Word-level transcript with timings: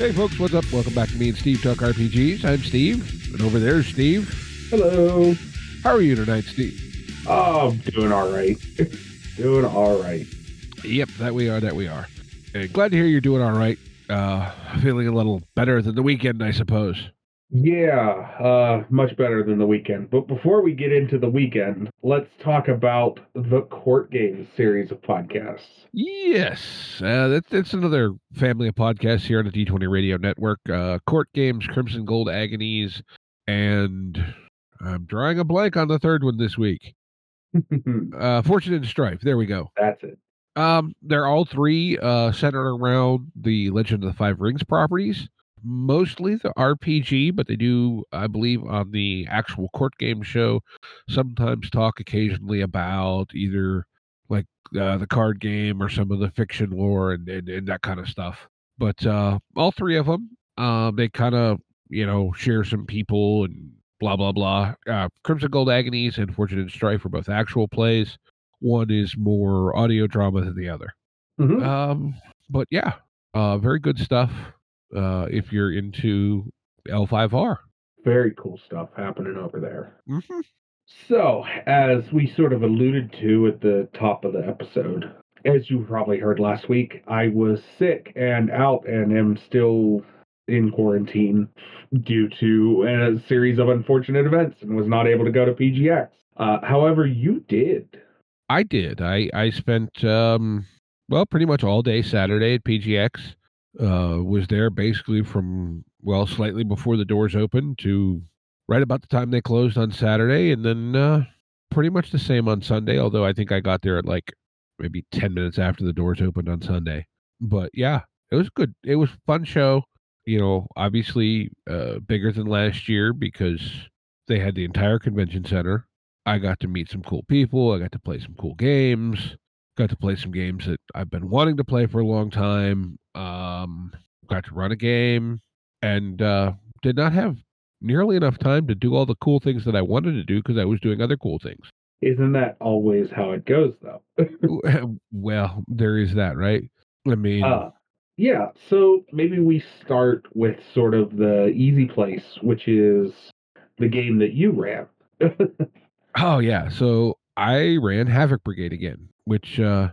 Hey 0.00 0.12
folks, 0.12 0.38
what's 0.38 0.54
up? 0.54 0.64
Welcome 0.72 0.94
back 0.94 1.10
to 1.10 1.16
me 1.16 1.28
and 1.28 1.36
Steve 1.36 1.62
Talk 1.62 1.76
RPGs. 1.76 2.42
I'm 2.42 2.60
Steve, 2.60 3.34
and 3.34 3.42
over 3.42 3.58
there's 3.58 3.86
Steve. 3.86 4.32
Hello. 4.70 5.34
How 5.82 5.90
are 5.90 6.00
you 6.00 6.14
tonight, 6.14 6.44
Steve? 6.44 7.22
Oh, 7.28 7.72
I'm 7.72 7.76
doing 7.80 8.10
all 8.10 8.32
right. 8.32 8.56
doing 9.36 9.66
all 9.66 10.02
right. 10.02 10.24
Yep, 10.82 11.10
that 11.18 11.34
we 11.34 11.50
are, 11.50 11.60
that 11.60 11.76
we 11.76 11.86
are. 11.86 12.08
Uh, 12.54 12.64
glad 12.72 12.92
to 12.92 12.96
hear 12.96 13.04
you're 13.04 13.20
doing 13.20 13.42
all 13.42 13.52
right. 13.52 13.78
Uh, 14.08 14.50
feeling 14.80 15.06
a 15.06 15.12
little 15.12 15.42
better 15.54 15.82
than 15.82 15.96
the 15.96 16.02
weekend, 16.02 16.42
I 16.42 16.52
suppose. 16.52 17.10
Yeah, 17.52 18.30
uh, 18.38 18.84
much 18.90 19.16
better 19.16 19.42
than 19.42 19.58
the 19.58 19.66
weekend. 19.66 20.10
But 20.10 20.28
before 20.28 20.62
we 20.62 20.72
get 20.72 20.92
into 20.92 21.18
the 21.18 21.28
weekend, 21.28 21.90
let's 22.02 22.30
talk 22.40 22.68
about 22.68 23.18
the 23.34 23.62
Court 23.62 24.10
Games 24.12 24.46
series 24.56 24.92
of 24.92 25.00
podcasts. 25.02 25.86
Yes, 25.92 27.02
uh, 27.02 27.26
that, 27.28 27.48
that's 27.48 27.74
another 27.74 28.14
family 28.34 28.68
of 28.68 28.76
podcasts 28.76 29.22
here 29.22 29.40
on 29.40 29.46
the 29.46 29.50
D20 29.50 29.90
Radio 29.90 30.16
Network. 30.16 30.60
Uh, 30.70 31.00
Court 31.06 31.28
Games, 31.34 31.66
Crimson 31.66 32.04
Gold 32.04 32.28
Agonies, 32.28 33.02
and 33.48 34.34
I'm 34.80 35.04
drawing 35.06 35.40
a 35.40 35.44
blank 35.44 35.76
on 35.76 35.88
the 35.88 35.98
third 35.98 36.22
one 36.22 36.36
this 36.36 36.56
week. 36.56 36.94
Uh, 38.16 38.42
Fortune 38.42 38.74
and 38.74 38.86
Strife. 38.86 39.20
There 39.22 39.36
we 39.36 39.46
go. 39.46 39.72
That's 39.76 40.02
it. 40.04 40.18
Um, 40.54 40.94
they're 41.02 41.26
all 41.26 41.44
three 41.44 41.98
uh, 41.98 42.30
centered 42.30 42.68
around 42.76 43.32
the 43.34 43.70
Legend 43.70 44.04
of 44.04 44.10
the 44.10 44.16
Five 44.16 44.40
Rings 44.40 44.62
properties. 44.62 45.28
Mostly 45.62 46.36
the 46.36 46.52
RPG, 46.56 47.34
but 47.34 47.46
they 47.46 47.56
do, 47.56 48.04
I 48.12 48.26
believe, 48.26 48.62
on 48.64 48.90
the 48.92 49.26
actual 49.30 49.68
court 49.70 49.92
game 49.98 50.22
show, 50.22 50.60
sometimes 51.08 51.70
talk 51.70 52.00
occasionally 52.00 52.60
about 52.60 53.34
either 53.34 53.86
like 54.28 54.46
uh, 54.78 54.96
the 54.98 55.06
card 55.06 55.40
game 55.40 55.82
or 55.82 55.88
some 55.88 56.10
of 56.10 56.20
the 56.20 56.30
fiction 56.30 56.70
lore 56.70 57.12
and, 57.12 57.28
and, 57.28 57.48
and 57.48 57.66
that 57.68 57.82
kind 57.82 58.00
of 58.00 58.08
stuff. 58.08 58.48
But 58.78 59.04
uh, 59.04 59.38
all 59.56 59.72
three 59.72 59.96
of 59.96 60.06
them, 60.06 60.30
um, 60.56 60.96
they 60.96 61.08
kind 61.08 61.34
of, 61.34 61.58
you 61.88 62.06
know, 62.06 62.32
share 62.32 62.64
some 62.64 62.86
people 62.86 63.44
and 63.44 63.72
blah, 64.00 64.16
blah, 64.16 64.32
blah. 64.32 64.74
Uh, 64.88 65.08
Crimson 65.24 65.50
Gold 65.50 65.68
Agonies 65.68 66.16
and 66.18 66.34
Fortune 66.34 66.60
and 66.60 66.70
Strife 66.70 67.04
are 67.04 67.10
both 67.10 67.28
actual 67.28 67.68
plays. 67.68 68.16
One 68.60 68.90
is 68.90 69.14
more 69.16 69.76
audio 69.76 70.06
drama 70.06 70.42
than 70.42 70.56
the 70.56 70.68
other. 70.68 70.94
Mhm. 71.38 71.62
Um, 71.64 72.14
but 72.48 72.68
yeah, 72.70 72.94
uh, 73.34 73.58
very 73.58 73.78
good 73.78 73.98
stuff. 73.98 74.30
Uh, 74.94 75.26
if 75.30 75.52
you're 75.52 75.72
into 75.72 76.50
L5R. 76.88 77.56
Very 78.04 78.32
cool 78.36 78.58
stuff 78.64 78.88
happening 78.96 79.36
over 79.36 79.60
there. 79.60 80.00
Mm-hmm. 80.08 80.40
So, 81.06 81.44
as 81.66 82.10
we 82.12 82.32
sort 82.34 82.52
of 82.52 82.62
alluded 82.62 83.12
to 83.20 83.46
at 83.46 83.60
the 83.60 83.88
top 83.94 84.24
of 84.24 84.32
the 84.32 84.46
episode, 84.46 85.12
as 85.44 85.70
you 85.70 85.84
probably 85.88 86.18
heard 86.18 86.40
last 86.40 86.68
week, 86.68 87.02
I 87.06 87.28
was 87.28 87.60
sick 87.78 88.12
and 88.16 88.50
out 88.50 88.86
and 88.88 89.16
am 89.16 89.36
still 89.36 90.02
in 90.48 90.70
quarantine 90.70 91.48
due 92.02 92.28
to 92.40 92.82
a 92.84 93.28
series 93.28 93.58
of 93.58 93.68
unfortunate 93.68 94.26
events 94.26 94.62
and 94.62 94.74
was 94.74 94.86
not 94.86 95.06
able 95.06 95.24
to 95.24 95.30
go 95.30 95.44
to 95.44 95.52
PGX. 95.52 96.08
Uh, 96.36 96.58
however, 96.62 97.06
you 97.06 97.44
did. 97.48 98.00
I 98.48 98.64
did. 98.64 99.00
I 99.00 99.30
I 99.32 99.50
spent 99.50 100.04
um, 100.04 100.66
well, 101.08 101.26
pretty 101.26 101.46
much 101.46 101.62
all 101.62 101.82
day 101.82 102.02
Saturday 102.02 102.54
at 102.54 102.64
PGX. 102.64 103.34
Uh, 103.78 104.18
was 104.22 104.48
there 104.48 104.68
basically 104.70 105.22
from 105.22 105.84
well, 106.02 106.26
slightly 106.26 106.64
before 106.64 106.96
the 106.96 107.04
doors 107.04 107.36
opened 107.36 107.78
to 107.78 108.22
right 108.68 108.82
about 108.82 109.00
the 109.02 109.06
time 109.08 109.30
they 109.30 109.40
closed 109.40 109.78
on 109.78 109.92
Saturday, 109.92 110.50
and 110.50 110.64
then 110.64 110.96
uh, 110.96 111.24
pretty 111.70 111.90
much 111.90 112.10
the 112.10 112.18
same 112.18 112.48
on 112.48 112.62
Sunday. 112.62 112.98
Although 112.98 113.24
I 113.24 113.32
think 113.32 113.52
I 113.52 113.60
got 113.60 113.82
there 113.82 113.98
at 113.98 114.04
like 114.06 114.32
maybe 114.78 115.04
ten 115.12 115.34
minutes 115.34 115.58
after 115.58 115.84
the 115.84 115.92
doors 115.92 116.20
opened 116.20 116.48
on 116.48 116.62
Sunday. 116.62 117.06
But 117.40 117.70
yeah, 117.74 118.00
it 118.30 118.36
was 118.36 118.50
good. 118.50 118.74
It 118.84 118.96
was 118.96 119.10
fun 119.26 119.44
show. 119.44 119.84
You 120.24 120.38
know, 120.40 120.66
obviously 120.76 121.50
uh, 121.68 121.98
bigger 122.00 122.32
than 122.32 122.46
last 122.46 122.88
year 122.88 123.12
because 123.12 123.60
they 124.28 124.38
had 124.38 124.54
the 124.54 124.64
entire 124.64 124.98
convention 124.98 125.44
center. 125.44 125.86
I 126.26 126.38
got 126.38 126.60
to 126.60 126.68
meet 126.68 126.90
some 126.90 127.02
cool 127.02 127.22
people. 127.24 127.72
I 127.72 127.78
got 127.78 127.92
to 127.92 127.98
play 127.98 128.18
some 128.18 128.34
cool 128.38 128.54
games. 128.54 129.36
Got 129.76 129.90
to 129.90 129.96
play 129.96 130.16
some 130.16 130.32
games 130.32 130.66
that 130.66 130.80
I've 130.94 131.10
been 131.10 131.30
wanting 131.30 131.56
to 131.56 131.64
play 131.64 131.86
for 131.86 132.00
a 132.00 132.06
long 132.06 132.30
time. 132.30 132.98
Um, 133.14 133.92
got 134.28 134.44
to 134.44 134.54
run 134.54 134.72
a 134.72 134.76
game 134.76 135.40
and 135.82 136.20
uh, 136.20 136.52
did 136.82 136.96
not 136.96 137.12
have 137.12 137.36
nearly 137.80 138.16
enough 138.16 138.38
time 138.38 138.66
to 138.66 138.74
do 138.74 138.94
all 138.94 139.06
the 139.06 139.14
cool 139.16 139.40
things 139.40 139.64
that 139.64 139.74
I 139.74 139.82
wanted 139.82 140.12
to 140.12 140.24
do 140.24 140.42
because 140.42 140.58
I 140.58 140.64
was 140.64 140.80
doing 140.80 141.00
other 141.00 141.16
cool 141.16 141.38
things. 141.38 141.70
Isn't 142.02 142.32
that 142.32 142.56
always 142.60 143.10
how 143.10 143.32
it 143.32 143.44
goes, 143.44 143.74
though? 143.82 144.02
well, 145.12 145.62
there 145.68 145.98
is 145.98 146.14
that, 146.14 146.36
right? 146.36 146.62
I 147.06 147.14
mean, 147.14 147.44
Uh, 147.44 147.70
yeah, 148.16 148.48
so 148.68 149.04
maybe 149.12 149.38
we 149.38 149.64
start 149.82 150.24
with 150.34 150.56
sort 150.74 150.94
of 150.94 151.16
the 151.16 151.48
easy 151.48 151.86
place, 151.86 152.38
which 152.42 152.68
is 152.68 153.12
the 153.78 153.88
game 153.88 154.18
that 154.18 154.32
you 154.34 154.50
ran. 154.50 154.86
Oh 156.18 156.40
yeah, 156.40 156.68
so 156.68 157.16
I 157.40 157.78
ran 157.78 158.06
Havoc 158.06 158.44
Brigade 158.44 158.72
again, 158.72 159.08
which 159.24 159.58
uh 159.58 159.88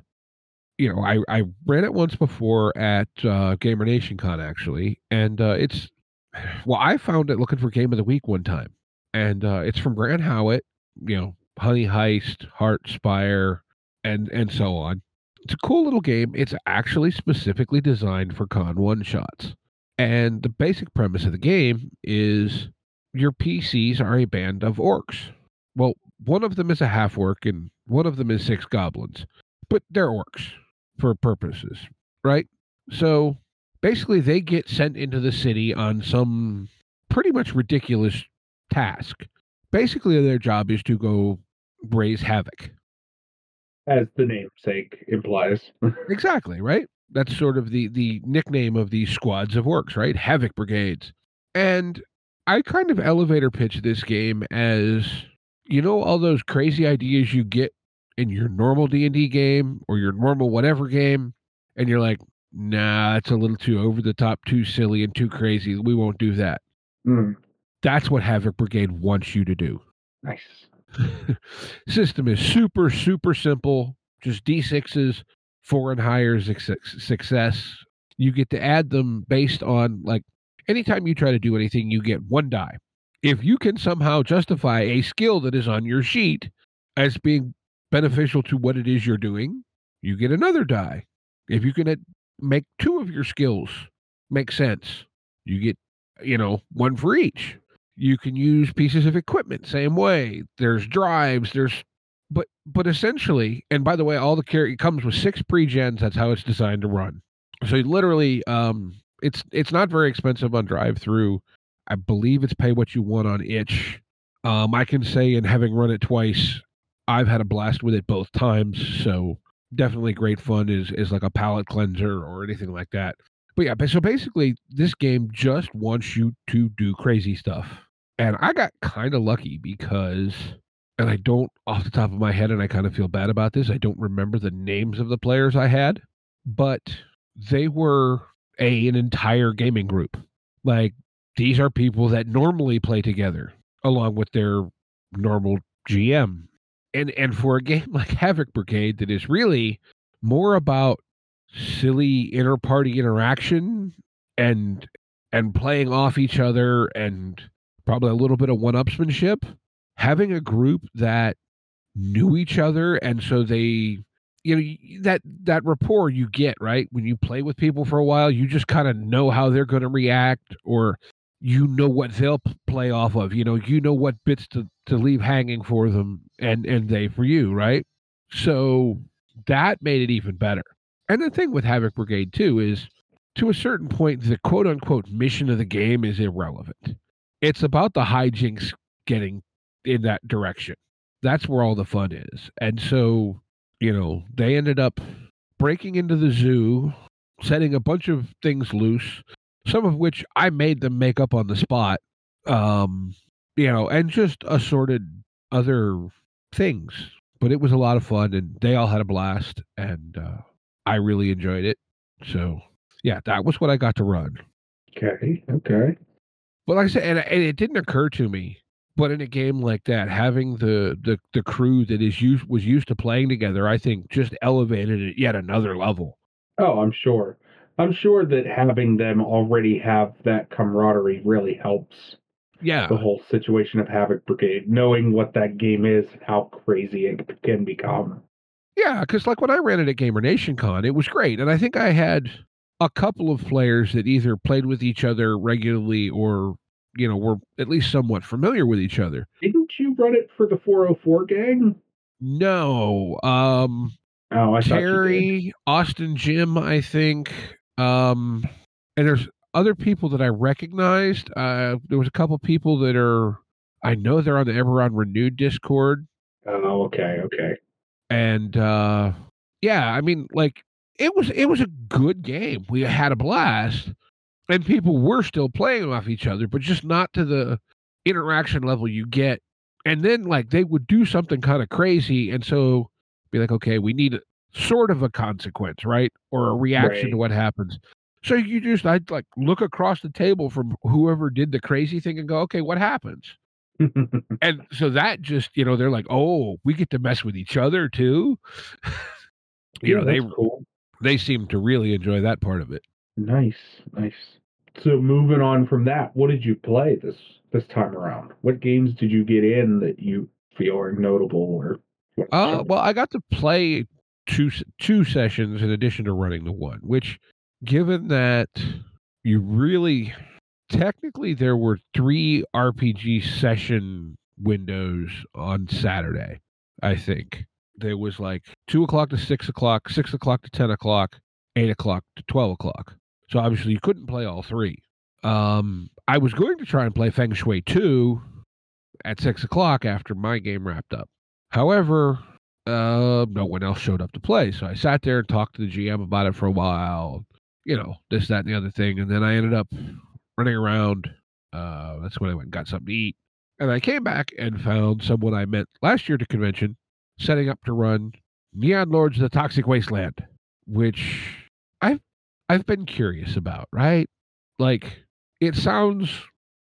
you 0.78 0.94
know, 0.94 1.02
I 1.02 1.20
I 1.30 1.44
ran 1.66 1.86
it 1.86 1.94
once 1.94 2.16
before 2.16 2.78
at 2.78 3.08
uh 3.24 3.56
Gamer 3.60 3.86
Nation 3.86 4.18
Con 4.18 4.42
actually, 4.42 5.00
and 5.10 5.40
uh 5.40 5.56
it's 5.58 5.90
well, 6.66 6.80
I 6.82 6.98
found 6.98 7.30
it 7.30 7.40
looking 7.40 7.60
for 7.60 7.70
game 7.70 7.94
of 7.94 7.98
the 7.98 8.04
week 8.04 8.28
one 8.28 8.44
time. 8.44 8.74
And 9.14 9.46
uh 9.46 9.62
it's 9.66 9.80
from 9.80 9.96
Grant 9.96 10.22
Howitt, 10.22 10.66
you 11.06 11.16
know, 11.16 11.36
Honey 11.58 11.86
Heist, 11.88 12.48
Heart 12.50 12.90
Spire, 12.90 13.64
and 14.04 14.30
and 14.30 14.52
so 14.52 14.76
on. 14.76 15.02
It's 15.42 15.54
a 15.54 15.68
cool 15.68 15.86
little 15.86 16.02
game. 16.02 16.34
It's 16.36 16.54
actually 16.66 17.12
specifically 17.12 17.80
designed 17.80 18.36
for 18.36 18.46
con 18.46 18.76
one 18.76 19.04
shots. 19.04 19.56
And 19.98 20.44
the 20.44 20.50
basic 20.50 20.94
premise 20.94 21.24
of 21.24 21.32
the 21.32 21.38
game 21.38 21.92
is 22.04 22.68
your 23.14 23.32
PCs 23.32 24.02
are 24.02 24.18
a 24.20 24.26
band 24.26 24.64
of 24.64 24.76
orcs. 24.76 25.32
Well, 25.76 25.94
one 26.24 26.44
of 26.44 26.56
them 26.56 26.72
is 26.72 26.82
a 26.82 26.88
half 26.88 27.18
orc 27.18 27.46
and 27.46 27.70
one 27.86 28.06
of 28.06 28.16
them 28.16 28.32
is 28.32 28.46
six 28.46 28.66
goblins, 28.66 29.26
but 29.70 29.84
they're 29.90 30.10
orcs 30.10 30.52
for 31.00 31.14
purposes, 31.16 31.78
right? 32.24 32.48
So 32.90 33.38
basically, 33.82 34.20
they 34.20 34.42
get 34.42 34.68
sent 34.68 34.98
into 34.98 35.20
the 35.20 35.32
city 35.32 35.74
on 35.74 36.02
some 36.02 36.70
pretty 37.10 37.32
much 37.32 37.54
ridiculous 37.54 38.24
task. 38.72 39.24
Basically, 39.72 40.22
their 40.22 40.40
job 40.40 40.72
is 40.72 40.82
to 40.84 40.98
go 40.98 41.40
raise 41.90 42.22
havoc. 42.22 42.72
As 43.88 44.08
the 44.16 44.26
namesake 44.26 45.04
implies. 45.08 45.72
Exactly, 46.10 46.62
right? 46.62 46.88
That's 47.12 47.38
sort 47.38 47.58
of 47.58 47.70
the 47.70 47.88
the 47.88 48.22
nickname 48.26 48.76
of 48.76 48.90
these 48.90 49.10
squads 49.10 49.56
of 49.56 49.66
orcs, 49.66 49.96
right? 49.96 50.16
Havoc 50.16 50.56
brigades. 50.56 51.14
And 51.56 52.02
I 52.48 52.62
kind 52.62 52.92
of 52.92 53.00
elevator 53.00 53.50
pitch 53.50 53.82
this 53.82 54.04
game 54.04 54.44
as 54.52 55.10
you 55.68 55.82
know 55.82 56.02
all 56.02 56.20
those 56.20 56.44
crazy 56.44 56.86
ideas 56.88 57.34
you 57.34 57.44
get 57.44 57.74
in 58.18 58.30
your 58.30 58.50
normal 58.50 58.88
D&D 58.88 59.28
game 59.28 59.82
or 59.88 59.98
your 59.98 60.12
normal 60.12 60.50
whatever 60.50 60.88
game 60.88 61.34
and 61.76 61.88
you're 61.88 62.00
like, 62.00 62.20
"Nah, 62.52 63.18
it's 63.18 63.30
a 63.32 63.36
little 63.36 63.58
too 63.58 63.80
over 63.80 64.02
the 64.02 64.14
top, 64.14 64.44
too 64.46 64.66
silly 64.66 65.04
and 65.04 65.14
too 65.16 65.30
crazy. 65.30 65.76
We 65.78 65.94
won't 65.94 66.18
do 66.18 66.34
that." 66.36 66.62
Mm, 67.08 67.36
That's 67.84 68.10
what 68.10 68.24
Havoc 68.24 68.58
Brigade 68.58 68.92
wants 68.92 69.36
you 69.36 69.46
to 69.46 69.56
do. 69.56 69.82
nice. 70.24 70.66
System 71.88 72.28
is 72.28 72.40
super, 72.40 72.90
super 72.90 73.34
simple. 73.34 73.96
Just 74.22 74.44
D6s, 74.46 75.24
four 75.62 75.92
and 75.92 76.00
higher 76.02 76.40
success. 76.42 77.76
You 78.18 78.32
get 78.32 78.50
to 78.52 78.64
add 78.64 78.90
them 78.90 79.24
based 79.28 79.62
on, 79.62 80.02
like, 80.04 80.24
anytime 80.68 81.06
you 81.06 81.14
try 81.14 81.32
to 81.32 81.40
do 81.40 81.56
anything, 81.56 81.92
you 81.92 82.02
get 82.02 82.24
one 82.24 82.50
die. 82.50 82.78
If 83.28 83.44
you 83.44 83.58
can 83.58 83.78
somehow 83.78 84.24
justify 84.24 84.82
a 84.82 85.02
skill 85.02 85.40
that 85.42 85.56
is 85.56 85.68
on 85.68 85.86
your 85.86 86.04
sheet 86.04 86.50
as 86.96 87.18
being 87.18 87.54
beneficial 87.92 88.44
to 88.44 88.58
what 88.58 88.78
it 88.78 88.88
is 88.88 89.06
you're 89.06 89.18
doing, 89.18 89.64
you 90.02 90.18
get 90.18 90.32
another 90.32 90.64
die. 90.64 91.06
If 91.50 91.64
you 91.64 91.74
can 91.74 91.88
uh, 91.88 91.96
make 92.40 92.64
two 92.80 93.00
of 93.00 93.10
your 93.10 93.24
skills 93.24 93.70
make 94.30 94.52
sense, 94.52 95.06
you 95.46 95.60
get, 95.60 95.78
you 96.22 96.38
know, 96.38 96.62
one 96.74 96.96
for 96.96 97.16
each 97.16 97.58
you 98.00 98.16
can 98.16 98.36
use 98.36 98.72
pieces 98.74 99.08
of 99.08 99.16
equipment 99.16 99.66
same 99.66 99.96
way 99.96 100.44
there's 100.60 100.86
drives 100.86 101.52
there's 101.52 101.84
but 102.30 102.48
but 102.66 102.88
essentially, 102.88 103.66
and 103.72 103.84
by 103.84 103.96
the 103.96 104.04
way, 104.04 104.18
all 104.18 104.36
the 104.36 104.44
carry 104.44 104.74
it 104.74 104.80
comes 104.80 105.04
with 105.04 105.16
six 105.16 105.42
pre-gens. 105.42 106.02
That's 106.02 106.16
how 106.16 106.32
it's 106.32 106.44
designed 106.44 106.82
to 106.82 106.88
run. 106.88 107.22
So 107.68 107.78
literally, 107.78 108.46
um, 108.46 108.96
it's 109.22 109.44
it's 109.52 109.72
not 109.72 109.90
very 109.90 110.10
expensive 110.10 110.54
on 110.54 110.66
drive 110.66 110.98
through. 110.98 111.42
I 111.88 111.96
believe 111.96 112.44
it's 112.44 112.54
pay 112.54 112.72
what 112.72 112.96
you 112.96 113.02
want 113.02 113.28
on 113.28 113.46
itch. 113.46 114.02
Um, 114.44 114.74
I 114.74 114.86
can 114.86 115.04
say, 115.04 115.34
in 115.34 115.44
having 115.44 115.74
run 115.74 115.92
it 115.92 116.02
twice, 116.02 116.62
I've 117.08 117.28
had 117.28 117.42
a 117.42 117.46
blast 117.46 117.84
with 117.84 117.94
it 117.94 118.08
both 118.08 118.32
times. 118.32 119.02
So 119.04 119.38
definitely 119.76 120.14
great 120.14 120.40
fun 120.40 120.70
is 120.70 120.92
is 120.92 121.12
like 121.12 121.24
a 121.24 121.30
palate 121.30 121.68
cleanser 121.68 122.24
or 122.24 122.44
anything 122.44 122.72
like 122.72 122.90
that. 122.92 123.16
But 123.56 123.66
yeah, 123.66 123.74
so 123.88 124.00
basically, 124.00 124.56
this 124.70 124.94
game 124.94 125.30
just 125.32 125.74
wants 125.74 126.16
you 126.16 126.34
to 126.52 126.70
do 126.70 126.94
crazy 126.94 127.36
stuff, 127.36 127.68
and 128.20 128.38
I 128.40 128.54
got 128.54 128.72
kind 128.82 129.16
of 129.16 129.24
lucky 129.24 129.58
because, 129.58 130.36
and 131.00 131.10
I 131.10 131.16
don't 131.16 131.52
off 131.66 131.84
the 131.84 131.90
top 131.90 132.12
of 132.12 132.20
my 132.20 132.32
head, 132.32 132.52
and 132.52 132.62
I 132.62 132.68
kind 132.68 132.86
of 132.86 132.96
feel 132.96 133.08
bad 133.08 133.32
about 133.32 133.54
this. 133.54 133.72
I 133.72 133.78
don't 133.78 134.00
remember 134.00 134.38
the 134.38 134.52
names 134.52 135.00
of 135.00 135.10
the 135.10 135.18
players 135.18 135.56
I 135.56 135.68
had, 135.68 136.02
but 136.46 136.82
they 137.50 137.68
were 137.68 138.22
a 138.60 138.88
an 138.88 138.96
entire 138.96 139.54
gaming 139.54 139.88
group. 139.88 140.18
Like 140.64 140.94
these 141.38 141.60
are 141.60 141.70
people 141.70 142.10
that 142.10 142.28
normally 142.28 142.80
play 142.80 143.02
together 143.02 143.54
along 143.84 144.16
with 144.16 144.32
their 144.32 144.64
normal 145.14 145.60
GM. 145.90 146.44
And 146.94 147.12
and 147.12 147.38
for 147.38 147.58
a 147.58 147.62
game 147.62 147.86
like 147.92 148.10
Havoc 148.10 148.52
Brigade 148.54 148.98
that 148.98 149.10
is 149.10 149.30
really 149.30 149.80
more 150.22 150.56
about 150.56 151.00
silly 151.54 152.34
inter-party 152.34 153.00
interaction 153.00 153.94
and 154.38 154.88
and 155.32 155.54
playing 155.56 155.92
off 155.92 156.18
each 156.18 156.40
other 156.40 156.88
and 156.88 157.42
probably 157.86 158.10
a 158.10 158.16
little 158.16 158.38
bit 158.38 158.50
of 158.50 158.60
one-upsmanship, 158.60 159.38
having 159.96 160.34
a 160.34 160.42
group 160.42 160.82
that 160.96 161.38
knew 161.96 162.36
each 162.38 162.58
other 162.60 162.96
and 162.98 163.24
so 163.24 163.44
they 163.44 163.98
you 164.44 164.56
know 164.56 165.02
that 165.02 165.22
that 165.44 165.66
rapport 165.66 166.10
you 166.10 166.30
get 166.30 166.56
right 166.62 166.88
when 166.92 167.06
you 167.06 167.18
play 167.18 167.42
with 167.42 167.58
people 167.58 167.84
for 167.84 167.98
a 167.98 168.06
while 168.06 168.30
you 168.30 168.48
just 168.48 168.68
kind 168.68 168.88
of 168.88 168.96
know 168.96 169.32
how 169.32 169.50
they're 169.50 169.66
going 169.66 169.82
to 169.82 169.88
react 169.88 170.56
or 170.64 171.00
you 171.40 171.68
know 171.68 171.88
what 171.88 172.14
they'll 172.14 172.42
play 172.66 172.90
off 172.90 173.16
of 173.16 173.34
you 173.34 173.44
know 173.44 173.56
you 173.56 173.80
know 173.80 173.94
what 173.94 174.16
bits 174.26 174.48
to 174.48 174.68
to 174.86 174.98
leave 174.98 175.22
hanging 175.22 175.62
for 175.64 175.90
them 175.90 176.22
and 176.40 176.66
and 176.66 176.90
they 176.90 177.08
for 177.08 177.24
you 177.24 177.54
right? 177.54 177.86
So 178.32 179.00
that 179.48 179.82
made 179.82 180.02
it 180.02 180.12
even 180.12 180.36
better. 180.36 180.64
And 181.10 181.22
the 181.22 181.30
thing 181.30 181.52
with 181.52 181.64
havoc 181.64 181.96
brigade 181.96 182.34
too 182.34 182.60
is 182.60 182.88
to 183.36 183.50
a 183.50 183.54
certain 183.54 183.88
point 183.88 184.24
the 184.24 184.38
quote 184.40 184.68
unquote 184.68 185.08
mission 185.10 185.50
of 185.50 185.58
the 185.58 185.66
game 185.66 186.04
is 186.04 186.20
irrelevant. 186.20 186.96
It's 187.42 187.64
about 187.64 187.94
the 187.94 188.04
hijinks 188.04 188.74
getting 189.06 189.44
in 189.86 190.02
that 190.02 190.28
direction. 190.28 190.76
That's 191.22 191.48
where 191.48 191.64
all 191.64 191.76
the 191.76 191.86
fun 191.86 192.12
is. 192.12 192.50
And 192.60 192.80
so 192.80 193.42
you 193.80 193.94
know, 193.94 194.24
they 194.34 194.56
ended 194.56 194.80
up 194.80 195.00
breaking 195.60 195.96
into 195.96 196.16
the 196.16 196.32
zoo, 196.32 196.94
setting 197.42 197.76
a 197.76 197.80
bunch 197.80 198.08
of 198.08 198.34
things 198.42 198.74
loose, 198.74 199.22
some 199.68 199.86
of 199.86 199.96
which 199.96 200.26
I 200.36 200.50
made 200.50 200.82
them 200.82 200.98
make 200.98 201.20
up 201.20 201.34
on 201.34 201.48
the 201.48 201.56
spot. 201.56 202.00
Um, 202.46 203.14
you 203.56 203.68
know, 203.68 203.90
and 203.90 204.10
just 204.10 204.44
assorted 204.48 205.24
other 205.52 206.08
things. 206.54 206.94
But 207.40 207.52
it 207.52 207.60
was 207.60 207.72
a 207.72 207.78
lot 207.78 207.98
of 207.98 208.06
fun 208.06 208.34
and 208.34 208.58
they 208.62 208.76
all 208.76 208.88
had 208.88 209.02
a 209.02 209.06
blast 209.06 209.62
and 209.78 210.18
uh, 210.18 210.38
I 210.86 210.96
really 210.96 211.30
enjoyed 211.30 211.66
it. 211.66 211.78
So, 212.26 212.62
yeah, 213.04 213.20
that 213.26 213.46
was 213.46 213.62
what 213.62 213.70
I 213.70 213.78
got 213.78 213.96
to 213.98 214.04
run. 214.04 214.38
Okay, 214.96 215.44
okay. 215.52 215.98
But 216.66 216.78
like 216.78 216.86
I 216.86 216.90
said, 216.90 217.04
and, 217.04 217.20
and 217.20 217.44
it 217.44 217.56
didn't 217.56 217.78
occur 217.78 218.10
to 218.10 218.28
me 218.28 218.60
but 218.98 219.12
in 219.12 219.22
a 219.22 219.28
game 219.28 219.62
like 219.62 219.84
that, 219.86 220.10
having 220.10 220.58
the 220.58 220.98
the 221.02 221.20
the 221.32 221.44
crew 221.44 221.86
that 221.86 222.02
is 222.02 222.20
used 222.20 222.46
was 222.46 222.66
used 222.66 222.88
to 222.90 222.96
playing 222.96 223.30
together, 223.30 223.68
I 223.68 223.78
think 223.78 224.10
just 224.10 224.36
elevated 224.42 225.02
it 225.02 225.18
yet 225.18 225.36
another 225.36 225.78
level. 225.78 226.18
Oh, 226.58 226.80
I'm 226.80 226.92
sure. 226.92 227.38
I'm 227.78 227.94
sure 227.94 228.26
that 228.26 228.46
having 228.46 228.98
them 228.98 229.22
already 229.22 229.78
have 229.80 230.14
that 230.24 230.50
camaraderie 230.50 231.22
really 231.24 231.54
helps. 231.54 232.16
Yeah. 232.62 232.88
The 232.88 232.98
whole 232.98 233.22
situation 233.30 233.80
of 233.80 233.88
Havoc 233.88 234.26
Brigade, 234.26 234.68
knowing 234.68 235.12
what 235.14 235.34
that 235.34 235.58
game 235.58 235.86
is 235.86 236.06
and 236.12 236.22
how 236.24 236.50
crazy 236.66 237.06
it 237.06 237.42
can 237.44 237.64
become. 237.64 238.24
Yeah, 238.76 239.02
because 239.02 239.28
like 239.28 239.42
when 239.42 239.52
I 239.52 239.58
ran 239.58 239.80
it 239.80 239.90
at 239.90 239.98
Gamer 239.98 240.22
Nation 240.22 240.56
Con, 240.56 240.86
it 240.86 240.96
was 240.96 241.08
great. 241.08 241.40
And 241.40 241.50
I 241.50 241.58
think 241.58 241.76
I 241.76 241.92
had 241.92 242.30
a 242.80 242.90
couple 242.90 243.32
of 243.32 243.42
players 243.42 243.94
that 243.94 244.08
either 244.08 244.38
played 244.38 244.66
with 244.66 244.84
each 244.84 245.04
other 245.04 245.38
regularly 245.38 246.10
or 246.10 246.56
you 246.96 247.08
know 247.08 247.18
were 247.18 247.38
at 247.60 247.70
least 247.70 247.92
somewhat 247.92 248.24
familiar 248.24 248.66
with 248.66 248.80
each 248.80 249.00
other. 249.00 249.28
Didn't 249.42 249.72
you 249.80 249.96
run 249.98 250.16
it 250.16 250.30
for 250.36 250.48
the 250.48 250.58
404 250.58 251.26
gang? 251.26 251.76
No. 252.20 253.20
Um 253.24 253.94
oh, 254.32 254.54
I 254.54 254.62
Terry, 254.62 255.54
Austin 255.66 256.16
Jim, 256.16 256.58
I 256.58 256.82
think. 256.82 257.34
Um 257.78 258.48
and 258.96 259.08
there's 259.08 259.28
other 259.54 259.76
people 259.76 260.10
that 260.10 260.22
I 260.22 260.28
recognized. 260.28 261.30
Uh 261.36 261.78
there 261.88 261.98
was 261.98 262.08
a 262.08 262.12
couple 262.12 262.38
people 262.40 262.78
that 262.80 262.96
are 262.96 263.38
I 263.84 263.96
know 263.96 264.22
they're 264.22 264.38
on 264.38 264.48
the 264.48 264.54
Eberron 264.54 264.90
Renewed 264.94 265.38
Discord. 265.38 266.08
Oh, 266.46 266.84
okay, 266.86 267.20
okay. 267.26 267.56
And 268.10 268.56
uh 268.58 269.14
yeah, 269.62 269.92
I 269.92 270.02
mean 270.02 270.28
like 270.34 270.64
it 271.00 271.16
was 271.16 271.30
it 271.32 271.46
was 271.46 271.62
a 271.62 271.68
good 271.90 272.22
game. 272.22 272.66
We 272.70 272.82
had 272.82 273.12
a 273.12 273.16
blast 273.16 273.90
and 274.50 274.66
people 274.66 274.98
were 275.00 275.24
still 275.24 275.50
playing 275.50 275.92
off 275.92 276.08
each 276.08 276.28
other, 276.28 276.48
but 276.48 276.62
just 276.62 276.84
not 276.84 277.12
to 277.14 277.26
the 277.26 277.60
interaction 278.06 278.64
level 278.64 278.88
you 278.88 279.06
get. 279.06 279.42
And 279.86 280.04
then 280.04 280.24
like 280.24 280.50
they 280.50 280.64
would 280.64 280.88
do 280.88 281.06
something 281.06 281.42
kind 281.42 281.62
of 281.62 281.70
crazy, 281.70 282.32
and 282.32 282.44
so 282.44 282.90
be 283.32 283.40
like, 283.40 283.52
okay, 283.52 283.80
we 283.80 283.94
need 283.94 284.20
sort 284.58 284.92
of 284.92 285.04
a 285.04 285.10
consequence, 285.10 285.86
right, 285.86 286.12
or 286.32 286.50
a 286.50 286.56
reaction 286.56 287.06
right. 287.06 287.12
to 287.12 287.18
what 287.18 287.32
happens. 287.32 287.80
So 288.24 288.36
you 288.36 288.60
just 288.60 288.86
I'd 288.86 289.10
like 289.10 289.26
look 289.38 289.62
across 289.62 290.02
the 290.02 290.10
table 290.10 290.50
from 290.50 290.76
whoever 290.84 291.30
did 291.30 291.52
the 291.52 291.60
crazy 291.60 292.00
thing 292.00 292.20
and 292.20 292.28
go, 292.28 292.40
okay, 292.40 292.62
what 292.62 292.78
happens? 292.78 293.26
and 294.42 294.66
so 294.72 294.90
that 294.90 295.22
just 295.22 295.52
you 295.56 295.64
know 295.64 295.76
they're 295.76 295.92
like, 295.92 296.08
oh, 296.10 296.58
we 296.64 296.74
get 296.74 296.90
to 296.90 297.00
mess 297.00 297.24
with 297.24 297.38
each 297.38 297.58
other 297.58 297.88
too. 297.88 298.38
you 299.82 299.96
yeah, 299.96 300.00
know 300.00 300.06
they 300.06 300.20
cool. 300.20 300.64
they 301.02 301.18
seem 301.18 301.48
to 301.48 301.58
really 301.58 301.94
enjoy 301.94 302.20
that 302.22 302.42
part 302.42 302.62
of 302.62 302.72
it. 302.72 302.84
Nice, 303.18 303.56
nice. 303.94 304.40
So 304.84 305.02
moving 305.02 305.42
on 305.42 305.68
from 305.68 305.86
that, 305.86 306.16
what 306.16 306.30
did 306.30 306.44
you 306.44 306.56
play 306.56 306.98
this 307.02 307.16
this 307.52 307.66
time 307.68 307.96
around? 307.96 308.32
What 308.42 308.60
games 308.60 308.94
did 308.94 309.12
you 309.12 309.24
get 309.24 309.44
in 309.44 309.80
that 309.80 310.00
you 310.00 310.28
feel 310.58 310.78
are 310.80 310.92
notable 310.92 311.40
or? 311.40 311.78
Uh, 312.32 312.64
well, 312.66 312.80
I 312.80 312.94
got 312.94 313.12
to 313.12 313.22
play 313.32 313.86
two 314.28 314.52
two 314.80 315.04
sessions 315.04 315.62
in 315.62 315.72
addition 315.72 316.06
to 316.06 316.14
running 316.14 316.44
the 316.44 316.52
one, 316.52 316.80
which, 316.82 317.20
given 317.64 318.08
that 318.10 318.50
you 319.24 319.40
really 319.40 320.14
technically 320.70 321.34
there 321.34 321.58
were 321.58 321.80
three 321.96 322.44
RPG 322.56 323.24
session 323.40 324.16
windows 324.40 325.10
on 325.34 325.68
Saturday, 325.68 326.40
I 326.82 326.96
think. 326.96 327.46
There 327.80 327.98
was 327.98 328.20
like 328.20 328.44
two 328.68 328.84
o'clock 328.84 329.10
to 329.10 329.18
six 329.18 329.50
o'clock, 329.50 329.90
six 329.90 330.14
o'clock 330.14 330.42
to 330.44 330.50
ten 330.50 330.72
o'clock, 330.72 331.20
eight 331.56 331.70
o'clock 331.70 332.04
to 332.16 332.24
twelve 332.28 332.52
o'clock. 332.52 332.96
So 333.30 333.40
obviously 333.40 333.74
you 333.74 333.80
couldn't 333.82 334.08
play 334.08 334.26
all 334.26 334.42
three. 334.42 334.78
Um, 335.24 335.90
I 336.08 336.18
was 336.18 336.34
going 336.34 336.58
to 336.60 336.66
try 336.66 336.86
and 336.86 336.96
play 336.96 337.10
Feng 337.10 337.34
Shui 337.34 337.62
2 337.62 338.22
at 339.04 339.20
six 339.20 339.44
o'clock 339.44 339.84
after 339.84 340.16
my 340.16 340.40
game 340.40 340.68
wrapped 340.68 340.94
up. 340.94 341.10
However, 341.50 342.20
uh, 342.68 343.26
no 343.30 343.46
one 343.46 343.64
else 343.64 343.80
showed 343.80 344.02
up 344.02 344.12
to 344.12 344.20
play. 344.20 344.52
So 344.52 344.66
I 344.68 344.74
sat 344.74 345.02
there 345.02 345.20
and 345.20 345.28
talked 345.30 345.56
to 345.56 345.66
the 345.66 345.72
GM 345.72 346.04
about 346.04 346.28
it 346.28 346.36
for 346.36 346.46
a 346.46 346.52
while, 346.52 347.26
you 347.66 347.78
know, 347.78 347.96
this, 348.10 348.28
that, 348.28 348.46
and 348.46 348.48
the 348.48 348.58
other 348.58 348.70
thing. 348.70 349.00
And 349.00 349.10
then 349.10 349.24
I 349.24 349.36
ended 349.36 349.54
up 349.54 349.68
running 350.38 350.56
around. 350.56 351.10
Uh, 351.54 352.00
that's 352.02 352.20
when 352.20 352.30
I 352.30 352.34
went 352.34 352.48
and 352.48 352.54
got 352.54 352.68
something 352.68 352.88
to 352.88 352.94
eat. 352.94 353.16
And 353.60 353.72
I 353.72 353.80
came 353.80 354.04
back 354.04 354.32
and 354.38 354.62
found 354.62 355.02
someone 355.02 355.34
I 355.34 355.46
met 355.46 355.66
last 355.82 356.08
year 356.08 356.16
at 356.16 356.20
to 356.20 356.26
convention 356.28 356.76
setting 357.20 357.50
up 357.50 357.60
to 357.66 357.74
run 357.74 358.12
Neon 358.54 358.90
Lords 358.92 359.18
of 359.18 359.24
the 359.24 359.30
Toxic 359.30 359.66
Wasteland, 359.66 360.14
which 360.68 361.24
I've 361.82 362.02
I've 362.50 362.66
been 362.66 362.86
curious 362.86 363.36
about, 363.36 363.68
right? 363.74 364.08
Like, 364.60 365.06
it 365.42 365.56
sounds 365.56 366.12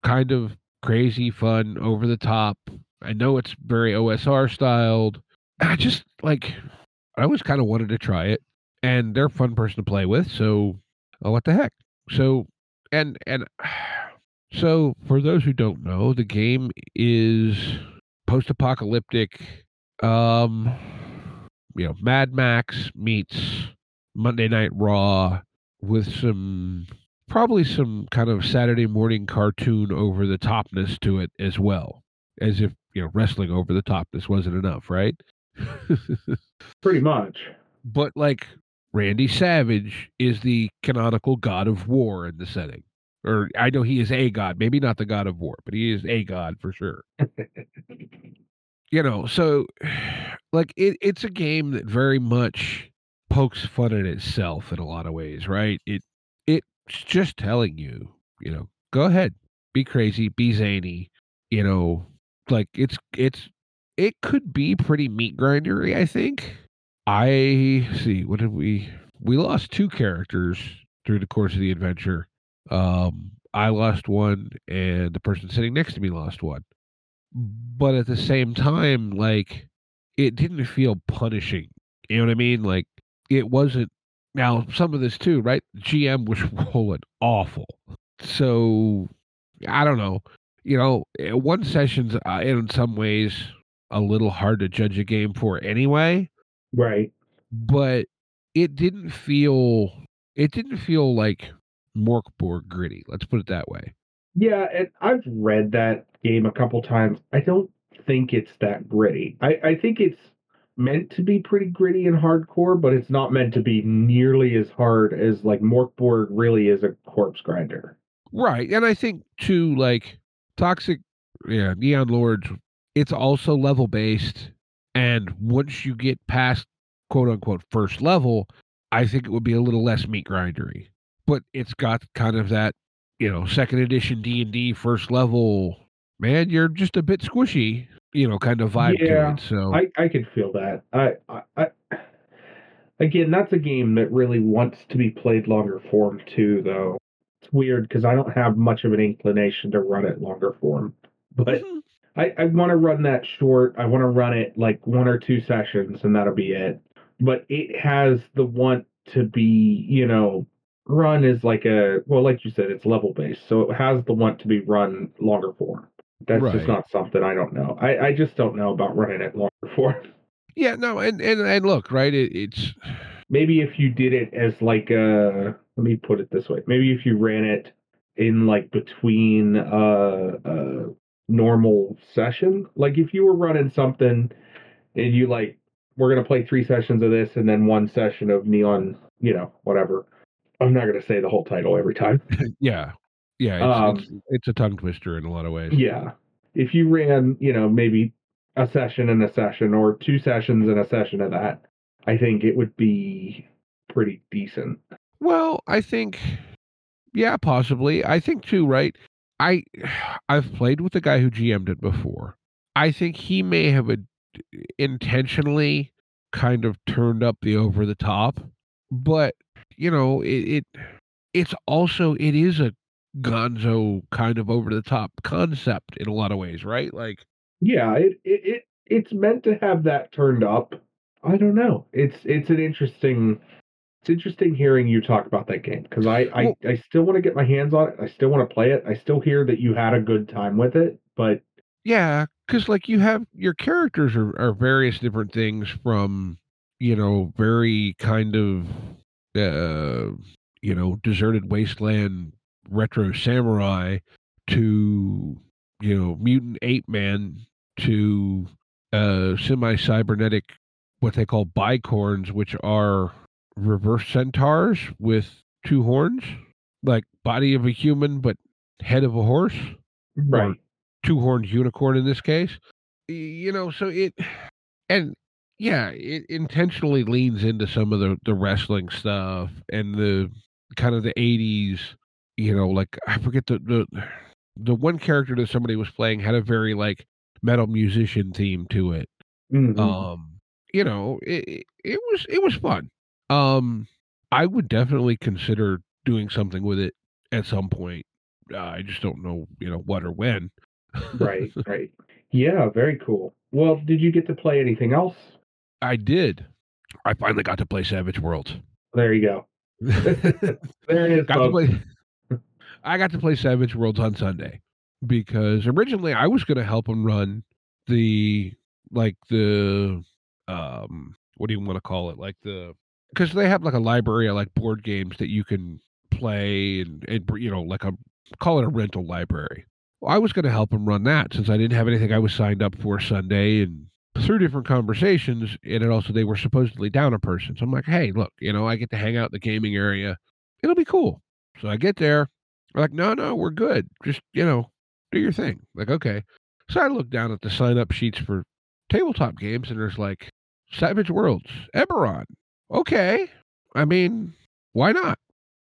kind 0.04 0.32
of 0.32 0.56
crazy, 0.84 1.32
fun, 1.32 1.78
over 1.78 2.08
the 2.08 2.18
top. 2.18 2.58
I 3.02 3.14
know 3.14 3.38
it's 3.38 3.56
very 3.66 3.94
OSR 3.94 4.50
styled. 4.52 5.22
I 5.60 5.76
just 5.76 6.04
like, 6.22 6.54
I 7.18 7.24
always 7.24 7.42
kind 7.42 7.60
of 7.60 7.68
wanted 7.68 7.90
to 7.90 7.98
try 7.98 8.26
it, 8.28 8.42
and 8.82 9.16
they're 9.16 9.26
a 9.26 9.30
fun 9.30 9.56
person 9.56 9.78
to 9.78 9.84
play 9.84 10.06
with. 10.06 10.30
So, 10.32 10.80
oh, 11.24 11.32
what 11.32 11.44
the 11.44 11.54
heck? 11.54 11.74
So, 12.10 12.48
and 12.92 13.18
and 13.28 13.46
so 14.54 14.96
for 15.08 15.22
those 15.22 15.44
who 15.44 15.54
don't 15.54 15.84
know, 15.84 16.14
the 16.14 16.24
game 16.24 16.72
is 16.96 17.58
post-apocalyptic. 18.28 19.42
Um, 20.02 20.74
you 21.76 21.88
know, 21.88 21.96
Mad 22.02 22.34
Max 22.34 22.92
meets 22.96 23.68
Monday 24.16 24.48
Night 24.48 24.72
Raw 24.74 25.42
with 25.82 26.14
some 26.14 26.88
probably 27.28 27.64
some 27.64 28.08
kind 28.12 28.30
of 28.30 28.46
Saturday 28.46 28.86
morning 28.86 29.26
cartoon 29.26 29.92
over 29.92 30.26
the 30.26 30.38
topness 30.38 31.00
to 31.00 31.20
it 31.20 31.32
as 31.40 31.58
well, 31.58 32.04
as 32.42 32.62
if 32.62 32.74
you 32.94 33.02
know 33.02 33.10
wrestling 33.14 33.52
over 33.52 33.74
the 33.74 33.82
topness 33.82 34.30
wasn't 34.30 34.56
enough, 34.56 34.90
right? 34.90 35.16
Pretty 36.82 37.00
much. 37.00 37.38
but 37.84 38.12
like 38.16 38.48
Randy 38.94 39.28
Savage 39.28 40.10
is 40.20 40.42
the 40.42 40.70
canonical 40.84 41.36
god 41.36 41.68
of 41.68 41.88
war 41.88 42.28
in 42.28 42.38
the 42.38 42.46
setting. 42.46 42.84
Or 43.26 43.50
I 43.58 43.70
know 43.70 43.84
he 43.84 44.00
is 44.02 44.12
a 44.12 44.30
god, 44.30 44.60
maybe 44.60 44.80
not 44.80 44.98
the 44.98 45.06
god 45.06 45.28
of 45.28 45.40
war, 45.40 45.56
but 45.66 45.74
he 45.74 45.94
is 45.94 46.06
a 46.06 46.24
god 46.24 46.56
for 46.60 46.74
sure. 46.74 47.04
you 48.92 49.02
know, 49.04 49.26
so 49.26 49.66
like 50.54 50.74
it, 50.78 50.98
it's 51.02 51.24
a 51.24 51.30
game 51.30 51.72
that 51.72 51.86
very 51.86 52.20
much 52.20 52.90
pokes 53.30 53.66
fun 53.66 53.94
at 53.94 54.06
itself 54.06 54.72
in 54.72 54.80
a 54.80 54.86
lot 54.86 55.06
of 55.08 55.14
ways, 55.14 55.48
right? 55.48 55.80
It 55.86 56.04
it's 56.48 56.68
just 56.90 57.38
telling 57.38 57.78
you, 57.78 58.10
you 58.42 58.52
know, 58.52 58.68
go 58.92 59.04
ahead, 59.04 59.34
be 59.74 59.84
crazy, 59.84 60.30
be 60.30 60.54
zany, 60.54 61.10
you 61.50 61.64
know, 61.64 62.06
like 62.50 62.68
it's 62.74 62.98
it's 63.18 63.50
it 63.98 64.22
could 64.22 64.54
be 64.54 64.76
pretty 64.76 65.08
meat 65.08 65.38
grindery, 65.38 65.96
I 65.96 66.06
think. 66.06 66.56
I 67.06 67.88
see, 68.04 68.24
what 68.24 68.40
did 68.40 68.50
we 68.50 68.90
we 69.20 69.38
lost 69.38 69.72
two 69.72 69.90
characters 69.90 70.60
through 71.06 71.20
the 71.20 71.28
course 71.28 71.54
of 71.54 71.60
the 71.60 71.72
adventure. 71.72 72.28
Um 72.70 73.32
I 73.54 73.70
lost 73.70 74.08
one 74.08 74.50
and 74.68 75.14
the 75.14 75.20
person 75.20 75.50
sitting 75.50 75.74
next 75.74 75.94
to 75.94 76.00
me 76.00 76.10
lost 76.10 76.42
one. 76.42 76.64
But 77.34 77.96
at 77.96 78.08
the 78.08 78.18
same 78.18 78.54
time, 78.54 79.12
like 79.12 79.68
it 80.18 80.36
didn't 80.36 80.66
feel 80.66 80.96
punishing. 81.08 81.70
You 82.10 82.18
know 82.18 82.26
what 82.26 82.32
I 82.32 82.36
mean? 82.36 82.64
Like 82.64 82.86
it 83.30 83.50
wasn't 83.50 83.92
now 84.36 84.66
some 84.74 84.94
of 84.94 85.02
this 85.02 85.18
too, 85.18 85.42
right? 85.42 85.64
GM 85.78 86.26
was 86.28 86.42
rolling 86.74 87.02
awful. 87.22 87.66
So 88.20 89.10
I 89.68 89.84
don't 89.84 89.98
know. 89.98 90.22
You 90.64 90.78
know, 90.78 91.04
eh, 91.20 91.32
one 91.32 91.64
session's 91.64 92.16
uh, 92.26 92.42
in 92.42 92.70
some 92.70 92.96
ways 92.96 93.44
a 93.94 94.02
little 94.02 94.30
hard 94.32 94.60
to 94.60 94.68
judge 94.70 94.98
a 94.98 95.04
game 95.04 95.34
for 95.34 95.64
anyway, 95.64 96.30
Right. 96.76 97.12
but 97.52 98.08
it 98.56 98.76
didn't 98.76 99.12
feel 99.12 99.92
it 100.36 100.52
didn't 100.52 100.78
feel 100.78 101.16
like 101.16 101.52
Mörk 101.96 102.24
Borg 102.40 102.68
gritty. 102.68 103.04
Let's 103.08 103.26
put 103.26 103.40
it 103.40 103.48
that 103.48 103.68
way. 103.70 103.94
Yeah, 104.36 104.66
and 104.74 104.90
I've 105.00 105.22
read 105.28 105.72
that 105.74 106.06
game 106.24 106.46
a 106.48 106.52
couple 106.52 106.82
times. 106.82 107.20
I 107.32 107.40
don't 107.40 107.70
think 108.08 108.34
it's 108.34 108.52
that 108.62 108.90
gritty. 108.90 109.38
I, 109.42 109.60
I 109.64 109.76
think 109.76 110.00
it's 110.00 110.20
meant 110.76 111.12
to 111.12 111.22
be 111.22 111.38
pretty 111.40 111.68
gritty 111.68 112.08
and 112.08 112.18
hardcore, 112.18 112.80
but 112.82 112.94
it's 112.94 113.12
not 113.12 113.32
meant 113.32 113.54
to 113.54 113.62
be 113.62 113.84
nearly 113.84 114.56
as 114.56 114.70
hard 114.72 115.14
as 115.14 115.44
like 115.44 115.62
Mörk 115.62 115.96
Borg 115.98 116.30
really 116.32 116.70
is 116.70 116.84
a 116.84 116.96
corpse 117.06 117.42
grinder. 117.42 117.96
Right. 118.32 118.68
And 118.72 118.84
I 118.84 118.96
think 118.96 119.22
too, 119.40 119.76
like 119.76 120.18
Toxic 120.58 121.00
yeah, 121.48 121.76
Neon 121.78 122.08
Lords, 122.08 122.48
it's 122.96 123.12
also 123.12 123.56
level 123.56 123.88
based. 123.88 124.52
And 124.96 125.32
once 125.40 125.86
you 125.86 125.96
get 125.96 126.26
past 126.28 126.66
quote 127.10 127.30
unquote 127.30 127.64
first 127.72 128.02
level, 128.02 128.48
I 128.92 129.08
think 129.08 129.26
it 129.26 129.32
would 129.32 129.44
be 129.44 129.54
a 129.54 129.62
little 129.62 129.84
less 129.84 130.08
meat 130.08 130.28
grindery. 130.28 130.88
But 131.26 131.44
it's 131.54 131.74
got 131.74 132.04
kind 132.16 132.36
of 132.36 132.50
that, 132.50 132.74
you 133.20 133.32
know, 133.32 133.46
second 133.46 133.80
edition 133.80 134.22
D 134.22 134.42
and 134.42 134.52
D 134.52 134.74
first 134.74 135.10
level, 135.10 135.78
man, 136.20 136.50
you're 136.50 136.68
just 136.68 136.98
a 136.98 137.04
bit 137.04 137.22
squishy, 137.22 137.88
you 138.14 138.28
know, 138.28 138.38
kind 138.38 138.62
of 138.62 138.72
vibe 138.72 139.00
Yeah, 139.00 139.08
to 139.08 139.34
it. 139.34 139.40
So 139.48 139.74
I, 139.74 139.88
I 139.98 140.08
could 140.08 140.28
feel 140.36 140.52
that. 140.54 140.84
I, 140.92 141.14
I, 141.30 141.42
I 141.58 141.68
again, 143.00 143.32
that's 143.32 143.54
a 143.54 143.58
game 143.58 143.96
that 143.96 144.12
really 144.12 144.40
wants 144.40 144.80
to 144.90 144.98
be 144.98 145.10
played 145.10 145.48
longer 145.48 145.82
form 145.90 146.22
too, 146.36 146.62
though. 146.64 146.98
It's 147.42 147.52
weird 147.52 147.88
because 147.88 148.06
I 148.06 148.16
don't 148.16 148.34
have 148.34 148.58
much 148.58 148.84
of 148.84 148.94
an 148.94 149.00
inclination 149.00 149.72
to 149.72 149.80
run 149.80 150.06
it 150.06 150.22
longer 150.22 150.56
form, 150.62 150.94
but 151.36 151.62
Mhm. 151.62 151.83
I, 152.16 152.34
I 152.38 152.46
want 152.46 152.70
to 152.70 152.76
run 152.76 153.04
that 153.04 153.26
short. 153.26 153.76
I 153.78 153.86
want 153.86 154.02
to 154.02 154.08
run 154.08 154.34
it 154.34 154.58
like 154.58 154.86
one 154.86 155.08
or 155.08 155.18
two 155.18 155.42
sessions, 155.42 156.04
and 156.04 156.16
that'll 156.16 156.34
be 156.36 156.52
it. 156.52 156.80
But 157.20 157.46
it 157.50 157.80
has 157.80 158.20
the 158.36 158.46
want 158.46 158.86
to 159.14 159.24
be, 159.24 159.86
you 159.90 160.06
know, 160.08 160.46
run 160.86 161.24
is 161.24 161.44
like 161.44 161.66
a 161.66 162.00
well, 162.06 162.22
like 162.24 162.46
you 162.46 162.52
said, 162.52 162.72
it's 162.72 162.86
level 162.86 163.14
based, 163.14 163.48
so 163.48 163.72
it 163.72 163.76
has 163.76 164.04
the 164.06 164.14
want 164.14 164.40
to 164.40 164.48
be 164.48 164.60
run 164.62 165.10
longer 165.20 165.54
form. 165.54 165.88
That's 166.28 166.42
Right. 166.44 166.54
just 166.54 166.68
not 166.68 166.90
something 166.90 167.24
I 167.24 167.34
don't 167.34 167.54
know. 167.54 167.78
I, 167.82 168.08
I 168.08 168.14
just 168.14 168.36
don't 168.36 168.56
know 168.56 168.72
about 168.74 168.96
running 168.96 169.22
it 169.22 169.36
longer 169.36 169.52
form. 169.76 169.96
yeah, 170.56 170.76
no, 170.76 171.00
and 171.00 171.20
and, 171.22 171.42
and 171.42 171.66
look, 171.66 171.92
right, 171.92 172.14
it, 172.14 172.32
it's 172.36 172.74
Maybe 173.30 173.62
if 173.62 173.80
you 173.80 173.90
did 173.90 174.14
it 174.14 174.34
as 174.34 174.62
like 174.62 174.90
a 174.92 175.56
let 175.78 175.84
me 175.84 175.96
put 175.96 176.20
it 176.20 176.30
this 176.32 176.50
way. 176.50 176.60
Maybe 176.68 176.92
if 176.94 177.06
you 177.06 177.18
ran 177.18 177.44
it 177.46 177.72
in 178.16 178.46
like 178.46 178.70
between 178.72 179.58
uh 179.58 180.38
uh 180.46 180.86
normal 181.34 181.98
session. 182.14 182.66
Like 182.76 182.98
if 182.98 183.14
you 183.14 183.26
were 183.26 183.36
running 183.36 183.72
something 183.72 184.32
and 184.96 185.14
you 185.14 185.28
like 185.28 185.58
we're 185.98 186.14
gonna 186.14 186.26
play 186.26 186.46
three 186.46 186.64
sessions 186.64 187.04
of 187.04 187.12
this 187.12 187.36
and 187.36 187.50
then 187.50 187.66
one 187.66 187.90
session 187.90 188.30
of 188.30 188.46
neon, 188.46 188.98
you 189.20 189.34
know, 189.34 189.52
whatever. 189.64 190.06
I'm 190.62 190.74
not 190.74 190.86
gonna 190.86 191.06
say 191.06 191.20
the 191.20 191.30
whole 191.30 191.44
title 191.44 191.76
every 191.76 191.96
time. 191.96 192.22
yeah. 192.60 192.92
Yeah, 193.40 193.56
it's, 193.56 193.78
Um, 193.78 193.98
it's 193.98 194.26
it's 194.30 194.48
a 194.48 194.54
tongue 194.54 194.78
twister 194.78 195.18
in 195.18 195.26
a 195.26 195.32
lot 195.32 195.46
of 195.46 195.52
ways. 195.52 195.74
Yeah. 195.74 196.12
If 196.54 196.74
you 196.76 196.88
ran, 196.88 197.36
you 197.40 197.52
know, 197.52 197.68
maybe 197.68 198.14
a 198.56 198.70
session 198.70 199.10
and 199.10 199.24
a 199.24 199.34
session 199.34 199.74
or 199.74 199.96
two 199.96 200.20
sessions 200.20 200.70
and 200.70 200.80
a 200.80 200.88
session 200.88 201.20
of 201.20 201.32
that, 201.32 201.62
I 202.06 202.16
think 202.16 202.44
it 202.44 202.56
would 202.56 202.76
be 202.78 203.48
pretty 203.90 204.22
decent. 204.30 204.78
Well, 205.20 205.62
I 205.66 205.82
think, 205.82 206.20
yeah, 207.16 207.38
possibly. 207.38 208.06
I 208.06 208.20
think 208.20 208.46
too, 208.46 208.68
right? 208.68 208.96
I, 209.40 209.64
I've 210.30 210.54
played 210.54 210.82
with 210.82 210.94
the 210.94 211.02
guy 211.02 211.20
who 211.20 211.30
GM'd 211.30 211.70
it 211.70 211.82
before. 211.82 212.38
I 212.76 212.92
think 212.92 213.18
he 213.18 213.44
may 213.44 213.72
have 213.72 213.90
a, 213.90 213.98
intentionally 214.78 215.92
kind 216.32 216.66
of 216.66 216.78
turned 216.86 217.24
up 217.24 217.38
the 217.42 217.56
over 217.56 217.86
the 217.86 217.96
top, 217.96 218.40
but 218.92 219.36
you 219.76 219.92
know, 219.92 220.22
it, 220.22 220.28
it, 220.28 220.66
it's 221.34 221.54
also 221.68 222.16
it 222.16 222.36
is 222.36 222.60
a 222.60 222.74
Gonzo 223.22 224.02
kind 224.12 224.38
of 224.38 224.50
over 224.50 224.74
the 224.74 224.82
top 224.82 225.12
concept 225.24 225.98
in 225.98 226.08
a 226.08 226.14
lot 226.14 226.32
of 226.32 226.38
ways, 226.38 226.64
right? 226.64 226.94
Like, 226.94 227.20
Yeah, 227.62 227.94
it, 227.96 228.20
it, 228.24 228.42
it 228.44 228.64
it's 228.86 229.14
meant 229.14 229.44
to 229.44 229.58
have 229.62 229.84
that 229.84 230.12
turned 230.12 230.44
up. 230.44 230.74
I 231.24 231.38
don't 231.38 231.56
know. 231.56 231.86
It's 231.94 232.18
it's 232.24 232.50
an 232.50 232.60
interesting 232.60 233.40
it's 234.04 234.10
interesting 234.10 234.54
hearing 234.54 234.86
you 234.88 235.02
talk 235.02 235.26
about 235.26 235.48
that 235.48 235.64
game 235.64 235.84
because 235.84 236.06
I, 236.06 236.28
I 236.36 236.54
I 236.68 236.76
still 236.76 237.04
want 237.04 237.16
to 237.16 237.22
get 237.22 237.36
my 237.36 237.46
hands 237.46 237.74
on 237.74 237.90
it. 237.90 237.96
I 238.02 238.08
still 238.08 238.28
want 238.30 238.48
to 238.48 238.54
play 238.54 238.72
it. 238.72 238.84
I 238.86 238.94
still 238.96 239.22
hear 239.22 239.46
that 239.46 239.60
you 239.60 239.74
had 239.74 239.94
a 239.94 240.02
good 240.02 240.28
time 240.28 240.58
with 240.58 240.76
it, 240.76 241.00
but 241.16 241.42
Yeah, 241.84 242.26
because 242.48 242.70
like 242.70 242.88
you 242.90 243.00
have 243.00 243.26
your 243.34 243.54
characters 243.54 244.16
are, 244.16 244.38
are 244.40 244.54
various 244.54 245.00
different 245.00 245.34
things 245.34 245.70
from 245.70 246.38
you 246.80 246.96
know 246.96 247.32
very 247.38 247.96
kind 248.00 248.36
of 248.36 248.68
uh 249.38 250.12
you 250.62 250.76
know 250.76 250.98
deserted 251.04 251.52
wasteland 251.52 252.34
retro 252.70 253.12
samurai 253.14 253.98
to 254.48 255.38
you 255.82 255.98
know 256.00 256.18
mutant 256.22 256.58
ape 256.62 256.88
man 256.88 257.40
to 257.78 258.48
uh 258.94 259.36
semi 259.38 259.76
cybernetic 259.76 260.44
what 261.00 261.14
they 261.16 261.26
call 261.26 261.46
bicorns 261.46 262.32
which 262.32 262.56
are 262.64 263.12
reverse 263.56 264.08
centaurs 264.08 264.80
with 265.00 265.30
two 265.66 265.84
horns 265.84 266.24
like 266.84 267.04
body 267.24 267.54
of 267.54 267.66
a 267.66 267.72
human 267.72 268.20
but 268.20 268.36
head 268.82 269.04
of 269.04 269.16
a 269.16 269.24
horse 269.24 269.56
right. 270.18 270.56
two 271.06 271.20
horned 271.20 271.46
unicorn 271.48 271.96
in 271.98 272.06
this 272.06 272.22
case. 272.22 272.52
You 273.08 273.52
know, 273.52 273.70
so 273.72 273.88
it 273.88 274.14
and 274.90 275.14
yeah, 275.60 275.90
it 275.90 276.26
intentionally 276.30 277.04
leans 277.04 277.44
into 277.44 277.68
some 277.68 277.94
of 277.94 278.00
the 278.00 278.18
the 278.26 278.34
wrestling 278.34 278.90
stuff 278.90 279.52
and 279.72 279.96
the 279.96 280.30
kind 280.76 280.96
of 280.96 281.04
the 281.04 281.14
eighties, 281.20 281.80
you 282.38 282.56
know, 282.56 282.68
like 282.70 282.98
I 283.08 283.18
forget 283.20 283.46
the 283.46 283.60
the 283.60 283.86
the 284.58 284.76
one 284.76 285.00
character 285.00 285.36
that 285.36 285.50
somebody 285.50 285.76
was 285.76 285.90
playing 285.90 286.20
had 286.22 286.36
a 286.36 286.42
very 286.42 286.74
like 286.74 287.06
metal 287.42 287.68
musician 287.68 288.32
theme 288.32 288.68
to 288.72 288.94
it. 288.94 289.08
Mhm. 289.54 289.78
Um, 289.80 290.40
you 290.74 290.84
know, 290.84 291.20
it- 291.24 291.66
it 291.84 292.00
was 292.12 292.26
it 292.30 292.42
was 292.42 292.56
fun. 292.56 292.90
Um, 293.34 293.88
I 294.32 294.46
would 294.46 294.68
definitely 294.68 295.18
consider 295.18 295.82
doing 296.06 296.30
something 296.30 296.64
with 296.64 296.80
it 296.80 296.94
at 297.32 297.46
some 297.46 297.70
point. 297.70 298.06
Uh, 298.54 298.58
I 298.58 298.82
just 298.82 299.02
don't 299.02 299.24
know, 299.24 299.48
you 299.60 299.70
know, 299.70 299.80
what 299.80 300.04
or 300.04 300.12
when. 300.12 300.52
right, 301.20 301.52
right. 301.68 301.92
Yeah, 302.32 302.70
very 302.70 303.00
cool. 303.04 303.34
Well, 303.52 303.82
did 303.86 304.02
you 304.02 304.12
get 304.12 304.28
to 304.28 304.36
play 304.36 304.60
anything 304.60 304.94
else? 304.94 305.16
I 305.82 305.96
did. 305.96 306.46
I 307.06 307.14
finally 307.14 307.44
got 307.44 307.58
to 307.60 307.66
play 307.66 307.84
Savage 307.84 308.20
Worlds. 308.20 308.56
There 308.94 309.14
you 309.14 309.22
go. 309.22 309.48
There 310.88 311.06
it 311.06 311.20
is. 311.20 311.26
got 311.26 311.52
play. 311.52 311.82
I 312.84 312.98
got 312.98 313.12
to 313.12 313.20
play 313.20 313.36
Savage 313.36 313.76
Worlds 313.76 314.00
on 314.00 314.16
Sunday 314.16 314.62
because 315.06 315.66
originally 315.68 316.14
I 316.14 316.28
was 316.28 316.44
going 316.44 316.58
to 316.58 316.64
help 316.64 316.88
him 316.88 317.06
run 317.06 317.44
the 317.88 318.54
like 318.92 319.16
the 319.30 320.04
um 320.48 321.16
what 321.38 321.48
do 321.48 321.54
you 321.54 321.60
want 321.60 321.76
to 321.78 321.82
call 321.82 322.10
it 322.12 322.18
like 322.18 322.36
the 322.44 322.74
because 323.14 323.34
they 323.34 323.48
have 323.50 323.64
like 323.64 323.74
a 323.74 323.80
library 323.80 324.28
of 324.28 324.36
like 324.36 324.54
board 324.54 324.84
games 324.84 325.18
that 325.18 325.30
you 325.30 325.44
can 325.44 325.80
play 326.12 326.82
and, 326.82 327.06
and 327.08 327.30
you 327.36 327.50
know 327.50 327.62
like 327.62 327.84
a 327.84 327.92
call 328.40 328.60
it 328.60 328.66
a 328.66 328.70
rental 328.70 329.06
library. 329.06 329.66
Well, 330.02 330.14
I 330.14 330.18
was 330.18 330.34
going 330.34 330.46
to 330.46 330.52
help 330.52 330.74
him 330.74 330.86
run 330.86 331.04
that 331.04 331.34
since 331.34 331.50
I 331.50 331.58
didn't 331.58 331.78
have 331.78 331.88
anything 331.88 332.12
I 332.12 332.20
was 332.20 332.34
signed 332.34 332.62
up 332.62 332.76
for 332.82 333.00
Sunday 333.00 333.62
and 333.62 333.88
through 334.20 334.40
different 334.40 334.68
conversations, 334.68 335.58
and 335.64 335.84
it 335.84 335.90
also 335.90 336.14
they 336.14 336.24
were 336.24 336.36
supposedly 336.36 336.90
down 336.90 337.14
a 337.14 337.20
person. 337.20 337.56
So 337.56 337.64
I'm 337.64 337.72
like, 337.72 337.86
hey, 337.86 338.12
look, 338.12 338.32
you 338.40 338.54
know, 338.54 338.68
I 338.68 338.76
get 338.76 338.90
to 338.92 338.98
hang 338.98 339.18
out 339.18 339.30
in 339.30 339.34
the 339.34 339.40
gaming 339.40 339.76
area. 339.76 340.18
It'll 340.62 340.76
be 340.76 340.86
cool. 340.86 341.22
So 341.60 341.70
I 341.70 341.78
get 341.78 341.96
there. 341.98 342.28
They're 342.74 342.84
like, 342.84 342.94
no, 342.94 343.14
no, 343.14 343.36
we're 343.36 343.52
good. 343.52 343.88
Just 344.04 344.22
you 344.34 344.46
know, 344.46 344.72
do 345.12 345.20
your 345.20 345.32
thing. 345.32 345.62
Like, 345.76 345.90
okay. 345.90 346.24
So 346.70 346.80
I 346.82 346.88
look 346.88 347.10
down 347.10 347.32
at 347.32 347.42
the 347.42 347.50
sign 347.50 347.78
up 347.78 347.92
sheets 347.92 348.20
for 348.20 348.44
tabletop 348.90 349.38
games, 349.38 349.70
and 349.70 349.80
there's 349.80 349.98
like 349.98 350.30
Savage 350.72 351.10
Worlds, 351.10 351.50
Eberron. 351.76 352.26
Okay. 352.72 353.30
I 353.76 353.86
mean, 353.86 354.34
why 354.74 354.92
not? 354.92 355.20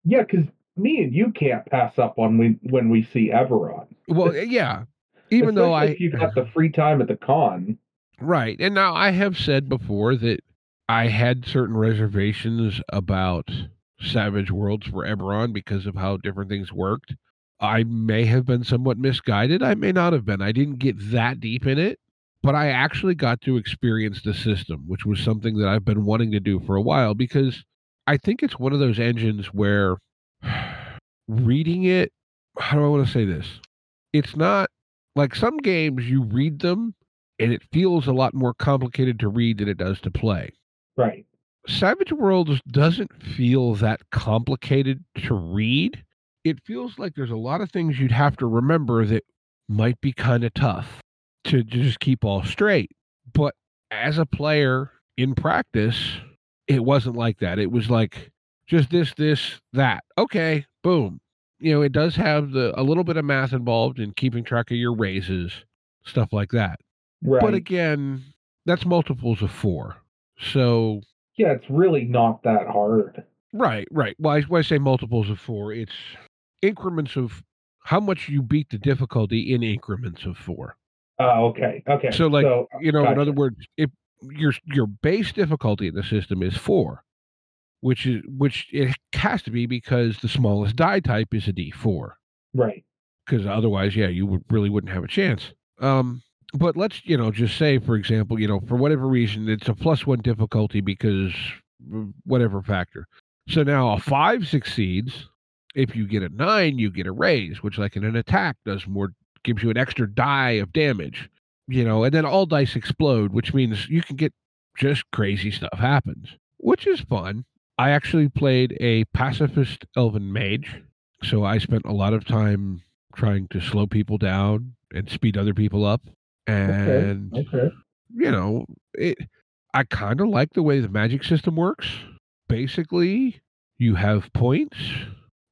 Yeah, 0.05 0.23
because 0.23 0.47
me 0.77 1.03
and 1.03 1.15
you 1.15 1.33
can't 1.33 1.65
pass 1.67 1.99
up 1.99 2.19
on 2.19 2.39
we 2.39 2.59
when 2.63 2.89
we 2.89 3.05
see 3.05 3.31
Eberron. 3.31 3.87
Well, 4.09 4.35
yeah. 4.35 4.85
Even 5.31 5.55
though 5.55 5.73
I 5.73 5.87
if 5.87 6.01
you've 6.01 6.19
got 6.19 6.35
the 6.35 6.47
free 6.47 6.71
time 6.71 7.01
at 7.01 7.09
the 7.09 7.17
con. 7.17 7.79
Right. 8.21 8.57
And 8.61 8.75
now 8.75 8.95
I 8.95 9.11
have 9.11 9.39
said 9.39 9.69
before 9.69 10.15
that 10.17 10.41
I 10.89 11.09
had 11.09 11.47
certain 11.47 11.77
reservations 11.77 12.81
about 12.91 13.51
Savage 14.01 14.51
Worlds 14.51 14.87
for 14.87 15.05
Eberron 15.05 15.53
because 15.53 15.87
of 15.87 15.95
how 15.97 16.19
different 16.19 16.51
things 16.51 16.73
worked. 16.73 17.15
I 17.61 17.85
may 17.85 18.27
have 18.27 18.45
been 18.45 18.65
somewhat 18.65 18.99
misguided. 18.99 19.63
I 19.63 19.75
may 19.75 19.93
not 19.93 20.13
have 20.13 20.25
been. 20.25 20.43
I 20.43 20.53
didn't 20.53 20.79
get 20.79 20.97
that 21.13 21.41
deep 21.41 21.67
in 21.67 21.79
it, 21.79 21.99
but 22.45 22.55
I 22.55 22.69
actually 22.69 23.15
got 23.15 23.41
to 23.43 23.57
experience 23.57 24.21
the 24.21 24.35
system, 24.35 24.85
which 24.87 25.07
was 25.07 25.19
something 25.19 25.57
that 25.57 25.69
I've 25.69 25.85
been 25.85 26.05
wanting 26.05 26.31
to 26.33 26.41
do 26.41 26.61
for 26.61 26.77
a 26.77 26.83
while 26.83 27.15
because 27.15 27.65
I 28.07 28.19
think 28.19 28.43
it's 28.43 28.59
one 28.59 28.75
of 28.75 28.81
those 28.81 28.99
engines 28.99 29.47
where 29.47 29.97
reading 31.29 31.85
it, 31.85 32.13
how 32.59 32.77
do 32.77 32.85
I 32.85 32.89
want 32.89 33.07
to 33.07 33.13
say 33.13 33.25
this? 33.25 33.47
It's 34.13 34.37
not 34.37 34.69
like 35.17 35.35
some 35.35 35.57
games 35.57 36.05
you 36.05 36.23
read 36.23 36.61
them 36.61 36.95
and 37.39 37.51
it 37.51 37.63
feels 37.73 38.07
a 38.07 38.13
lot 38.13 38.35
more 38.35 38.53
complicated 38.53 39.19
to 39.21 39.29
read 39.29 39.57
than 39.57 39.69
it 39.69 39.79
does 39.79 39.99
to 40.03 40.11
play. 40.11 40.51
Right. 40.99 41.25
Savage 41.67 42.13
Worlds 42.13 42.61
doesn't 42.71 43.23
feel 43.23 43.75
that 43.77 44.03
complicated 44.11 45.03
to 45.27 45.35
read. 45.35 46.05
It 46.45 46.59
feels 46.67 46.99
like 46.99 47.15
there's 47.15 47.31
a 47.31 47.37
lot 47.37 47.63
of 47.63 47.73
things 47.73 47.99
you'd 47.99 48.13
have 48.13 48.37
to 48.37 48.47
remember 48.47 49.07
that 49.07 49.25
might 49.67 49.99
be 50.03 50.13
kind 50.13 50.45
of 50.45 50.53
tough 50.53 51.01
to 51.45 51.63
just 51.63 52.01
keep 52.01 52.25
all 52.25 52.45
straight. 52.45 52.91
But 53.33 53.55
as 53.91 54.19
a 54.19 54.27
player 54.27 54.91
in 55.17 55.35
practice, 55.35 56.19
it 56.67 56.85
wasn't 56.85 57.17
like 57.17 57.39
that. 57.39 57.59
It 57.59 57.71
was 57.71 57.91
like 57.91 58.31
just 58.67 58.91
this, 58.91 59.15
this, 59.15 59.61
that. 59.73 60.05
Okay, 60.19 60.67
boom. 60.83 61.21
You 61.59 61.75
know, 61.75 61.83
it 61.83 61.93
does 61.93 62.17
have 62.17 62.51
the 62.51 62.79
a 62.79 62.83
little 62.83 63.05
bit 63.05 63.17
of 63.17 63.25
math 63.25 63.53
involved 63.53 63.99
in 63.99 64.13
keeping 64.13 64.45
track 64.45 64.71
of 64.71 64.77
your 64.77 64.95
raises, 64.95 65.53
stuff 66.05 66.33
like 66.33 66.51
that. 66.51 66.81
Right. 67.23 67.41
But 67.41 67.55
again, 67.55 68.23
that's 68.67 68.85
multiples 68.85 69.41
of 69.43 69.51
four. 69.51 69.97
So 70.39 71.01
yeah, 71.37 71.53
it's 71.53 71.69
really 71.71 72.05
not 72.05 72.43
that 72.43 72.67
hard. 72.67 73.25
right, 73.53 73.89
right. 73.91 74.17
Well, 74.19 74.37
I, 74.37 74.43
when 74.43 74.61
I 74.61 74.63
say 74.63 74.79
multiples 74.79 75.31
of 75.31 75.39
four, 75.41 75.73
it's 75.73 75.95
increments 76.61 77.17
of 77.17 77.43
how 77.81 78.01
much 78.01 78.29
you 78.29 78.43
beat 78.43 78.71
the 78.71 78.79
difficulty 78.79 79.53
in 79.53 79.63
increments 79.63 80.25
of 80.25 80.37
four. 80.37 80.77
Oh, 81.19 81.47
okay. 81.47 81.83
Okay. 81.89 82.11
So, 82.11 82.27
like, 82.27 82.47
you 82.81 82.93
know, 82.93 83.11
in 83.11 83.19
other 83.19 83.33
words, 83.33 83.57
if 83.77 83.91
your 84.23 84.53
your 84.65 84.87
base 84.87 85.33
difficulty 85.33 85.89
in 85.89 85.95
the 85.95 86.03
system 86.03 86.43
is 86.43 86.57
four, 86.57 87.05
which 87.81 88.07
is 88.07 88.23
which 88.27 88.69
it 88.73 88.97
has 89.13 89.43
to 89.43 89.51
be 89.51 89.67
because 89.67 90.19
the 90.19 90.29
smallest 90.29 90.77
die 90.77 91.01
type 91.01 91.35
is 91.35 91.47
a 91.47 91.53
D 91.53 91.71
four. 91.71 92.17
Right. 92.55 92.85
because 93.27 93.47
otherwise, 93.47 93.97
yeah, 93.97 94.09
you 94.09 94.27
would, 94.27 94.45
really 94.51 94.71
wouldn't 94.71 94.93
have 94.93 95.05
a 95.05 95.09
chance. 95.09 95.53
Um, 95.81 96.23
but 96.53 96.77
let's, 96.77 97.05
you 97.05 97.17
know, 97.17 97.31
just 97.31 97.57
say, 97.57 97.79
for 97.79 97.97
example, 97.97 98.39
you 98.39 98.47
know, 98.47 98.61
for 98.69 98.77
whatever 98.77 99.09
reason, 99.09 99.49
it's 99.49 99.69
a 99.69 99.75
plus 99.75 100.07
one 100.07 100.21
difficulty 100.21 100.81
because 100.81 101.33
whatever 102.25 102.63
factor. 102.63 103.07
So 103.49 103.63
now 103.63 103.93
a 103.93 103.99
five 103.99 104.47
succeeds. 104.47 105.29
If 105.75 105.97
you 105.97 106.07
get 106.07 106.23
a 106.23 106.29
nine, 106.29 106.79
you 106.79 106.91
get 106.93 107.09
a 107.09 107.13
raise, 107.13 107.61
which, 107.63 107.79
like 107.79 107.97
in 107.97 108.05
an 108.05 108.15
attack, 108.15 108.57
does 108.65 108.87
more, 108.87 109.09
gives 109.45 109.63
you 109.63 109.71
an 109.71 109.77
extra 109.77 110.09
die 110.13 110.53
of 110.53 110.73
damage, 110.73 111.31
you 111.69 111.85
know, 111.85 112.05
and 112.05 112.13
then 112.15 112.25
all 112.27 112.47
dice 112.47 112.77
explode, 112.77 113.33
which 113.33 113.55
means 113.55 113.89
you 113.89 114.03
can 114.03 114.17
get 114.17 114.33
just 114.77 115.09
crazy 115.13 115.51
stuff 115.51 115.79
happens, 115.79 116.37
which 116.59 116.87
is 116.87 117.01
fun. 117.01 117.45
I 117.79 117.91
actually 117.91 118.29
played 118.29 118.77
a 118.81 119.05
pacifist 119.07 119.85
elven 119.97 120.33
mage, 120.33 120.83
so 121.23 121.45
I 121.45 121.59
spent 121.59 121.85
a 121.85 121.93
lot 121.93 122.13
of 122.13 122.25
time 122.25 122.83
trying 123.15 123.49
to 123.49 123.61
slow 123.61 123.87
people 123.87 124.19
down 124.19 124.75
and 124.93 125.09
speed 125.09 125.37
other 125.37 125.55
people 125.55 125.85
up. 125.85 126.03
And 126.47 127.33
Okay. 127.37 127.71
you 128.15 128.31
know, 128.31 128.67
it 128.95 129.19
I 129.73 129.85
kind 129.85 130.21
of 130.21 130.29
like 130.29 130.53
the 130.53 130.63
way 130.63 130.81
the 130.81 130.89
magic 130.89 131.25
system 131.25 131.57
works. 131.57 131.89
Basically, 132.49 133.41
you 133.79 133.97
have 133.97 134.33
points 134.33 134.79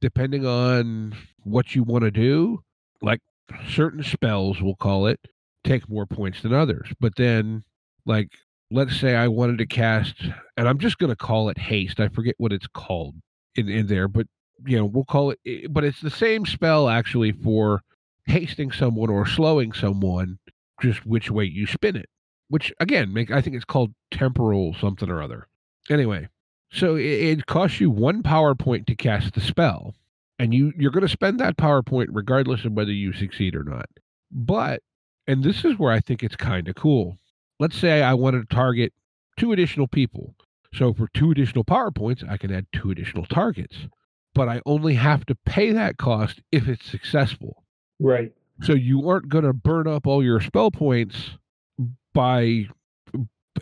depending 0.00 0.46
on 0.46 1.14
what 1.44 1.74
you 1.74 1.82
want 1.82 2.04
to 2.04 2.10
do. 2.10 2.62
Like 3.00 3.20
certain 3.68 4.02
spells, 4.02 4.60
we'll 4.60 4.74
call 4.76 5.06
it, 5.06 5.20
take 5.64 5.88
more 5.88 6.06
points 6.06 6.42
than 6.42 6.52
others. 6.52 6.88
But 7.00 7.16
then, 7.16 7.64
like, 8.06 8.30
let's 8.70 8.98
say 8.98 9.14
I 9.14 9.28
wanted 9.28 9.58
to 9.58 9.66
cast, 9.66 10.14
and 10.56 10.68
I'm 10.68 10.78
just 10.78 10.98
going 10.98 11.10
to 11.10 11.16
call 11.16 11.48
it 11.48 11.58
haste. 11.58 12.00
I 12.00 12.08
forget 12.08 12.34
what 12.38 12.52
it's 12.52 12.66
called 12.66 13.16
in, 13.54 13.68
in 13.68 13.86
there, 13.86 14.08
but 14.08 14.26
you 14.64 14.78
know, 14.78 14.84
we'll 14.84 15.04
call 15.04 15.30
it, 15.30 15.40
eh, 15.46 15.66
but 15.70 15.84
it's 15.84 16.00
the 16.00 16.10
same 16.10 16.46
spell 16.46 16.88
actually 16.88 17.32
for 17.32 17.82
hasting 18.26 18.72
someone 18.72 19.10
or 19.10 19.26
slowing 19.26 19.72
someone, 19.72 20.38
just 20.80 21.04
which 21.06 21.30
way 21.30 21.44
you 21.44 21.66
spin 21.66 21.96
it. 21.96 22.08
Which 22.48 22.72
again, 22.80 23.12
make 23.12 23.30
I 23.30 23.40
think 23.40 23.56
it's 23.56 23.64
called 23.64 23.92
temporal 24.10 24.74
something 24.74 25.08
or 25.08 25.22
other. 25.22 25.48
Anyway, 25.90 26.28
so 26.70 26.96
it, 26.96 27.02
it 27.02 27.46
costs 27.46 27.80
you 27.80 27.90
one 27.90 28.22
power 28.22 28.54
point 28.54 28.86
to 28.86 28.94
cast 28.94 29.34
the 29.34 29.40
spell, 29.40 29.94
and 30.38 30.52
you 30.52 30.72
you're 30.76 30.90
going 30.90 31.06
to 31.06 31.08
spend 31.08 31.38
that 31.40 31.56
power 31.56 31.82
point 31.82 32.10
regardless 32.12 32.64
of 32.64 32.72
whether 32.72 32.92
you 32.92 33.12
succeed 33.12 33.54
or 33.54 33.64
not. 33.64 33.86
But, 34.30 34.82
and 35.26 35.42
this 35.42 35.64
is 35.64 35.78
where 35.78 35.92
I 35.92 36.00
think 36.00 36.22
it's 36.22 36.36
kind 36.36 36.68
of 36.68 36.74
cool. 36.74 37.18
Let's 37.60 37.76
say 37.76 38.02
I 38.02 38.14
wanted 38.14 38.48
to 38.48 38.54
target 38.54 38.92
two 39.38 39.52
additional 39.52 39.88
people. 39.88 40.34
So 40.74 40.94
for 40.94 41.08
two 41.14 41.30
additional 41.30 41.64
power 41.64 41.90
points, 41.90 42.24
I 42.28 42.38
can 42.38 42.52
add 42.52 42.66
two 42.72 42.90
additional 42.90 43.26
targets. 43.26 43.76
But 44.34 44.48
I 44.48 44.62
only 44.64 44.94
have 44.94 45.26
to 45.26 45.34
pay 45.44 45.72
that 45.72 45.98
cost 45.98 46.40
if 46.50 46.66
it's 46.66 46.90
successful. 46.90 47.64
Right. 48.00 48.32
So 48.62 48.72
you 48.72 49.08
aren't 49.08 49.28
going 49.28 49.44
to 49.44 49.52
burn 49.52 49.86
up 49.86 50.06
all 50.06 50.24
your 50.24 50.40
spell 50.40 50.70
points 50.70 51.32
by 52.14 52.68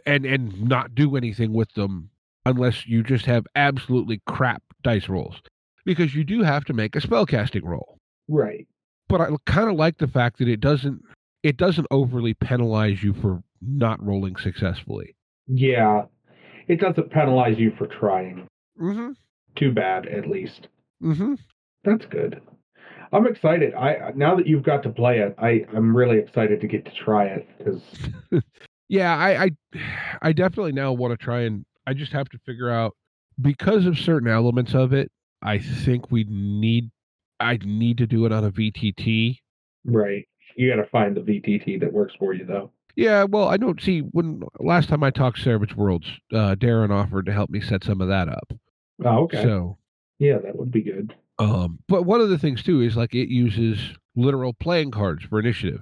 and 0.06 0.24
and 0.24 0.62
not 0.68 0.94
do 0.94 1.16
anything 1.16 1.52
with 1.52 1.72
them 1.74 2.11
unless 2.46 2.87
you 2.87 3.02
just 3.02 3.26
have 3.26 3.44
absolutely 3.54 4.22
crap 4.26 4.62
dice 4.83 5.09
rolls 5.09 5.42
because 5.85 6.14
you 6.14 6.25
do 6.25 6.43
have 6.43 6.64
to 6.66 6.73
make 6.73 6.97
a 6.97 7.01
spellcasting 7.01 7.62
roll. 7.64 7.99
Right. 8.29 8.66
But 9.09 9.21
I 9.21 9.29
kind 9.47 9.69
of 9.69 9.77
like 9.77 9.99
the 9.99 10.07
fact 10.09 10.38
that 10.38 10.49
it 10.49 10.61
doesn't 10.61 11.03
it 11.43 11.57
doesn't 11.57 11.87
overly 11.90 12.35
penalize 12.35 13.03
you 13.03 13.14
for 13.14 13.43
not 13.62 14.05
rolling 14.05 14.37
successfully. 14.37 15.14
Yeah. 15.47 16.03
It 16.69 16.81
doesn't 16.81 17.11
penalize 17.11 17.59
you 17.59 17.73
for 17.77 17.87
trying. 17.87 18.47
Mhm. 18.81 19.14
Too 19.57 19.73
bad, 19.73 20.07
at 20.07 20.29
least. 20.29 20.69
Mhm. 21.03 21.38
That's 21.83 22.07
good. 22.07 22.40
I'm 23.12 23.27
excited. 23.27 23.75
I 23.75 24.12
now 24.14 24.37
that 24.37 24.47
you've 24.47 24.62
got 24.62 24.83
to 24.85 24.90
play 24.90 25.19
it, 25.19 25.35
I 25.38 25.66
I'm 25.75 25.97
really 25.97 26.19
excited 26.19 26.61
to 26.61 26.66
get 26.69 26.85
to 26.85 26.93
try 26.93 27.25
it 27.27 27.49
because 27.59 27.83
Yeah, 28.88 29.16
I, 29.16 29.45
I 29.45 29.51
I 30.23 30.33
definitely 30.33 30.73
now 30.73 30.93
want 30.93 31.19
to 31.19 31.25
try 31.25 31.40
and 31.40 31.64
I 31.87 31.95
just 31.95 32.12
have 32.12 32.29
to 32.29 32.38
figure 32.47 32.71
out 32.71 32.95
because 33.40 33.87
of 33.87 33.99
certain 33.99 34.29
elements 34.29 34.75
of 34.75 34.93
it, 34.93 35.11
I 35.42 35.59
think 35.59 36.11
we 36.11 36.24
need 36.29 36.90
I 37.38 37.59
need 37.64 37.98
to 37.98 38.07
do 38.07 38.26
it 38.26 38.33
on 38.33 38.44
a 38.44 38.50
VTT. 38.50 39.38
right, 39.85 40.29
you 40.57 40.68
got 40.68 40.83
to 40.83 40.88
find 40.88 41.16
the 41.16 41.20
VTT 41.20 41.81
that 41.81 41.92
works 41.92 42.14
for 42.18 42.35
you 42.35 42.44
though. 42.44 42.70
Yeah, 42.96 43.24
well, 43.24 43.48
I 43.48 43.57
don't 43.57 43.81
see 43.81 44.00
when 44.00 44.42
last 44.59 44.88
time 44.88 45.03
I 45.03 45.11
talked 45.11 45.38
Savage 45.38 45.74
Worlds, 45.74 46.09
uh, 46.33 46.55
Darren 46.57 46.90
offered 46.90 47.26
to 47.26 47.33
help 47.33 47.48
me 47.48 47.61
set 47.61 47.85
some 47.85 48.00
of 48.00 48.09
that 48.09 48.29
up. 48.29 48.53
Oh, 49.05 49.22
okay. 49.24 49.42
So, 49.42 49.79
yeah, 50.18 50.38
that 50.38 50.57
would 50.57 50.70
be 50.70 50.83
good. 50.83 51.14
um, 51.38 51.79
but 51.88 52.03
one 52.03 52.20
of 52.20 52.29
the 52.29 52.38
things 52.38 52.62
too 52.62 52.83
is 52.83 52.96
like 52.96 53.14
it 53.14 53.29
uses 53.33 53.94
literal 54.16 54.53
playing 54.53 54.90
cards 54.90 55.24
for 55.24 55.38
initiative. 55.38 55.81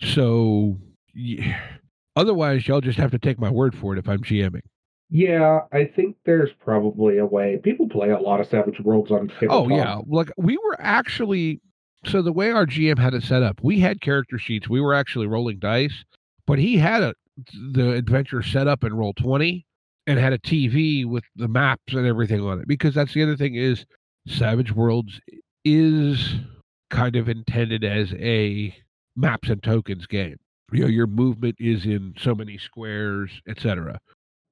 So, 0.00 0.78
yeah, 1.14 1.60
otherwise, 2.16 2.66
y'all 2.66 2.80
just 2.80 2.98
have 2.98 3.10
to 3.10 3.18
take 3.18 3.38
my 3.38 3.50
word 3.50 3.74
for 3.76 3.92
it 3.94 3.98
if 3.98 4.08
I'm 4.08 4.22
GMing. 4.22 4.62
Yeah, 5.08 5.60
I 5.72 5.84
think 5.84 6.16
there's 6.24 6.50
probably 6.64 7.18
a 7.18 7.26
way. 7.26 7.58
People 7.62 7.88
play 7.88 8.10
a 8.10 8.18
lot 8.18 8.40
of 8.40 8.48
Savage 8.48 8.80
Worlds 8.80 9.10
on 9.10 9.30
oh, 9.30 9.40
tabletop. 9.40 9.50
Oh 9.50 9.68
yeah, 9.68 10.00
like 10.06 10.30
we 10.36 10.56
were 10.58 10.76
actually 10.80 11.60
so 12.04 12.22
the 12.22 12.32
way 12.32 12.50
our 12.50 12.66
GM 12.66 12.98
had 12.98 13.14
it 13.14 13.22
set 13.22 13.42
up, 13.42 13.60
we 13.62 13.80
had 13.80 14.00
character 14.00 14.38
sheets. 14.38 14.68
We 14.68 14.80
were 14.80 14.94
actually 14.94 15.26
rolling 15.26 15.58
dice, 15.58 16.04
but 16.46 16.58
he 16.58 16.76
had 16.76 17.02
a 17.02 17.14
the 17.72 17.92
adventure 17.92 18.42
set 18.42 18.66
up 18.66 18.82
in 18.82 18.92
Roll20 18.92 19.64
and 20.06 20.18
had 20.18 20.32
a 20.32 20.38
TV 20.38 21.04
with 21.04 21.24
the 21.36 21.48
maps 21.48 21.92
and 21.92 22.06
everything 22.06 22.40
on 22.40 22.60
it. 22.60 22.68
Because 22.68 22.94
that's 22.94 23.12
the 23.12 23.22
other 23.22 23.36
thing 23.36 23.56
is 23.56 23.84
Savage 24.26 24.72
Worlds 24.72 25.20
is 25.64 26.36
kind 26.90 27.16
of 27.16 27.28
intended 27.28 27.84
as 27.84 28.12
a 28.14 28.74
maps 29.16 29.48
and 29.48 29.62
tokens 29.62 30.06
game. 30.06 30.36
you 30.72 30.80
know 30.82 30.86
your 30.88 31.06
movement 31.06 31.56
is 31.58 31.84
in 31.84 32.14
so 32.18 32.34
many 32.34 32.58
squares, 32.58 33.30
etc. 33.48 33.98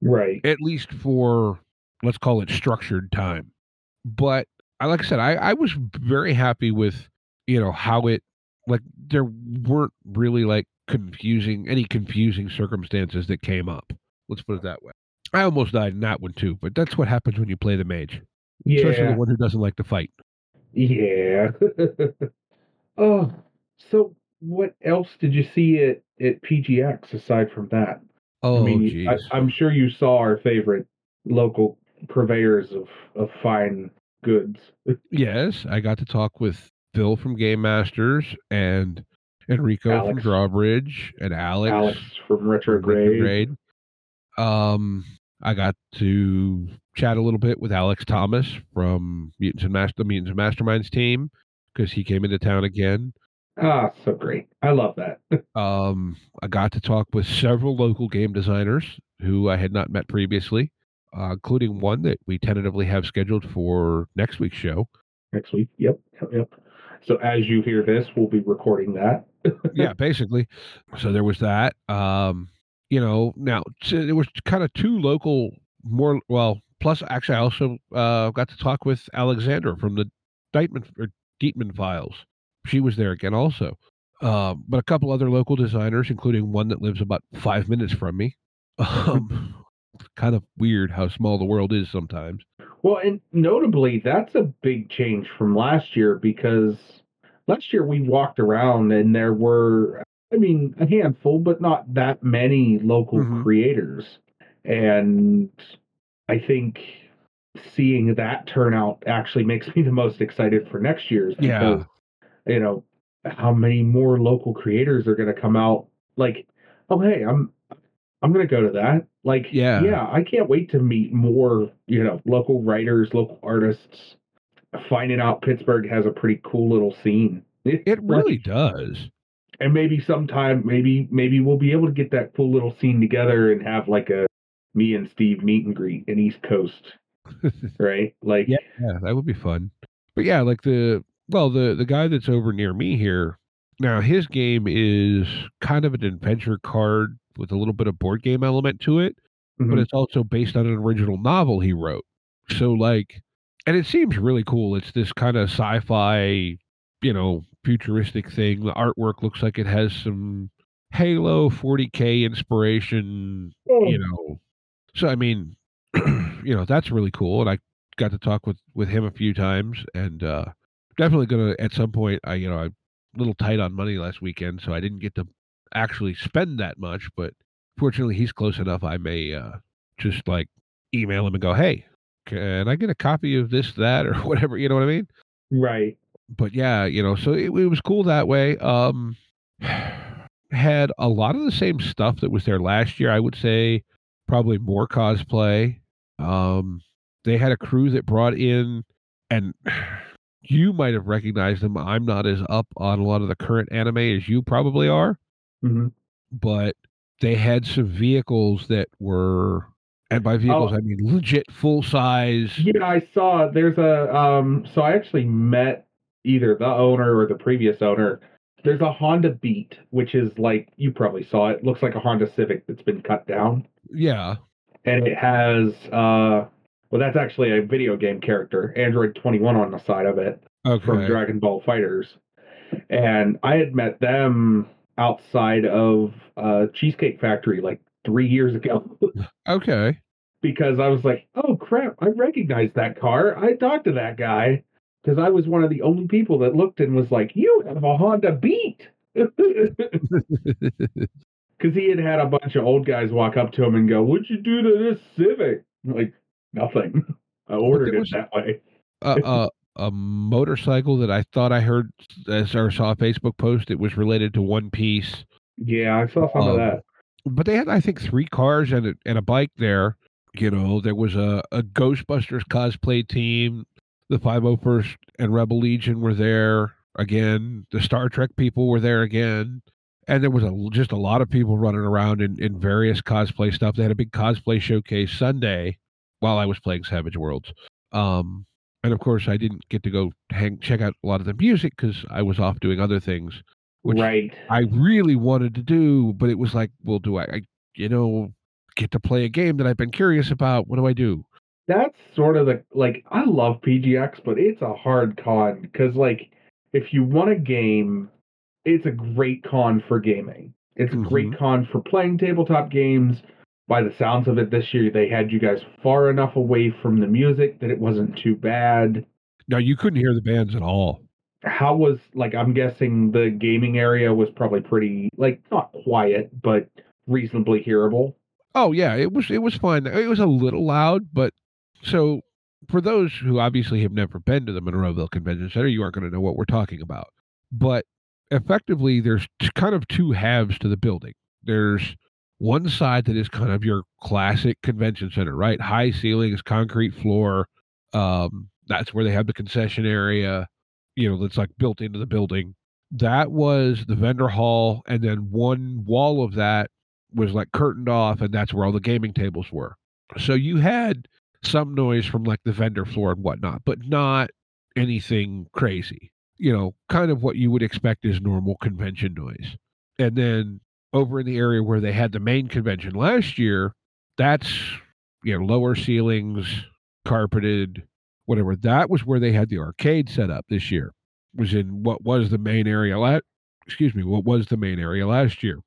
Right. 0.01 0.41
At 0.45 0.61
least 0.61 0.91
for 0.91 1.59
let's 2.03 2.17
call 2.17 2.41
it 2.41 2.49
structured 2.49 3.11
time. 3.11 3.51
But 4.03 4.47
I 4.79 4.85
like 4.87 5.03
I 5.03 5.07
said, 5.07 5.19
I, 5.19 5.33
I 5.35 5.53
was 5.53 5.75
very 5.95 6.33
happy 6.33 6.71
with 6.71 7.09
you 7.47 7.59
know 7.59 7.71
how 7.71 8.07
it 8.07 8.23
like 8.67 8.81
there 9.07 9.23
weren't 9.23 9.93
really 10.05 10.45
like 10.45 10.65
confusing 10.87 11.67
any 11.67 11.83
confusing 11.83 12.49
circumstances 12.49 13.27
that 13.27 13.41
came 13.41 13.69
up. 13.69 13.91
Let's 14.29 14.43
put 14.43 14.57
it 14.57 14.63
that 14.63 14.83
way. 14.83 14.91
I 15.33 15.43
almost 15.43 15.73
died 15.73 15.93
in 15.93 15.99
that 16.01 16.21
one 16.21 16.33
too, 16.33 16.57
but 16.61 16.75
that's 16.75 16.97
what 16.97 17.07
happens 17.07 17.39
when 17.39 17.49
you 17.49 17.57
play 17.57 17.75
the 17.75 17.83
mage, 17.83 18.21
especially 18.67 19.07
the 19.07 19.17
one 19.17 19.27
who 19.27 19.37
doesn't 19.37 19.59
like 19.59 19.75
to 19.77 19.83
fight. 19.83 20.11
Yeah. 20.73 21.51
oh, 22.97 23.33
so 23.77 24.15
what 24.39 24.75
else 24.83 25.09
did 25.19 25.33
you 25.33 25.43
see 25.43 25.83
at, 25.83 26.01
at 26.25 26.41
PGX 26.43 27.13
aside 27.13 27.51
from 27.51 27.67
that? 27.69 28.01
Oh, 28.45 28.61
I 28.61 28.63
mean. 28.63 29.07
I, 29.07 29.17
I'm 29.31 29.49
sure 29.49 29.71
you 29.71 29.89
saw 29.89 30.17
our 30.17 30.37
favorite 30.37 30.85
local 31.25 31.77
purveyors 32.07 32.71
of, 32.71 32.87
of 33.15 33.29
fine 33.41 33.89
goods. 34.23 34.59
Yes, 35.11 35.65
I 35.69 35.79
got 35.79 35.97
to 35.99 36.05
talk 36.05 36.39
with 36.39 36.69
Phil 36.93 37.15
from 37.15 37.35
Game 37.37 37.61
Masters 37.61 38.25
and 38.51 39.03
Enrico 39.49 40.05
from 40.05 40.19
Drawbridge 40.19 41.13
and 41.19 41.33
Alex, 41.33 41.71
Alex 41.71 41.99
from 42.27 42.39
from 42.39 42.47
Retrograde. 42.49 43.07
Retrograde. 43.07 43.49
Um, 44.37 45.05
I 45.41 45.53
got 45.53 45.75
to 45.95 46.67
chat 46.95 47.17
a 47.17 47.21
little 47.21 47.39
bit 47.39 47.59
with 47.59 47.71
Alex 47.71 48.05
Thomas 48.05 48.47
from 48.73 49.31
Mutants 49.39 49.63
and 49.63 49.73
Master 49.73 49.93
the 49.97 50.03
Mutants 50.03 50.29
and 50.29 50.39
Masterminds 50.39 50.89
team 50.89 51.31
because 51.73 51.91
he 51.91 52.03
came 52.03 52.25
into 52.25 52.37
town 52.37 52.63
again. 52.63 53.13
Ah, 53.61 53.91
so 54.03 54.13
great. 54.13 54.47
I 54.61 54.71
love 54.71 54.95
that. 54.97 55.19
Um, 55.55 56.17
I 56.43 56.47
got 56.47 56.73
to 56.73 56.81
talk 56.81 57.07
with 57.13 57.25
several 57.25 57.77
local 57.77 58.09
game 58.09 58.33
designers 58.33 58.99
who 59.21 59.49
I 59.49 59.55
had 59.55 59.71
not 59.71 59.89
met 59.89 60.07
previously, 60.09 60.71
uh, 61.17 61.31
including 61.31 61.79
one 61.79 62.01
that 62.01 62.19
we 62.27 62.37
tentatively 62.37 62.85
have 62.87 63.05
scheduled 63.05 63.49
for 63.49 64.07
next 64.17 64.39
week's 64.39 64.57
show. 64.57 64.89
Next 65.31 65.53
week. 65.53 65.69
Yep. 65.77 65.97
Yep. 66.33 66.53
So 67.05 67.15
as 67.17 67.47
you 67.47 67.61
hear 67.61 67.83
this, 67.83 68.07
we'll 68.17 68.27
be 68.27 68.41
recording 68.41 68.93
that. 68.95 69.25
yeah, 69.73 69.93
basically. 69.93 70.47
So 70.97 71.13
there 71.13 71.23
was 71.23 71.39
that. 71.39 71.75
Um, 71.87 72.49
you 72.89 72.99
know, 72.99 73.33
now 73.37 73.63
t- 73.81 74.05
there 74.05 74.15
was 74.15 74.27
kind 74.43 74.63
of 74.63 74.73
two 74.73 74.99
local, 74.99 75.51
more 75.83 76.19
well. 76.27 76.59
Plus, 76.81 77.01
actually, 77.09 77.35
I 77.35 77.39
also 77.39 77.77
uh, 77.93 78.31
got 78.31 78.49
to 78.49 78.57
talk 78.57 78.85
with 78.85 79.07
Alexander 79.13 79.75
from 79.77 79.95
the 79.95 80.09
Deitman 80.53 80.85
or 80.99 81.07
Dietman 81.39 81.75
Files. 81.75 82.25
She 82.65 82.79
was 82.79 82.95
there 82.97 83.11
again, 83.11 83.33
also. 83.33 83.77
Um, 84.21 84.63
but 84.67 84.77
a 84.77 84.83
couple 84.83 85.11
other 85.11 85.29
local 85.29 85.55
designers, 85.55 86.09
including 86.09 86.51
one 86.51 86.69
that 86.69 86.81
lives 86.81 87.01
about 87.01 87.23
five 87.39 87.67
minutes 87.69 87.93
from 87.93 88.17
me. 88.17 88.35
Um, 88.77 89.55
kind 90.17 90.35
of 90.35 90.43
weird 90.57 90.91
how 90.91 91.07
small 91.07 91.37
the 91.37 91.45
world 91.45 91.71
is 91.71 91.89
sometimes. 91.89 92.43
Well, 92.83 92.97
and 92.97 93.21
notably, 93.31 94.01
that's 94.03 94.35
a 94.35 94.43
big 94.61 94.89
change 94.89 95.27
from 95.37 95.55
last 95.55 95.95
year 95.95 96.15
because 96.15 96.75
last 97.47 97.71
year 97.71 97.85
we 97.85 98.01
walked 98.01 98.39
around 98.39 98.91
and 98.91 99.15
there 99.15 99.33
were, 99.33 100.03
I 100.33 100.37
mean, 100.37 100.75
a 100.79 100.85
handful, 100.85 101.39
but 101.39 101.61
not 101.61 101.93
that 101.93 102.21
many 102.21 102.79
local 102.79 103.19
Mhm. 103.19 103.43
creators. 103.43 104.19
And 104.65 105.49
I 106.27 106.39
think 106.39 106.79
seeing 107.73 108.15
that 108.15 108.47
turnout 108.47 109.03
actually 109.07 109.45
makes 109.45 109.73
me 109.75 109.81
the 109.81 109.91
most 109.91 110.19
excited 110.19 110.67
for 110.69 110.79
next 110.79 111.09
year's 111.09 111.35
Yeah. 111.39 111.85
You 112.47 112.59
know, 112.59 112.83
how 113.25 113.53
many 113.53 113.81
more 113.83 114.19
local 114.19 114.53
creators 114.53 115.07
are 115.07 115.15
going 115.15 115.33
to 115.33 115.39
come 115.41 115.55
out 115.55 115.87
like, 116.17 116.47
oh, 116.89 116.99
hey, 116.99 117.23
I'm. 117.23 117.51
I'm 118.21 118.31
gonna 118.33 118.47
go 118.47 118.61
to 118.61 118.71
that. 118.71 119.05
Like, 119.23 119.47
Yeah. 119.51 119.83
yeah, 119.83 120.07
I 120.09 120.23
can't 120.23 120.49
wait 120.49 120.71
to 120.71 120.79
meet 120.79 121.13
more, 121.13 121.69
you 121.85 122.03
know, 122.03 122.19
local 122.25 122.59
writers, 122.63 123.09
local 123.13 123.37
artists. 123.43 124.15
Finding 124.89 125.19
out 125.19 125.43
Pittsburgh 125.43 125.87
has 125.89 126.07
a 126.07 126.11
pretty 126.11 126.41
cool 126.43 126.69
little 126.71 126.95
scene. 127.03 127.43
It 127.65 128.01
really 128.01 128.37
does. 128.37 128.97
and 129.59 129.73
maybe 129.75 129.99
sometime, 129.99 130.63
maybe 130.65 131.07
maybe 131.11 131.39
we'll 131.39 131.57
be 131.57 131.71
able 131.71 131.85
to 131.87 131.93
get 131.93 132.09
that 132.11 132.33
cool 132.35 132.51
little 132.51 132.75
scene 132.79 132.99
together 132.99 133.51
and 133.51 133.61
have 133.61 133.87
like 133.87 134.09
a 134.09 134.25
me 134.73 134.95
and 134.95 135.07
Steve 135.11 135.43
meet 135.43 135.65
and 135.67 135.75
greet 135.75 136.05
in 136.07 136.17
East 136.17 136.41
Coast, 136.41 136.93
right? 137.79 138.15
Like, 138.23 138.47
Yeah. 138.47 138.57
Yeah, 138.81 138.97
that 139.03 139.15
would 139.15 139.25
be 139.25 139.33
fun. 139.33 139.69
But 140.15 140.25
yeah, 140.25 140.41
like 140.41 140.61
the 140.63 141.03
well, 141.29 141.49
the 141.49 141.75
the 141.75 141.85
guy 141.85 142.07
that's 142.07 142.29
over 142.29 142.53
near 142.53 142.73
me 142.73 142.97
here, 142.97 143.37
now 143.79 144.01
his 144.01 144.27
game 144.27 144.65
is 144.67 145.27
kind 145.61 145.85
of 145.85 145.93
an 145.93 146.03
adventure 146.03 146.59
card 146.63 147.17
with 147.37 147.51
a 147.51 147.57
little 147.57 147.73
bit 147.73 147.87
of 147.87 147.99
board 147.99 148.23
game 148.23 148.43
element 148.43 148.79
to 148.81 148.99
it, 148.99 149.15
but 149.57 149.67
mhm. 149.67 149.81
it's 149.81 149.93
also 149.93 150.23
based 150.23 150.55
on 150.55 150.65
an 150.65 150.73
original 150.75 151.17
novel 151.17 151.59
he 151.59 151.73
wrote. 151.73 152.05
So 152.49 152.71
like 152.73 153.21
and 153.65 153.75
it 153.75 153.85
seems 153.85 154.17
really 154.17 154.43
cool. 154.43 154.75
It's 154.75 154.91
this 154.91 155.11
kind 155.11 155.35
of 155.37 155.49
sci-fi, 155.49 156.57
you 157.01 157.13
know, 157.13 157.43
futuristic 157.63 158.31
thing. 158.31 158.63
The 158.63 158.73
artwork 158.73 159.23
looks 159.23 159.41
like 159.41 159.57
it 159.57 159.65
has 159.65 159.93
some 159.93 160.51
Halo 160.91 161.49
40K 161.49 162.23
inspiration, 162.23 163.51
you 163.67 163.97
know. 163.97 164.39
So 164.95 165.07
I 165.07 165.15
mean, 165.15 165.55
you 165.95 166.55
know, 166.55 166.65
that's 166.65 166.91
really 166.91 167.11
cool 167.11 167.41
and 167.41 167.49
I 167.49 167.57
got 167.97 168.11
to 168.11 168.17
talk 168.17 168.45
with 168.45 168.57
with 168.75 168.89
him 168.89 169.05
a 169.05 169.11
few 169.11 169.33
times 169.33 169.83
and 169.93 170.23
uh 170.23 170.45
definitely 170.97 171.25
going 171.25 171.55
to 171.55 171.61
at 171.61 171.73
some 171.73 171.91
point 171.91 172.19
I 172.23 172.35
you 172.35 172.49
know, 172.49 172.57
I'm 172.57 172.75
a 173.15 173.17
little 173.17 173.33
tight 173.35 173.59
on 173.59 173.73
money 173.73 173.97
last 173.97 174.21
weekend 174.21 174.61
so 174.61 174.73
I 174.73 174.79
didn't 174.79 174.99
get 174.99 175.15
to 175.15 175.27
actually 175.73 176.15
spend 176.15 176.59
that 176.59 176.77
much, 176.77 177.07
but 177.15 177.33
fortunately 177.77 178.15
he's 178.15 178.31
close 178.31 178.59
enough 178.59 178.83
I 178.83 178.97
may 178.97 179.33
uh 179.33 179.53
just 179.97 180.27
like 180.27 180.47
email 180.93 181.25
him 181.25 181.33
and 181.33 181.41
go, 181.41 181.53
"Hey, 181.53 181.85
can 182.25 182.67
I 182.67 182.75
get 182.75 182.89
a 182.89 182.95
copy 182.95 183.37
of 183.37 183.49
this 183.49 183.73
that 183.73 184.05
or 184.05 184.13
whatever, 184.23 184.57
you 184.57 184.69
know 184.69 184.75
what 184.75 184.83
I 184.83 184.87
mean?" 184.87 185.07
right. 185.51 185.97
But 186.35 186.53
yeah, 186.53 186.85
you 186.85 187.03
know, 187.03 187.15
so 187.15 187.33
it, 187.33 187.51
it 187.51 187.67
was 187.67 187.81
cool 187.81 188.03
that 188.03 188.27
way. 188.27 188.57
Um 188.57 189.15
had 190.51 190.91
a 190.97 191.09
lot 191.09 191.35
of 191.35 191.43
the 191.43 191.51
same 191.51 191.79
stuff 191.79 192.21
that 192.21 192.31
was 192.31 192.45
there 192.45 192.59
last 192.59 192.99
year. 192.99 193.11
I 193.11 193.19
would 193.19 193.35
say 193.35 193.83
probably 194.27 194.57
more 194.57 194.87
cosplay. 194.87 195.79
Um 196.19 196.81
they 197.25 197.37
had 197.37 197.51
a 197.51 197.57
crew 197.57 197.89
that 197.89 198.05
brought 198.05 198.35
in 198.35 198.83
and 199.29 199.53
you 200.49 200.73
might 200.73 200.93
have 200.93 201.07
recognized 201.07 201.61
them. 201.61 201.77
I'm 201.77 202.05
not 202.05 202.25
as 202.25 202.41
up 202.49 202.67
on 202.77 202.99
a 202.99 203.03
lot 203.03 203.21
of 203.21 203.27
the 203.27 203.35
current 203.35 203.69
anime 203.71 203.97
as 203.97 204.27
you 204.29 204.41
probably 204.41 204.87
are, 204.87 205.17
hmm 205.61 205.87
but 206.31 206.75
they 207.21 207.35
had 207.35 207.65
some 207.65 207.87
vehicles 207.87 208.67
that 208.67 208.89
were 208.99 209.67
and 210.09 210.23
by 210.23 210.37
vehicles 210.37 210.71
Oh. 210.73 210.75
I 210.75 210.79
mean 210.81 210.97
legit 211.01 211.49
full 211.51 211.81
size. 211.83 212.51
Yeah, 212.57 212.83
I 212.85 212.99
saw 213.13 213.47
there's 213.49 213.77
a 213.77 214.13
um 214.15 214.65
so 214.73 214.81
I 214.81 214.93
actually 214.93 215.25
met 215.25 215.87
either 216.23 216.55
the 216.55 216.65
owner 216.65 217.17
or 217.17 217.27
the 217.27 217.35
previous 217.35 217.81
owner. 217.81 218.19
There's 218.63 218.81
a 218.81 218.91
Honda 218.91 219.29
Beat, 219.31 219.77
which 219.91 220.15
is 220.15 220.37
like 220.39 220.69
you 220.77 220.91
probably 220.91 221.23
saw 221.23 221.49
it. 221.49 221.63
Looks 221.63 221.83
like 221.83 221.95
a 221.95 221.99
Honda 221.99 222.31
Civic 222.33 222.65
that's 222.67 222.81
been 222.81 223.01
cut 223.01 223.27
down. 223.27 223.67
Yeah. 223.91 224.35
And 224.85 225.07
it 225.07 225.17
has 225.17 225.73
uh 225.91 226.45
well 226.95 226.99
that's 227.01 227.17
actually 227.17 227.51
a 227.57 227.61
video 227.61 227.97
game 227.97 228.21
character, 228.21 228.73
Android 228.77 229.15
21 229.21 229.57
on 229.57 229.71
the 229.71 229.79
side 229.79 230.05
of 230.05 230.17
it 230.17 230.41
from 230.85 231.05
Dragon 231.05 231.39
Ball 231.39 231.61
FighterZ. 231.67 232.07
And 232.89 233.37
I 233.43 233.55
had 233.57 233.75
met 233.75 233.99
them 233.99 234.67
outside 234.97 235.65
of 235.65 236.13
uh 236.37 236.67
Cheesecake 236.73 237.19
Factory 237.19 237.59
like 237.59 237.81
three 238.05 238.27
years 238.27 238.55
ago. 238.55 238.97
Okay. 239.47 239.99
because 240.41 240.79
I 240.79 240.87
was 240.87 241.03
like, 241.03 241.27
oh 241.35 241.57
crap, 241.57 241.95
I 241.99 242.07
recognize 242.07 242.71
that 242.75 242.97
car. 242.99 243.37
I 243.37 243.55
talked 243.57 243.83
to 243.85 243.91
that 243.93 244.15
guy 244.17 244.63
because 245.03 245.19
I 245.19 245.29
was 245.29 245.47
one 245.47 245.63
of 245.65 245.69
the 245.69 245.81
only 245.81 246.07
people 246.07 246.39
that 246.39 246.55
looked 246.55 246.79
and 246.79 246.95
was 246.95 247.11
like, 247.11 247.31
you 247.35 247.63
have 247.67 247.83
a 247.83 247.97
Honda 247.97 248.31
Beat. 248.31 248.87
Because 251.57 251.75
he 251.75 251.89
had 251.89 251.99
had 251.99 252.19
a 252.19 252.25
bunch 252.25 252.55
of 252.55 252.65
old 252.65 252.85
guys 252.85 253.11
walk 253.11 253.37
up 253.37 253.51
to 253.53 253.63
him 253.63 253.75
and 253.75 253.87
go, 253.87 254.03
what'd 254.03 254.29
you 254.29 254.37
do 254.37 254.61
to 254.61 254.77
this 254.77 254.99
Civic? 255.15 255.63
I'm 255.87 255.95
like, 255.95 256.13
nothing. 256.55 257.03
I 257.47 257.53
ordered 257.55 257.93
it 257.93 258.07
that 258.11 258.29
way. 258.33 258.59
a 259.77 259.91
motorcycle 259.91 260.97
that 260.97 261.11
I 261.11 261.23
thought 261.33 261.51
I 261.51 261.59
heard 261.61 261.91
as 262.29 262.55
or 262.55 262.71
saw 262.71 262.91
a 262.91 262.95
Facebook 262.95 263.37
post. 263.37 263.69
It 263.69 263.79
was 263.79 263.97
related 263.97 264.33
to 264.35 264.41
One 264.41 264.71
Piece, 264.71 265.25
Yeah, 265.57 265.97
I 265.99 266.07
saw 266.07 266.31
some 266.31 266.41
Um, 266.41 266.47
of 266.49 266.55
that. 266.57 266.83
but 267.25 267.45
they 267.45 267.55
had 267.55 267.67
I 267.67 267.79
think 267.81 268.01
three 268.01 268.25
cars 268.25 268.71
and 268.71 268.87
a, 268.87 268.93
and 269.05 269.17
a 269.17 269.21
bike 269.21 269.51
there. 269.57 269.97
You 270.33 270.51
know, 270.51 270.81
there 270.81 270.95
was 270.95 271.15
a, 271.15 271.43
a 271.51 271.61
Ghostbusters 271.61 272.43
cosplay 272.49 273.07
team. 273.07 273.65
The 274.09 274.17
501st 274.19 274.95
and 275.19 275.33
Rebel 275.33 275.59
Legion 275.59 275.99
were 275.99 276.13
there 276.13 276.75
again. 276.95 277.65
The 277.71 277.81
Star 277.81 278.07
Trek 278.09 278.29
people 278.37 278.67
were 278.67 278.79
there 278.79 279.01
again. 279.01 279.61
And 280.07 280.21
there 280.21 280.29
was 280.29 280.43
a, 280.43 280.51
just 280.71 280.91
a 280.91 280.97
lot 280.97 281.21
of 281.21 281.29
people 281.31 281.57
running 281.57 281.81
around 281.81 282.21
in, 282.21 282.39
in 282.41 282.59
various 282.59 283.01
cosplay 283.01 283.51
stuff. 283.53 283.75
They 283.75 283.81
had 283.83 283.91
a 283.91 283.95
big 283.95 284.11
cosplay 284.11 284.61
showcase 284.61 285.11
Sunday 285.11 285.79
while 286.25 286.39
I 286.39 286.45
was 286.47 286.59
playing 286.59 286.83
Savage 286.83 287.15
Worlds. 287.15 287.53
Um, 287.91 288.47
and 288.83 288.91
of 288.91 288.99
course, 288.99 289.27
I 289.27 289.37
didn't 289.37 289.61
get 289.69 289.83
to 289.83 289.91
go 289.91 290.11
hang 290.31 290.57
check 290.59 290.81
out 290.81 290.93
a 291.03 291.07
lot 291.07 291.19
of 291.19 291.27
the 291.27 291.35
music 291.35 291.73
because 291.77 292.03
I 292.09 292.23
was 292.23 292.39
off 292.39 292.59
doing 292.59 292.79
other 292.79 292.99
things. 292.99 293.43
which 293.83 293.99
right. 293.99 294.33
I 294.49 294.61
really 294.71 295.15
wanted 295.15 295.53
to 295.55 295.61
do, 295.61 296.13
but 296.13 296.27
it 296.31 296.39
was 296.39 296.55
like, 296.55 296.71
well, 296.83 296.97
do 296.97 297.17
I, 297.17 297.23
I, 297.25 297.41
you 297.75 297.87
know, 297.87 298.33
get 298.75 298.89
to 298.91 298.99
play 298.99 299.23
a 299.25 299.29
game 299.29 299.57
that 299.57 299.67
I've 299.67 299.77
been 299.77 299.91
curious 299.91 300.31
about? 300.31 300.67
What 300.67 300.77
do 300.77 300.87
I 300.87 300.93
do? 300.93 301.23
That's 301.67 301.95
sort 302.15 302.35
of 302.37 302.47
the 302.47 302.63
like 302.73 303.05
I 303.11 303.23
love 303.25 303.61
PGX, 303.61 304.21
but 304.25 304.39
it's 304.39 304.63
a 304.63 304.73
hard 304.73 305.21
con 305.23 305.61
because 305.61 305.93
like 305.95 306.31
if 306.73 306.91
you 306.93 307.03
want 307.03 307.29
a 307.29 307.35
game, 307.35 308.09
it's 308.65 308.87
a 308.87 308.91
great 308.91 309.43
con 309.43 309.83
for 309.87 309.99
gaming. 309.99 310.51
It's 310.75 310.93
a 310.93 310.97
great 310.97 311.27
Mhm. 311.29 311.37
con 311.37 311.67
for 311.71 311.79
playing 311.81 312.17
tabletop 312.17 312.69
games. 312.71 313.21
By 313.67 313.81
the 313.81 313.93
sounds 313.97 314.27
of 314.27 314.37
it, 314.37 314.51
this 314.51 314.73
year 314.73 314.91
they 314.91 315.09
had 315.09 315.31
you 315.31 315.39
guys 315.39 315.61
far 315.81 316.09
enough 316.09 316.35
away 316.35 316.73
from 316.81 316.99
the 316.99 317.07
music 317.07 317.59
that 317.59 317.71
it 317.71 317.79
wasn't 317.79 318.17
too 318.17 318.35
bad. 318.35 319.05
Now 319.47 319.57
you 319.57 319.75
couldn't 319.75 319.99
hear 319.99 320.13
the 320.13 320.21
bands 320.21 320.55
at 320.55 320.61
all. 320.61 321.01
How 321.43 321.75
was 321.75 321.99
like 322.13 322.33
I'm 322.35 322.53
guessing 322.53 323.11
the 323.11 323.29
gaming 323.29 323.77
area 323.77 324.13
was 324.13 324.29
probably 324.35 324.61
pretty 324.61 325.09
like 325.17 325.41
not 325.51 325.71
quiet, 325.83 326.29
but 326.41 326.69
reasonably 327.07 327.63
hearable. 327.63 328.15
Oh 328.53 328.71
yeah, 328.71 328.95
it 328.95 329.11
was 329.11 329.29
it 329.29 329.41
was 329.41 329.55
fine. 329.55 329.85
It 329.87 330.07
was 330.07 330.19
a 330.19 330.25
little 330.25 330.65
loud, 330.65 331.07
but 331.13 331.33
so 331.83 332.21
for 332.69 332.81
those 332.81 333.13
who 333.13 333.39
obviously 333.39 333.81
have 333.81 333.91
never 333.91 334.19
been 334.19 334.45
to 334.45 334.53
the 334.53 334.61
Monroeville 334.61 335.11
Convention 335.11 335.49
Center, 335.49 335.67
you 335.67 335.83
aren't 335.83 335.95
going 335.95 336.09
to 336.09 336.13
know 336.13 336.21
what 336.21 336.35
we're 336.35 336.45
talking 336.45 336.81
about. 336.81 337.07
But 337.51 337.85
effectively, 338.31 339.01
there's 339.01 339.27
kind 339.53 339.75
of 339.75 339.87
two 339.87 340.13
halves 340.13 340.57
to 340.59 340.67
the 340.67 340.77
building. 340.77 341.13
There's 341.43 341.95
one 342.45 342.69
side 342.69 343.05
that 343.05 343.17
is 343.17 343.27
kind 343.27 343.51
of 343.51 343.63
your 343.63 343.83
classic 344.01 344.61
convention 344.61 345.09
center, 345.11 345.35
right? 345.35 345.59
High 345.59 345.91
ceilings, 345.91 346.41
concrete 346.41 346.93
floor. 346.93 347.47
Um, 347.93 348.49
that's 348.67 348.93
where 348.93 349.03
they 349.03 349.11
have 349.11 349.27
the 349.27 349.33
concession 349.33 349.85
area. 349.85 350.47
You 350.95 351.09
know, 351.09 351.21
that's 351.21 351.37
like 351.37 351.49
built 351.57 351.81
into 351.81 351.97
the 351.97 352.05
building. 352.05 352.55
That 352.91 353.31
was 353.31 353.85
the 353.87 353.95
vendor 353.95 354.27
hall, 354.27 354.83
and 354.87 355.03
then 355.03 355.31
one 355.31 355.83
wall 355.85 356.23
of 356.23 356.35
that 356.35 356.69
was 357.15 357.33
like 357.33 357.51
curtained 357.51 357.89
off 357.89 358.21
and 358.21 358.33
that's 358.33 358.53
where 358.53 358.65
all 358.65 358.71
the 358.71 358.79
gaming 358.79 359.13
tables 359.13 359.51
were. 359.51 359.75
So 360.19 360.33
you 360.33 360.57
had 360.57 361.07
some 361.43 361.73
noise 361.73 362.05
from 362.05 362.23
like 362.23 362.41
the 362.43 362.51
vendor 362.51 362.85
floor 362.85 363.11
and 363.11 363.23
whatnot, 363.23 363.61
but 363.65 363.79
not 363.87 364.29
anything 364.75 365.47
crazy. 365.53 366.11
You 366.37 366.51
know, 366.51 366.75
kind 366.89 367.09
of 367.09 367.23
what 367.23 367.37
you 367.37 367.49
would 367.51 367.63
expect 367.63 368.05
is 368.05 368.19
normal 368.21 368.57
convention 368.57 369.13
noise. 369.13 369.55
And 369.97 370.15
then 370.15 370.59
over 370.95 371.19
in 371.19 371.25
the 371.25 371.37
area 371.37 371.61
where 371.61 371.81
they 371.81 371.91
had 371.91 372.11
the 372.11 372.19
main 372.19 372.47
convention 372.47 372.93
last 372.93 373.37
year, 373.37 373.73
that's 374.17 374.47
you 375.23 375.37
know, 375.37 375.43
lower 375.43 375.75
ceilings, 375.75 376.47
carpeted, 377.03 377.83
whatever. 378.25 378.55
That 378.55 378.89
was 378.89 379.05
where 379.05 379.19
they 379.19 379.31
had 379.31 379.49
the 379.49 379.57
arcade 379.57 380.09
set 380.09 380.29
up 380.29 380.45
this 380.49 380.71
year. 380.71 380.93
Was 381.35 381.53
in 381.53 381.83
what 381.83 382.03
was 382.03 382.29
the 382.29 382.37
main 382.37 382.67
area 382.67 382.97
la- 382.97 383.19
excuse 383.65 383.93
me, 383.93 384.03
what 384.03 384.23
was 384.23 384.47
the 384.47 384.57
main 384.57 384.79
area 384.79 385.05
last 385.05 385.43
year. 385.43 385.59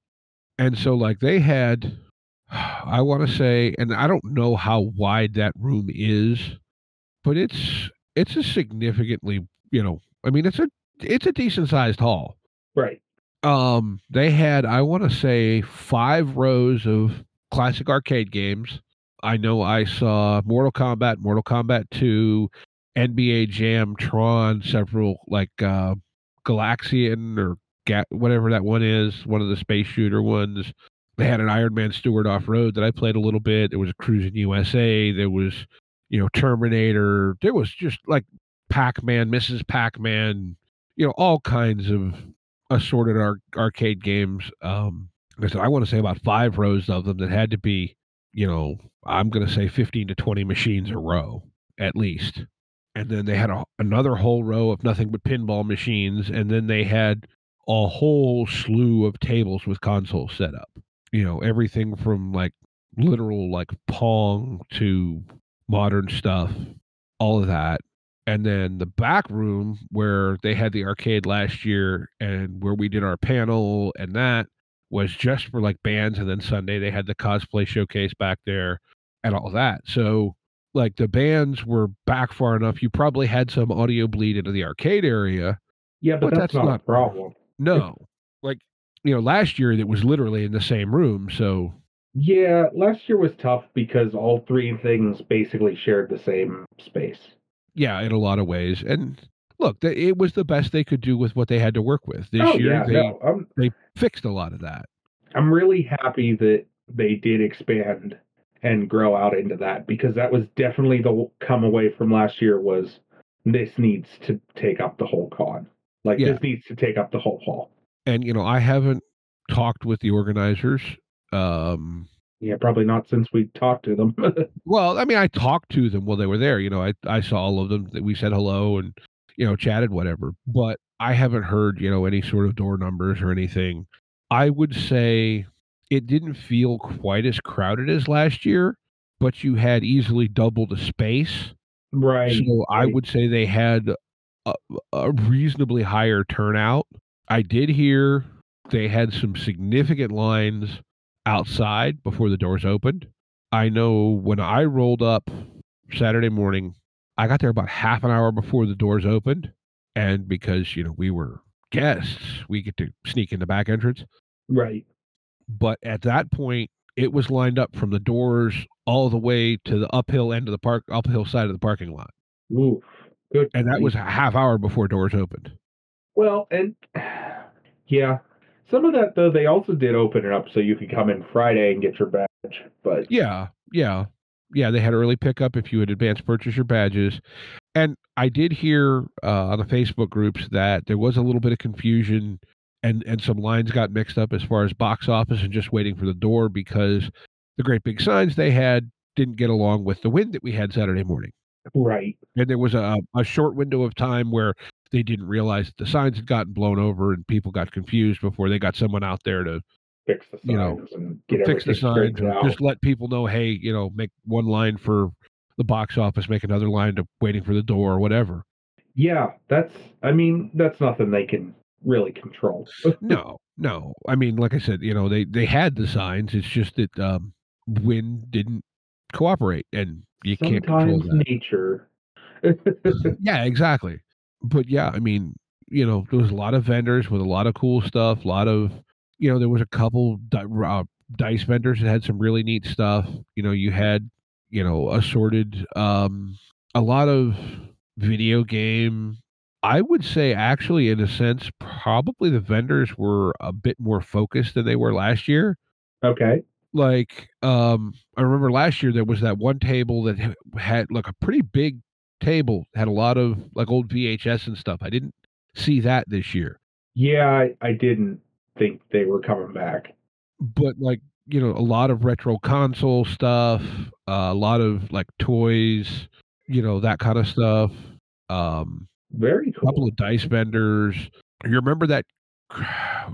And 0.58 0.78
so 0.78 0.94
like 0.94 1.20
they 1.20 1.40
had 1.40 1.98
I 2.50 3.02
want 3.02 3.28
to 3.28 3.34
say 3.34 3.74
and 3.78 3.94
I 3.94 4.06
don't 4.06 4.24
know 4.24 4.56
how 4.56 4.80
wide 4.80 5.34
that 5.34 5.52
room 5.58 5.88
is, 5.90 6.38
but 7.24 7.36
it's 7.36 7.90
it's 8.16 8.36
a 8.36 8.42
significantly, 8.42 9.46
you 9.70 9.82
know, 9.82 10.00
I 10.24 10.30
mean 10.30 10.46
it's 10.46 10.58
a 10.58 10.68
it's 11.00 11.26
a 11.26 11.32
decent 11.32 11.68
sized 11.68 12.00
hall. 12.00 12.36
Right. 12.74 13.02
Um 13.42 14.00
they 14.10 14.30
had 14.30 14.64
I 14.64 14.82
want 14.82 15.04
to 15.04 15.10
say 15.10 15.62
5 15.62 16.36
rows 16.36 16.86
of 16.86 17.24
classic 17.50 17.88
arcade 17.88 18.30
games. 18.32 18.80
I 19.22 19.36
know 19.36 19.62
I 19.62 19.84
saw 19.84 20.42
Mortal 20.44 20.72
Kombat, 20.72 21.18
Mortal 21.18 21.42
Kombat 21.42 21.90
2, 21.90 22.48
NBA 22.96 23.48
Jam, 23.48 23.94
Tron, 23.96 24.62
several 24.62 25.20
like 25.28 25.50
uh 25.62 25.94
Galaxian 26.44 27.38
or 27.38 27.56
Ga- 27.86 28.04
whatever 28.10 28.50
that 28.50 28.64
one 28.64 28.82
is, 28.82 29.24
one 29.26 29.40
of 29.40 29.48
the 29.48 29.56
space 29.56 29.86
shooter 29.86 30.22
ones. 30.22 30.72
They 31.16 31.26
had 31.26 31.40
an 31.40 31.48
Iron 31.48 31.74
Man 31.74 31.92
Stewart 31.92 32.26
off 32.26 32.48
road 32.48 32.74
that 32.74 32.84
I 32.84 32.90
played 32.90 33.16
a 33.16 33.20
little 33.20 33.40
bit. 33.40 33.70
There 33.70 33.78
was 33.78 33.90
a 33.90 34.02
Cruis'n 34.02 34.34
USA. 34.34 35.10
There 35.10 35.30
was, 35.30 35.66
you 36.10 36.20
know, 36.20 36.28
Terminator. 36.32 37.36
There 37.42 37.54
was 37.54 37.70
just 37.72 37.98
like 38.06 38.24
Pac 38.70 39.02
Man, 39.02 39.30
Mrs. 39.30 39.66
Pac 39.66 39.98
Man, 39.98 40.56
you 40.96 41.06
know, 41.06 41.12
all 41.16 41.40
kinds 41.40 41.90
of 41.90 42.14
assorted 42.70 43.16
ar- 43.16 43.40
arcade 43.56 44.02
games. 44.02 44.50
Um, 44.62 45.08
like 45.38 45.50
I 45.50 45.52
said, 45.52 45.60
I 45.62 45.68
want 45.68 45.84
to 45.84 45.90
say 45.90 45.98
about 45.98 46.22
five 46.22 46.58
rows 46.58 46.88
of 46.88 47.04
them 47.04 47.18
that 47.18 47.30
had 47.30 47.50
to 47.52 47.58
be, 47.58 47.96
you 48.32 48.46
know, 48.46 48.76
I'm 49.04 49.30
going 49.30 49.46
to 49.46 49.52
say 49.52 49.68
15 49.68 50.08
to 50.08 50.14
20 50.14 50.44
machines 50.44 50.90
a 50.90 50.98
row 50.98 51.44
at 51.78 51.96
least. 51.96 52.44
And 52.94 53.08
then 53.08 53.26
they 53.26 53.36
had 53.36 53.50
a, 53.50 53.64
another 53.78 54.16
whole 54.16 54.42
row 54.42 54.70
of 54.70 54.82
nothing 54.82 55.10
but 55.10 55.22
pinball 55.22 55.64
machines. 55.64 56.28
And 56.28 56.50
then 56.50 56.66
they 56.66 56.84
had 56.84 57.26
a 57.68 57.86
whole 57.86 58.46
slew 58.46 59.06
of 59.06 59.20
tables 59.20 59.66
with 59.66 59.80
consoles 59.80 60.34
set 60.34 60.54
up. 60.54 60.70
You 61.12 61.24
know, 61.24 61.38
everything 61.38 61.96
from 61.96 62.32
like 62.32 62.52
literal 62.96 63.50
like 63.52 63.70
Pong 63.86 64.62
to 64.72 65.22
modern 65.68 66.08
stuff, 66.08 66.50
all 67.18 67.40
of 67.40 67.46
that. 67.46 67.80
And 68.28 68.44
then 68.44 68.76
the 68.76 68.84
back 68.84 69.24
room 69.30 69.78
where 69.90 70.36
they 70.42 70.54
had 70.54 70.74
the 70.74 70.84
arcade 70.84 71.24
last 71.24 71.64
year 71.64 72.10
and 72.20 72.62
where 72.62 72.74
we 72.74 72.90
did 72.90 73.02
our 73.02 73.16
panel 73.16 73.94
and 73.98 74.12
that 74.12 74.48
was 74.90 75.14
just 75.16 75.46
for 75.48 75.62
like 75.62 75.82
bands. 75.82 76.18
And 76.18 76.28
then 76.28 76.42
Sunday 76.42 76.78
they 76.78 76.90
had 76.90 77.06
the 77.06 77.14
cosplay 77.14 77.66
showcase 77.66 78.12
back 78.18 78.36
there 78.44 78.80
and 79.24 79.34
all 79.34 79.50
that. 79.52 79.80
So 79.86 80.34
like 80.74 80.96
the 80.96 81.08
bands 81.08 81.64
were 81.64 81.88
back 82.04 82.34
far 82.34 82.54
enough. 82.54 82.82
You 82.82 82.90
probably 82.90 83.26
had 83.26 83.50
some 83.50 83.72
audio 83.72 84.06
bleed 84.06 84.36
into 84.36 84.52
the 84.52 84.64
arcade 84.64 85.06
area. 85.06 85.58
Yeah, 86.02 86.16
but, 86.16 86.28
But 86.28 86.38
that's, 86.38 86.52
that's 86.52 86.54
not, 86.54 86.64
not- 86.66 86.80
a 86.82 86.84
problem. 86.84 87.32
No, 87.58 87.96
like 88.42 88.58
you 89.04 89.14
know, 89.14 89.20
last 89.20 89.58
year 89.58 89.72
it 89.72 89.88
was 89.88 90.04
literally 90.04 90.44
in 90.44 90.52
the 90.52 90.60
same 90.60 90.94
room. 90.94 91.30
So 91.30 91.72
Yeah, 92.12 92.66
last 92.74 93.08
year 93.08 93.16
was 93.16 93.32
tough 93.40 93.64
because 93.72 94.14
all 94.14 94.44
three 94.46 94.76
things 94.76 95.22
basically 95.22 95.76
shared 95.76 96.10
the 96.10 96.18
same 96.18 96.66
space. 96.78 97.20
Yeah, 97.78 98.00
in 98.00 98.12
a 98.12 98.18
lot 98.18 98.38
of 98.38 98.46
ways. 98.46 98.82
And 98.82 99.20
look, 99.58 99.82
it 99.82 100.18
was 100.18 100.32
the 100.34 100.44
best 100.44 100.72
they 100.72 100.84
could 100.84 101.00
do 101.00 101.16
with 101.16 101.34
what 101.36 101.48
they 101.48 101.58
had 101.58 101.74
to 101.74 101.82
work 101.82 102.06
with 102.06 102.30
this 102.30 102.42
oh 102.44 102.58
year. 102.58 102.72
yeah, 102.72 102.84
they 102.84 102.92
no, 102.94 103.18
I'm 103.24 103.46
they 103.56 103.70
fixed 103.96 104.24
a 104.24 104.30
lot 104.32 104.52
of 104.52 104.60
that. 104.60 104.86
I'm 105.34 105.52
really 105.52 105.82
happy 105.82 106.34
that 106.36 106.64
they 106.88 107.14
did 107.14 107.40
expand 107.40 108.16
and 108.62 108.88
grow 108.88 109.14
out 109.16 109.36
into 109.38 109.56
that 109.56 109.86
because 109.86 110.14
that 110.16 110.32
was 110.32 110.44
definitely 110.56 111.00
the 111.02 111.30
come 111.40 111.64
away 111.64 111.90
from 111.96 112.12
last 112.12 112.42
year 112.42 112.60
was 112.60 113.00
this 113.44 113.70
needs 113.78 114.08
to 114.22 114.40
take 114.56 114.80
up 114.80 114.98
the 114.98 115.06
whole 115.06 115.30
con. 115.30 115.68
Like 116.04 116.18
Yeah. 116.18 116.32
this 116.32 116.42
needs 116.42 116.64
to 116.66 116.74
take 116.76 116.96
up 116.96 117.12
the 117.12 117.18
whole 117.18 117.40
hall. 117.44 117.70
And 118.06 118.24
you 118.24 118.32
know, 118.32 118.44
I 118.44 118.58
haven't 118.58 119.02
talked 119.50 119.84
with 119.84 120.00
the 120.00 120.10
organizers. 120.10 120.82
Um, 121.32 122.08
Yeah, 122.40 122.54
probably 122.60 122.84
not 122.84 123.08
since 123.08 123.28
we 123.32 123.46
talked 123.54 123.84
to 123.86 123.96
them. 123.96 124.14
well, 124.64 124.98
I 124.98 125.04
mean, 125.04 125.18
I 125.18 125.26
talked 125.26 125.72
to 125.72 125.90
them 125.90 126.04
while 126.04 126.16
they 126.16 126.26
were 126.26 126.38
there. 126.38 126.60
You 126.60 126.70
know, 126.70 126.82
I 126.82 126.92
I 127.06 127.20
saw 127.20 127.42
all 127.42 127.60
of 127.60 127.68
them. 127.68 127.90
We 128.00 128.14
said 128.14 128.32
hello 128.32 128.78
and 128.78 128.96
you 129.36 129.44
know 129.44 129.56
chatted 129.56 129.90
whatever. 129.90 130.32
But 130.46 130.78
I 131.00 131.14
haven't 131.14 131.44
heard 131.44 131.80
you 131.80 131.90
know 131.90 132.04
any 132.04 132.22
sort 132.22 132.46
of 132.46 132.54
door 132.54 132.78
numbers 132.78 133.20
or 133.20 133.32
anything. 133.32 133.86
I 134.30 134.50
would 134.50 134.74
say 134.74 135.46
it 135.90 136.06
didn't 136.06 136.34
feel 136.34 136.78
quite 136.78 137.26
as 137.26 137.40
crowded 137.40 137.88
as 137.88 138.08
last 138.08 138.44
year, 138.44 138.76
but 139.18 139.42
you 139.42 139.56
had 139.56 139.82
easily 139.82 140.28
double 140.28 140.66
the 140.66 140.76
space. 140.76 141.54
right. 141.92 142.32
So 142.32 142.66
I 142.70 142.86
would 142.86 143.06
say 143.06 143.26
they 143.26 143.46
had 143.46 143.90
a, 144.46 144.54
a 144.92 145.12
reasonably 145.12 145.82
higher 145.82 146.24
turnout. 146.24 146.86
I 147.28 147.42
did 147.42 147.70
hear 147.70 148.24
they 148.70 148.88
had 148.88 149.12
some 149.12 149.34
significant 149.34 150.12
lines 150.12 150.80
outside 151.28 152.02
before 152.02 152.30
the 152.30 152.38
doors 152.38 152.64
opened. 152.64 153.06
I 153.52 153.68
know 153.68 154.08
when 154.08 154.40
I 154.40 154.64
rolled 154.64 155.02
up 155.02 155.30
Saturday 155.92 156.30
morning, 156.30 156.74
I 157.18 157.26
got 157.26 157.40
there 157.40 157.50
about 157.50 157.68
half 157.68 158.02
an 158.02 158.10
hour 158.10 158.32
before 158.32 158.66
the 158.66 158.74
doors 158.74 159.04
opened. 159.04 159.52
And 159.94 160.26
because, 160.26 160.74
you 160.74 160.84
know, 160.84 160.94
we 160.96 161.10
were 161.10 161.40
guests, 161.70 162.44
we 162.48 162.62
get 162.62 162.76
to 162.78 162.88
sneak 163.06 163.32
in 163.32 163.40
the 163.40 163.46
back 163.46 163.68
entrance. 163.68 164.04
Right. 164.48 164.86
But 165.48 165.78
at 165.82 166.02
that 166.02 166.32
point, 166.32 166.70
it 166.96 167.12
was 167.12 167.30
lined 167.30 167.58
up 167.58 167.76
from 167.76 167.90
the 167.90 168.00
doors 168.00 168.66
all 168.86 169.10
the 169.10 169.18
way 169.18 169.58
to 169.66 169.78
the 169.78 169.88
uphill 169.94 170.32
end 170.32 170.48
of 170.48 170.52
the 170.52 170.58
park, 170.58 170.84
uphill 170.90 171.26
side 171.26 171.46
of 171.46 171.52
the 171.52 171.58
parking 171.58 171.92
lot. 171.92 172.10
Oof. 172.52 172.82
Good. 173.32 173.50
And 173.52 173.70
that 173.70 173.82
was 173.82 173.94
a 173.94 173.98
half 173.98 174.34
hour 174.34 174.56
before 174.56 174.88
doors 174.88 175.12
opened. 175.12 175.52
Well, 176.14 176.48
and 176.50 176.74
yeah, 177.86 178.18
some 178.70 178.84
of 178.84 178.92
that 178.92 179.14
though 179.14 179.30
they 179.30 179.46
also 179.46 179.74
did 179.74 179.94
open 179.94 180.24
it 180.24 180.32
up 180.32 180.46
so 180.52 180.60
you 180.60 180.76
could 180.76 180.90
come 180.90 181.10
in 181.10 181.24
Friday 181.32 181.72
and 181.72 181.82
get 181.82 181.98
your 181.98 182.08
badge. 182.08 182.62
But 182.82 183.10
Yeah, 183.10 183.48
yeah, 183.72 184.06
yeah. 184.52 184.70
They 184.70 184.80
had 184.80 184.94
early 184.94 185.16
pickup 185.16 185.56
if 185.56 185.72
you 185.72 185.80
had 185.80 185.90
advance 185.90 186.20
purchase 186.20 186.56
your 186.56 186.64
badges, 186.64 187.20
and 187.74 187.96
I 188.16 188.28
did 188.28 188.52
hear 188.52 189.04
uh, 189.22 189.46
on 189.48 189.58
the 189.58 189.64
Facebook 189.64 190.10
groups 190.10 190.48
that 190.50 190.86
there 190.86 190.98
was 190.98 191.16
a 191.16 191.22
little 191.22 191.40
bit 191.40 191.52
of 191.52 191.58
confusion, 191.58 192.40
and 192.82 193.02
and 193.06 193.22
some 193.22 193.38
lines 193.38 193.70
got 193.70 193.90
mixed 193.90 194.18
up 194.18 194.32
as 194.32 194.42
far 194.42 194.64
as 194.64 194.72
box 194.72 195.08
office 195.08 195.42
and 195.42 195.52
just 195.52 195.72
waiting 195.72 195.96
for 195.96 196.06
the 196.06 196.14
door 196.14 196.48
because 196.48 197.10
the 197.56 197.62
great 197.62 197.82
big 197.82 198.00
signs 198.00 198.36
they 198.36 198.50
had 198.50 198.90
didn't 199.16 199.36
get 199.36 199.50
along 199.50 199.84
with 199.84 200.00
the 200.02 200.10
wind 200.10 200.32
that 200.32 200.42
we 200.42 200.52
had 200.52 200.72
Saturday 200.72 201.02
morning. 201.02 201.32
right, 201.74 202.16
And 202.36 202.48
there 202.48 202.56
was 202.56 202.74
a, 202.74 202.96
a 203.16 203.24
short 203.24 203.56
window 203.56 203.82
of 203.82 203.94
time 203.96 204.30
where 204.30 204.54
they 204.92 205.02
didn't 205.02 205.26
realize 205.28 205.66
that 205.66 205.76
the 205.76 205.86
signs 205.86 206.16
had 206.16 206.26
gotten 206.26 206.52
blown 206.52 206.78
over 206.78 207.12
and 207.12 207.26
people 207.26 207.52
got 207.52 207.70
confused 207.72 208.20
before 208.20 208.48
they 208.48 208.58
got 208.58 208.76
someone 208.76 209.04
out 209.04 209.20
there 209.24 209.44
to 209.44 209.60
Fix 210.06 210.26
the 210.30 210.38
signs 210.38 210.50
You 210.50 210.56
know, 210.56 210.86
and 210.92 211.18
get 211.28 211.44
fix 211.44 211.64
the 211.64 211.74
signs 211.74 211.94
straightened 211.94 212.20
or 212.26 212.32
out. 212.38 212.44
just 212.44 212.60
let 212.62 212.80
people 212.80 213.08
know, 213.08 213.26
hey, 213.26 213.48
you 213.48 213.72
know, 213.72 213.90
make 213.94 214.10
one 214.24 214.46
line 214.46 214.78
for 214.78 215.10
the 215.58 215.64
box 215.64 215.98
office, 215.98 216.28
make 216.30 216.44
another 216.44 216.68
line 216.70 216.94
to 216.94 217.06
waiting 217.20 217.42
for 217.44 217.52
the 217.52 217.62
door 217.62 217.92
or 217.92 217.98
whatever. 218.00 218.44
Yeah, 218.94 219.32
that's. 219.48 219.74
I 220.02 220.12
mean, 220.12 220.50
that's 220.54 220.80
nothing 220.80 221.10
they 221.10 221.26
can 221.26 221.54
really 221.84 222.12
control. 222.12 222.66
No, 223.02 223.38
no. 223.58 223.92
I 224.08 224.14
mean, 224.16 224.36
like 224.36 224.54
I 224.54 224.58
said, 224.58 224.80
you 224.82 224.94
know, 224.94 225.08
they 225.10 225.24
they 225.24 225.44
had 225.44 225.76
the 225.76 225.86
signs. 225.86 226.32
It's 226.34 226.48
just 226.48 226.76
that 226.76 226.98
um, 226.98 227.32
wind 227.66 228.30
didn't 228.30 228.64
cooperate, 229.12 229.66
and 229.74 230.02
you 230.24 230.36
can't 230.38 230.64
control 230.64 231.00
that. 231.00 231.24
nature. 231.28 231.88
Yeah, 233.20 233.44
exactly. 233.44 233.98
But 234.42 234.68
yeah, 234.68 234.90
I 234.92 234.98
mean, 235.00 235.34
you 235.68 235.86
know, 235.86 236.06
there 236.10 236.20
was 236.20 236.30
a 236.30 236.34
lot 236.34 236.54
of 236.54 236.64
vendors 236.64 237.10
with 237.10 237.20
a 237.20 237.24
lot 237.24 237.46
of 237.46 237.54
cool 237.54 237.80
stuff. 237.82 238.24
A 238.24 238.28
lot 238.28 238.48
of, 238.48 238.72
you 239.18 239.30
know, 239.30 239.38
there 239.38 239.48
was 239.48 239.62
a 239.62 239.66
couple 239.66 240.16
di- 240.28 240.44
uh, 240.64 240.84
dice 241.16 241.42
vendors 241.42 241.80
that 241.80 241.88
had 241.88 242.04
some 242.04 242.18
really 242.18 242.42
neat 242.42 242.64
stuff. 242.66 243.08
You 243.34 243.42
know, 243.42 243.50
you 243.52 243.70
had, 243.70 244.10
you 244.50 244.62
know, 244.64 244.92
assorted, 244.92 245.66
um, 245.76 246.38
a 246.74 246.80
lot 246.80 247.08
of 247.08 247.36
video 247.96 248.44
game. 248.44 249.18
I 249.62 249.80
would 249.80 250.04
say, 250.04 250.32
actually, 250.34 250.88
in 250.88 251.00
a 251.00 251.08
sense, 251.08 251.50
probably 251.58 252.30
the 252.30 252.40
vendors 252.40 252.96
were 252.96 253.34
a 253.40 253.52
bit 253.52 253.78
more 253.80 254.00
focused 254.00 254.54
than 254.54 254.64
they 254.64 254.76
were 254.76 254.94
last 254.94 255.26
year 255.28 255.58
okay. 256.04 256.42
like 256.72 257.28
um 257.42 257.92
i 258.16 258.22
remember 258.22 258.50
last 258.50 258.82
year 258.82 258.92
there 258.92 259.04
was 259.04 259.20
that 259.20 259.38
one 259.38 259.58
table 259.58 260.02
that 260.02 260.16
had 260.58 260.90
like 260.90 261.08
a 261.08 261.12
pretty 261.14 261.40
big 261.42 261.78
table 262.20 262.64
had 262.74 262.88
a 262.88 262.92
lot 262.92 263.16
of 263.18 263.38
like 263.54 263.70
old 263.70 263.88
vhs 263.88 264.46
and 264.46 264.56
stuff 264.58 264.78
i 264.82 264.90
didn't 264.90 265.14
see 265.54 265.80
that 265.80 266.04
this 266.08 266.34
year 266.34 266.58
Yeah, 266.94 267.28
I, 267.30 267.54
I 267.60 267.72
didn't 267.72 268.20
think 268.58 268.80
they 268.92 269.04
were 269.04 269.20
coming 269.20 269.52
back. 269.52 269.94
but 270.40 270.74
like 270.78 271.00
you 271.26 271.40
know 271.40 271.50
a 271.50 271.60
lot 271.62 271.90
of 271.90 272.04
retro 272.04 272.38
console 272.38 273.04
stuff 273.04 273.62
uh, 274.08 274.30
a 274.30 274.34
lot 274.34 274.60
of 274.60 274.90
like 274.92 275.06
toys 275.18 276.08
you 276.46 276.62
know 276.62 276.80
that 276.80 276.98
kind 276.98 277.18
of 277.18 277.26
stuff 277.26 277.72
um 278.30 278.88
Very 279.12 279.50
a 279.50 279.52
cool. 279.52 279.68
couple 279.68 279.86
of 279.88 279.94
dice 279.96 280.24
vendors 280.24 280.96
you 281.44 281.50
remember 281.54 281.86
that 281.86 282.04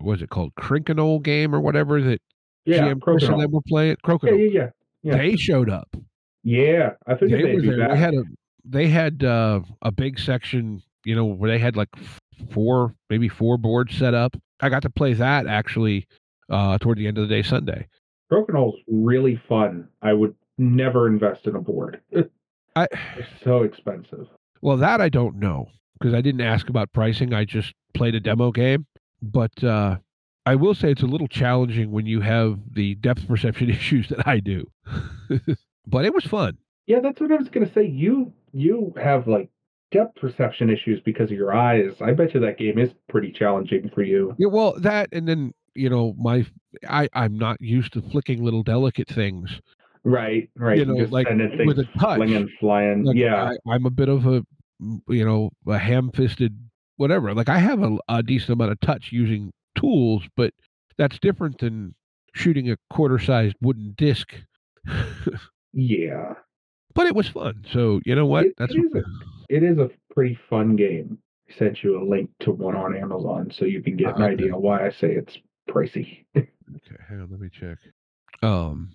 was 0.00 0.22
it 0.22 0.30
called 0.30 0.54
Crokinole 0.54 1.22
game 1.22 1.54
or 1.54 1.60
whatever 1.60 2.00
that 2.02 2.20
yeah, 2.64 2.78
gm 2.88 3.00
Chris 3.00 3.24
and 3.24 3.40
them 3.40 3.50
were 3.50 3.60
playing 3.68 3.96
yeah, 4.06 4.30
yeah, 4.30 4.46
yeah. 4.46 4.68
yeah. 5.02 5.16
they 5.16 5.36
showed 5.36 5.68
up 5.68 5.88
Yeah, 6.44 6.90
I 7.06 7.14
think 7.14 7.32
they 7.32 7.54
were 7.54 7.62
there. 7.62 7.78
back. 7.78 7.90
They 7.90 7.96
had 7.98 8.14
a 8.14 8.24
they 8.64 8.88
had 8.88 9.22
uh, 9.24 9.60
a 9.82 9.92
big 9.92 10.18
section, 10.18 10.82
you 11.04 11.14
know, 11.14 11.24
where 11.24 11.50
they 11.50 11.58
had 11.58 11.76
like 11.76 11.90
four, 12.52 12.94
maybe 13.10 13.28
four 13.28 13.58
boards 13.58 13.96
set 13.96 14.14
up. 14.14 14.36
I 14.60 14.68
got 14.68 14.82
to 14.82 14.90
play 14.90 15.12
that 15.14 15.46
actually 15.46 16.06
uh, 16.50 16.78
toward 16.78 16.98
the 16.98 17.06
end 17.06 17.18
of 17.18 17.28
the 17.28 17.34
day 17.34 17.42
Sunday. 17.42 17.88
Crokinole 18.32 18.72
really 18.88 19.40
fun. 19.48 19.88
I 20.02 20.12
would 20.12 20.34
never 20.58 21.06
invest 21.06 21.46
in 21.46 21.56
a 21.56 21.60
board. 21.60 22.00
I 22.76 22.88
They're 22.92 23.28
so 23.44 23.62
expensive. 23.62 24.26
well 24.60 24.76
that 24.78 25.00
I 25.00 25.08
don't 25.08 25.36
know 25.36 25.68
because 25.98 26.14
I 26.14 26.20
didn't 26.20 26.40
ask 26.40 26.68
about 26.68 26.92
pricing. 26.92 27.32
I 27.32 27.44
just 27.44 27.72
played 27.92 28.14
a 28.16 28.20
demo 28.20 28.50
game, 28.50 28.86
but 29.22 29.62
uh, 29.62 29.98
I 30.44 30.56
will 30.56 30.74
say 30.74 30.90
it's 30.90 31.02
a 31.02 31.06
little 31.06 31.28
challenging 31.28 31.92
when 31.92 32.06
you 32.06 32.20
have 32.22 32.58
the 32.72 32.96
depth 32.96 33.28
perception 33.28 33.70
issues 33.78 34.08
that 34.08 34.26
I 34.26 34.40
do. 34.40 34.66
but 35.86 36.04
it 36.04 36.14
was 36.14 36.24
fun. 36.24 36.58
Yeah, 36.86 37.00
that's 37.00 37.20
what 37.20 37.30
I 37.30 37.36
was 37.36 37.48
gonna 37.48 37.72
say. 37.72 37.86
You 37.86 38.32
you 38.54 38.94
have 39.02 39.26
like 39.26 39.50
depth 39.90 40.16
perception 40.16 40.70
issues 40.70 41.00
because 41.04 41.30
of 41.30 41.36
your 41.36 41.54
eyes. 41.54 41.92
I 42.00 42.12
bet 42.12 42.34
you 42.34 42.40
that 42.40 42.58
game 42.58 42.78
is 42.78 42.90
pretty 43.08 43.32
challenging 43.32 43.90
for 43.94 44.02
you. 44.02 44.34
Yeah, 44.38 44.48
well, 44.48 44.74
that 44.80 45.08
and 45.12 45.28
then 45.28 45.52
you 45.74 45.90
know 45.90 46.14
my 46.18 46.46
I 46.88 47.08
I'm 47.12 47.36
not 47.36 47.60
used 47.60 47.92
to 47.94 48.02
flicking 48.02 48.44
little 48.44 48.62
delicate 48.62 49.08
things. 49.08 49.60
Right, 50.04 50.50
right. 50.56 50.78
You 50.78 50.84
know, 50.84 50.98
just 50.98 51.12
like, 51.12 51.28
with 51.28 51.78
a 51.78 51.88
touch. 51.98 52.16
flinging, 52.16 52.50
flying. 52.60 53.04
Like, 53.04 53.16
yeah, 53.16 53.52
I, 53.52 53.72
I'm 53.72 53.86
a 53.86 53.90
bit 53.90 54.08
of 54.08 54.26
a 54.26 54.44
you 55.08 55.24
know 55.24 55.50
a 55.66 55.78
ham-fisted 55.78 56.56
whatever. 56.96 57.34
Like 57.34 57.48
I 57.48 57.58
have 57.58 57.82
a, 57.82 57.96
a 58.08 58.22
decent 58.22 58.50
amount 58.50 58.72
of 58.72 58.80
touch 58.80 59.10
using 59.12 59.52
tools, 59.76 60.22
but 60.36 60.52
that's 60.98 61.18
different 61.18 61.58
than 61.58 61.94
shooting 62.34 62.70
a 62.70 62.76
quarter-sized 62.92 63.56
wooden 63.60 63.94
disc. 63.96 64.34
yeah. 65.72 66.34
But 66.94 67.06
it 67.06 67.14
was 67.14 67.28
fun. 67.28 67.64
So 67.72 68.00
you 68.04 68.14
know 68.14 68.26
what? 68.26 68.46
It- 68.46 68.54
that's 68.58 68.74
it 68.74 68.78
is 68.78 69.04
It 69.48 69.62
is 69.62 69.78
a 69.78 69.90
pretty 70.14 70.38
fun 70.48 70.76
game. 70.76 71.18
I 71.50 71.54
sent 71.58 71.82
you 71.84 72.00
a 72.00 72.04
link 72.04 72.30
to 72.40 72.50
one 72.52 72.74
on 72.74 72.96
Amazon 72.96 73.50
so 73.52 73.66
you 73.66 73.82
can 73.82 73.96
get 73.96 74.16
an 74.16 74.22
Ah, 74.22 74.24
okay. 74.24 74.32
idea 74.32 74.56
why 74.56 74.86
I 74.86 74.90
say 74.90 75.12
it's 75.12 75.36
pricey. 75.68 76.24
okay. 76.36 76.48
Hang 77.08 77.20
on, 77.20 77.28
let 77.30 77.40
me 77.40 77.48
check. 77.52 77.78
Um, 78.42 78.90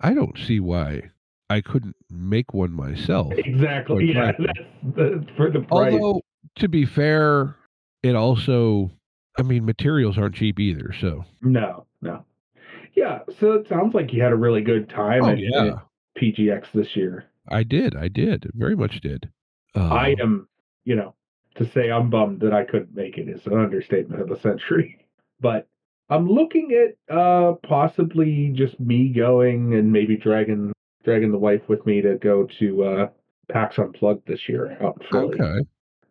I 0.00 0.12
don't 0.14 0.36
see 0.38 0.60
why 0.60 1.10
I 1.48 1.60
couldn't 1.62 1.96
make 2.10 2.52
one 2.52 2.72
myself. 2.72 3.32
exactly. 3.36 4.12
Yeah, 4.12 4.32
that's 4.38 4.58
the, 4.94 5.26
for 5.36 5.50
the 5.50 5.60
price. 5.60 5.94
Although, 5.94 6.20
to 6.56 6.68
be 6.68 6.84
fair, 6.84 7.56
it 8.02 8.14
also, 8.14 8.90
I 9.38 9.42
mean, 9.42 9.64
materials 9.64 10.18
aren't 10.18 10.34
cheap 10.34 10.60
either. 10.60 10.92
So, 11.00 11.24
no, 11.42 11.86
no. 12.02 12.24
Yeah, 12.94 13.20
so 13.40 13.52
it 13.54 13.66
sounds 13.68 13.94
like 13.94 14.12
you 14.12 14.22
had 14.22 14.32
a 14.32 14.36
really 14.36 14.60
good 14.62 14.88
time 14.90 15.24
oh 15.24 15.30
at, 15.30 15.38
yeah, 15.38 15.64
at 15.64 15.74
PGX 16.22 16.66
this 16.74 16.94
year. 16.94 17.24
I 17.48 17.62
did, 17.62 17.94
I 17.96 18.08
did, 18.08 18.50
very 18.54 18.76
much 18.76 19.00
did. 19.00 19.30
Uh, 19.74 19.88
I 19.88 20.16
am, 20.20 20.48
you 20.84 20.96
know, 20.96 21.14
to 21.56 21.70
say 21.70 21.90
I'm 21.90 22.10
bummed 22.10 22.40
that 22.40 22.52
I 22.52 22.64
couldn't 22.64 22.94
make 22.94 23.18
it 23.18 23.28
is 23.28 23.46
an 23.46 23.54
understatement 23.54 24.22
of 24.22 24.28
the 24.28 24.40
century. 24.40 24.98
But 25.40 25.66
I'm 26.08 26.28
looking 26.28 26.70
at 26.72 27.14
uh 27.14 27.54
possibly 27.64 28.52
just 28.54 28.78
me 28.78 29.08
going 29.08 29.74
and 29.74 29.92
maybe 29.92 30.16
dragging 30.16 30.72
dragging 31.02 31.32
the 31.32 31.38
wife 31.38 31.62
with 31.68 31.84
me 31.84 32.00
to 32.00 32.14
go 32.14 32.46
to 32.60 32.84
uh 32.84 33.08
PAX 33.48 33.78
Unplugged 33.78 34.26
this 34.26 34.48
year 34.48 34.78
out 34.80 34.98
in 35.00 35.08
Philly. 35.08 35.40
okay. 35.40 35.66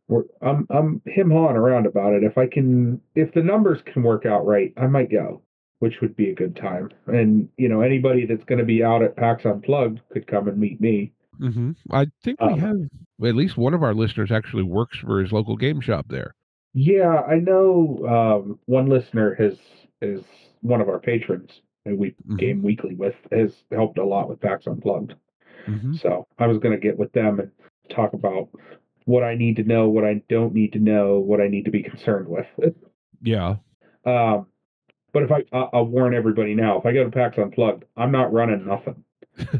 We're, 0.07 0.23
I'm 0.41 0.67
I'm 0.69 1.01
him 1.05 1.31
hawing 1.31 1.55
around 1.55 1.85
about 1.85 2.13
it. 2.13 2.23
If 2.23 2.37
I 2.37 2.47
can, 2.47 3.01
if 3.15 3.33
the 3.33 3.41
numbers 3.41 3.81
can 3.85 4.03
work 4.03 4.25
out 4.25 4.45
right, 4.45 4.73
I 4.77 4.87
might 4.87 5.09
go, 5.09 5.41
which 5.79 6.01
would 6.01 6.15
be 6.15 6.29
a 6.29 6.35
good 6.35 6.55
time. 6.55 6.89
And 7.07 7.49
you 7.57 7.69
know, 7.69 7.81
anybody 7.81 8.25
that's 8.25 8.43
going 8.43 8.59
to 8.59 8.65
be 8.65 8.83
out 8.83 9.01
at 9.01 9.15
PAX 9.15 9.45
Unplugged 9.45 10.01
could 10.11 10.27
come 10.27 10.47
and 10.47 10.57
meet 10.57 10.81
me. 10.81 11.13
Hmm 11.39 11.71
I 11.91 12.07
think 12.23 12.39
we 12.43 12.53
Um, 12.53 12.59
have 12.59 12.77
at 13.29 13.35
least 13.35 13.57
one 13.57 13.73
of 13.73 13.83
our 13.83 13.93
listeners 13.93 14.31
actually 14.31 14.63
works 14.63 14.97
for 14.97 15.19
his 15.19 15.31
local 15.31 15.55
game 15.57 15.81
shop 15.81 16.07
there. 16.09 16.35
Yeah, 16.73 17.21
I 17.21 17.35
know. 17.39 18.05
Um, 18.07 18.59
one 18.65 18.87
listener 18.87 19.35
has 19.35 19.59
is 20.01 20.23
one 20.61 20.81
of 20.81 20.89
our 20.89 20.99
patrons 20.99 21.61
who 21.85 21.95
we 21.95 22.15
Mhm. 22.27 22.37
game 22.37 22.63
weekly 22.63 22.95
with 22.95 23.15
has 23.31 23.63
helped 23.71 23.97
a 23.97 24.05
lot 24.05 24.29
with 24.29 24.39
PAX 24.41 24.67
Unplugged. 24.67 25.15
hmm 25.67 25.93
So 25.93 26.27
I 26.37 26.47
was 26.47 26.57
going 26.59 26.73
to 26.75 26.81
get 26.81 26.97
with 26.97 27.11
them 27.13 27.39
and 27.39 27.51
talk 27.89 28.13
about 28.13 28.49
what 29.05 29.23
I 29.23 29.35
need 29.35 29.57
to 29.57 29.63
know, 29.63 29.89
what 29.89 30.03
I 30.05 30.23
don't 30.29 30.53
need 30.53 30.73
to 30.73 30.79
know, 30.79 31.19
what 31.19 31.41
I 31.41 31.47
need 31.47 31.65
to 31.65 31.71
be 31.71 31.83
concerned 31.91 32.27
with. 32.27 32.47
Yeah. 33.21 33.57
Um, 34.05 34.47
but 35.13 35.23
if 35.23 35.31
I, 35.31 35.43
I- 35.53 35.69
I'll 35.73 35.85
warn 35.87 36.13
everybody 36.13 36.55
now, 36.55 36.79
if 36.79 36.85
I 36.85 36.93
go 36.93 37.03
to 37.03 37.11
PAX 37.11 37.37
Unplugged, 37.37 37.85
I'm 37.95 38.11
not 38.11 38.33
running 38.33 38.65
nothing. 38.65 39.03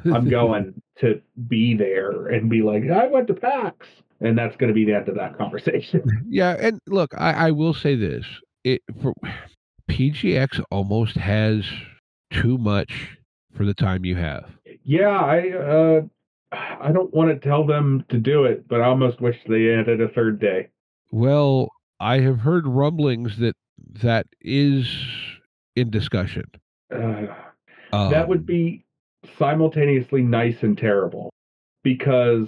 I'm 0.05 0.29
going 0.29 0.81
to 0.99 1.21
be 1.47 1.75
there 1.75 2.27
and 2.27 2.49
be 2.49 2.61
like, 2.61 2.83
I 2.89 3.07
went 3.07 3.27
to 3.27 3.33
PAX, 3.33 3.87
and 4.21 4.37
that's 4.37 4.55
going 4.57 4.67
to 4.69 4.73
be 4.73 4.85
the 4.85 4.95
end 4.95 5.09
of 5.09 5.15
that 5.15 5.37
conversation. 5.37 6.03
Yeah, 6.29 6.55
and 6.59 6.79
look, 6.87 7.13
I, 7.17 7.47
I 7.47 7.51
will 7.51 7.73
say 7.73 7.95
this: 7.95 8.25
it 8.63 8.81
for 9.01 9.13
PGX 9.89 10.61
almost 10.71 11.15
has 11.15 11.65
too 12.31 12.57
much 12.57 13.17
for 13.55 13.65
the 13.65 13.73
time 13.73 14.05
you 14.05 14.15
have. 14.15 14.49
yeah, 14.83 15.09
I, 15.09 15.51
uh, 15.51 16.01
I 16.51 16.91
don't 16.91 17.13
want 17.13 17.29
to 17.29 17.37
tell 17.47 17.65
them 17.65 18.03
to 18.09 18.17
do 18.17 18.45
it, 18.45 18.67
but 18.67 18.81
I 18.81 18.85
almost 18.85 19.21
wish 19.21 19.37
they 19.47 19.73
added 19.73 20.01
a 20.01 20.07
third 20.09 20.39
day. 20.39 20.69
Well, 21.11 21.69
I 21.99 22.19
have 22.21 22.39
heard 22.39 22.67
rumblings 22.67 23.37
that 23.37 23.55
that 24.01 24.25
is 24.41 24.87
in 25.75 25.89
discussion. 25.91 26.45
Uh, 26.91 27.27
that 27.91 28.27
would 28.27 28.39
Um, 28.39 28.43
be 28.45 28.82
simultaneously 29.37 30.21
nice 30.21 30.61
and 30.61 30.77
terrible 30.77 31.31
because 31.83 32.47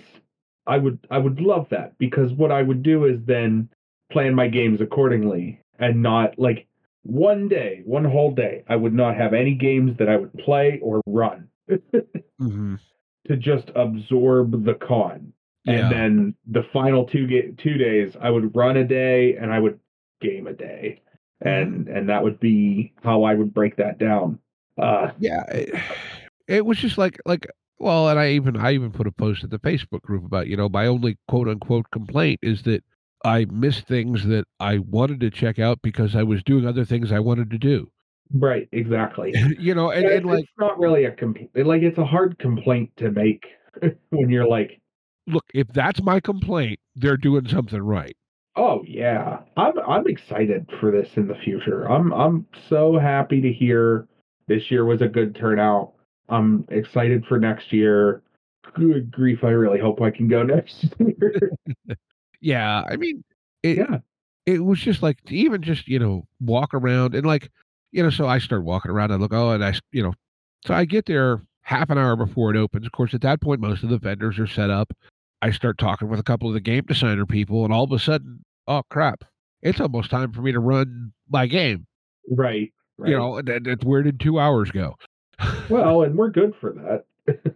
I 0.68 0.78
would 0.78 1.00
I 1.12 1.18
would 1.18 1.40
love 1.40 1.68
that 1.70 1.98
because 1.98 2.34
what 2.34 2.52
I 2.52 2.62
would 2.62 2.84
do 2.84 3.06
is 3.06 3.20
then 3.26 3.70
plan 4.12 4.34
my 4.36 4.48
games 4.48 4.82
accordingly 4.82 5.62
and 5.80 6.02
not 6.02 6.38
like 6.40 6.68
one 7.04 7.48
day, 7.48 7.82
one 7.86 8.06
whole 8.06 8.34
day, 8.34 8.64
I 8.68 8.76
would 8.76 8.94
not 8.94 9.16
have 9.16 9.34
any 9.34 9.54
games 9.54 9.98
that 10.00 10.10
I 10.10 10.18
would 10.18 10.34
play 10.34 10.80
or 10.82 11.02
run 11.06 11.50
mhm. 12.42 12.80
to 13.28 13.38
just 13.38 13.70
absorb 13.76 14.66
the 14.66 14.74
con. 14.74 15.34
Yeah. 15.66 15.74
And 15.74 15.92
then 15.92 16.36
the 16.48 16.64
final 16.74 17.06
two 17.06 17.28
ga- 17.28 17.52
two 17.58 17.78
days, 17.78 18.16
I 18.20 18.30
would 18.30 18.56
run 18.56 18.78
a 18.78 18.84
day 18.84 19.36
and 19.36 19.52
I 19.52 19.60
would 19.60 19.80
game 20.22 20.48
a 20.48 20.54
day, 20.54 21.02
and 21.42 21.88
and 21.88 22.10
that 22.10 22.24
would 22.24 22.40
be 22.40 22.94
how 23.04 23.24
I 23.24 23.34
would 23.34 23.54
break 23.54 23.76
that 23.78 23.98
down. 23.98 24.40
Uh, 24.78 25.12
yeah, 25.20 25.44
it, 25.50 25.76
it 26.48 26.66
was 26.66 26.78
just 26.78 26.98
like 26.98 27.20
like 27.26 27.48
well, 27.78 28.08
and 28.08 28.20
I 28.20 28.32
even 28.32 28.58
I 28.58 28.74
even 28.74 28.92
put 28.92 29.08
a 29.08 29.12
post 29.12 29.44
at 29.44 29.50
the 29.50 29.60
Facebook 29.60 30.02
group 30.02 30.26
about 30.26 30.48
you 30.48 30.56
know 30.58 30.70
my 30.70 30.88
only 30.88 31.18
quote 31.28 31.48
unquote 31.48 31.92
complaint 31.92 32.40
is 32.42 32.64
that 32.64 32.84
I 33.24 33.46
missed 33.46 33.88
things 33.88 34.26
that 34.28 34.46
I 34.60 34.78
wanted 34.80 35.20
to 35.22 35.32
check 35.32 35.60
out 35.60 35.82
because 35.82 36.16
I 36.16 36.24
was 36.24 36.44
doing 36.44 36.66
other 36.66 36.86
things 36.86 37.12
I 37.12 37.20
wanted 37.20 37.50
to 37.52 37.58
do. 37.58 37.90
Right, 38.34 38.68
exactly. 38.72 39.34
you 39.60 39.76
know, 39.76 39.92
and, 39.92 40.06
and 40.06 40.26
like, 40.26 40.44
it's 40.44 40.52
not 40.58 40.80
really 40.80 41.06
a 41.06 41.12
complaint. 41.12 41.52
like 41.56 41.82
it's 41.82 41.98
a 41.98 42.06
hard 42.06 42.40
complaint 42.40 42.92
to 42.98 43.12
make 43.12 43.46
when 44.10 44.30
you're 44.30 44.48
like, 44.48 44.80
look, 45.28 45.46
if 45.54 45.68
that's 45.70 46.02
my 46.02 46.20
complaint, 46.20 46.80
they're 46.96 47.18
doing 47.18 47.48
something 47.48 47.82
right. 47.82 48.16
oh 48.56 48.84
yeah, 48.88 49.40
I'm 49.58 49.74
I'm 49.88 50.08
excited 50.08 50.70
for 50.80 50.92
this 50.92 51.10
in 51.18 51.28
the 51.28 51.36
future. 51.36 51.92
I'm 51.92 52.14
I'm 52.14 52.48
so 52.70 52.98
happy 52.98 53.42
to 53.42 53.52
hear 53.52 54.08
this 54.48 54.72
year 54.72 54.86
was 54.86 55.02
a 55.02 55.08
good 55.08 55.36
turnout. 55.36 55.95
I'm 56.30 56.66
excited 56.70 57.26
for 57.26 57.40
next 57.40 57.72
year. 57.72 58.22
Good 58.74 59.12
grief, 59.12 59.44
I 59.44 59.50
really 59.50 59.80
hope 59.80 60.02
I 60.02 60.12
can 60.12 60.28
go 60.28 60.44
next 60.44 60.86
year. 61.00 61.52
Yeah, 62.42 62.84
I 62.88 62.96
mean, 62.98 63.24
it 63.64 63.78
yeah, 63.78 64.00
it 64.46 64.64
was 64.64 64.80
just 64.80 65.02
like 65.02 65.22
to 65.26 65.36
even 65.36 65.62
just 65.62 65.88
you 65.88 66.00
know 66.00 66.28
walk 66.40 66.74
around 66.74 67.16
and 67.16 67.26
like 67.26 67.50
you 67.92 68.04
know 68.04 68.10
so 68.10 68.28
i 68.28 68.38
start 68.40 68.64
walking 68.64 68.92
around 68.92 69.12
and 69.12 69.22
look 69.22 69.34
oh 69.34 69.52
and 69.52 69.64
I 69.64 69.74
you 69.92 70.04
know 70.04 70.14
so 70.66 70.74
i 70.74 70.86
get 70.86 71.06
there 71.06 71.42
half 71.62 71.90
an 71.90 71.98
hour 71.98 72.16
before 72.16 72.54
it 72.54 72.58
opens 72.58 72.86
of 72.86 72.92
course 72.92 73.14
at 73.14 73.22
that 73.22 73.42
point 73.42 73.62
most 73.62 73.84
of 73.84 73.90
the 73.90 73.98
vendors 73.98 74.40
are 74.40 74.48
set 74.48 74.70
up 74.70 74.94
i 75.42 75.52
start 75.52 75.78
talking 75.78 76.10
with 76.10 76.20
a 76.20 76.24
couple 76.24 76.48
of 76.48 76.54
the 76.54 76.60
game 76.60 76.84
designer 76.88 77.26
people 77.26 77.64
and 77.64 77.74
all 77.74 77.84
of 77.84 77.92
a 77.92 78.00
sudden 78.00 78.44
oh 78.68 78.84
crap 78.90 79.24
it's 79.62 79.80
almost 79.80 80.12
time 80.12 80.32
for 80.32 80.42
me 80.42 80.52
to 80.52 80.60
run 80.60 81.12
my 81.30 81.48
game 81.48 81.88
right. 82.30 82.72
right. 82.98 83.10
you 83.10 83.18
know 83.18 83.38
and, 83.38 83.50
and, 83.50 83.68
and 83.68 83.84
where 83.84 84.04
did 84.04 84.20
two 84.20 84.40
hours 84.40 84.72
go 84.72 84.96
well, 85.70 86.04
and 86.04 86.16
we're 86.16 86.30
good 86.30 86.54
for 86.60 86.74
that. 86.74 87.56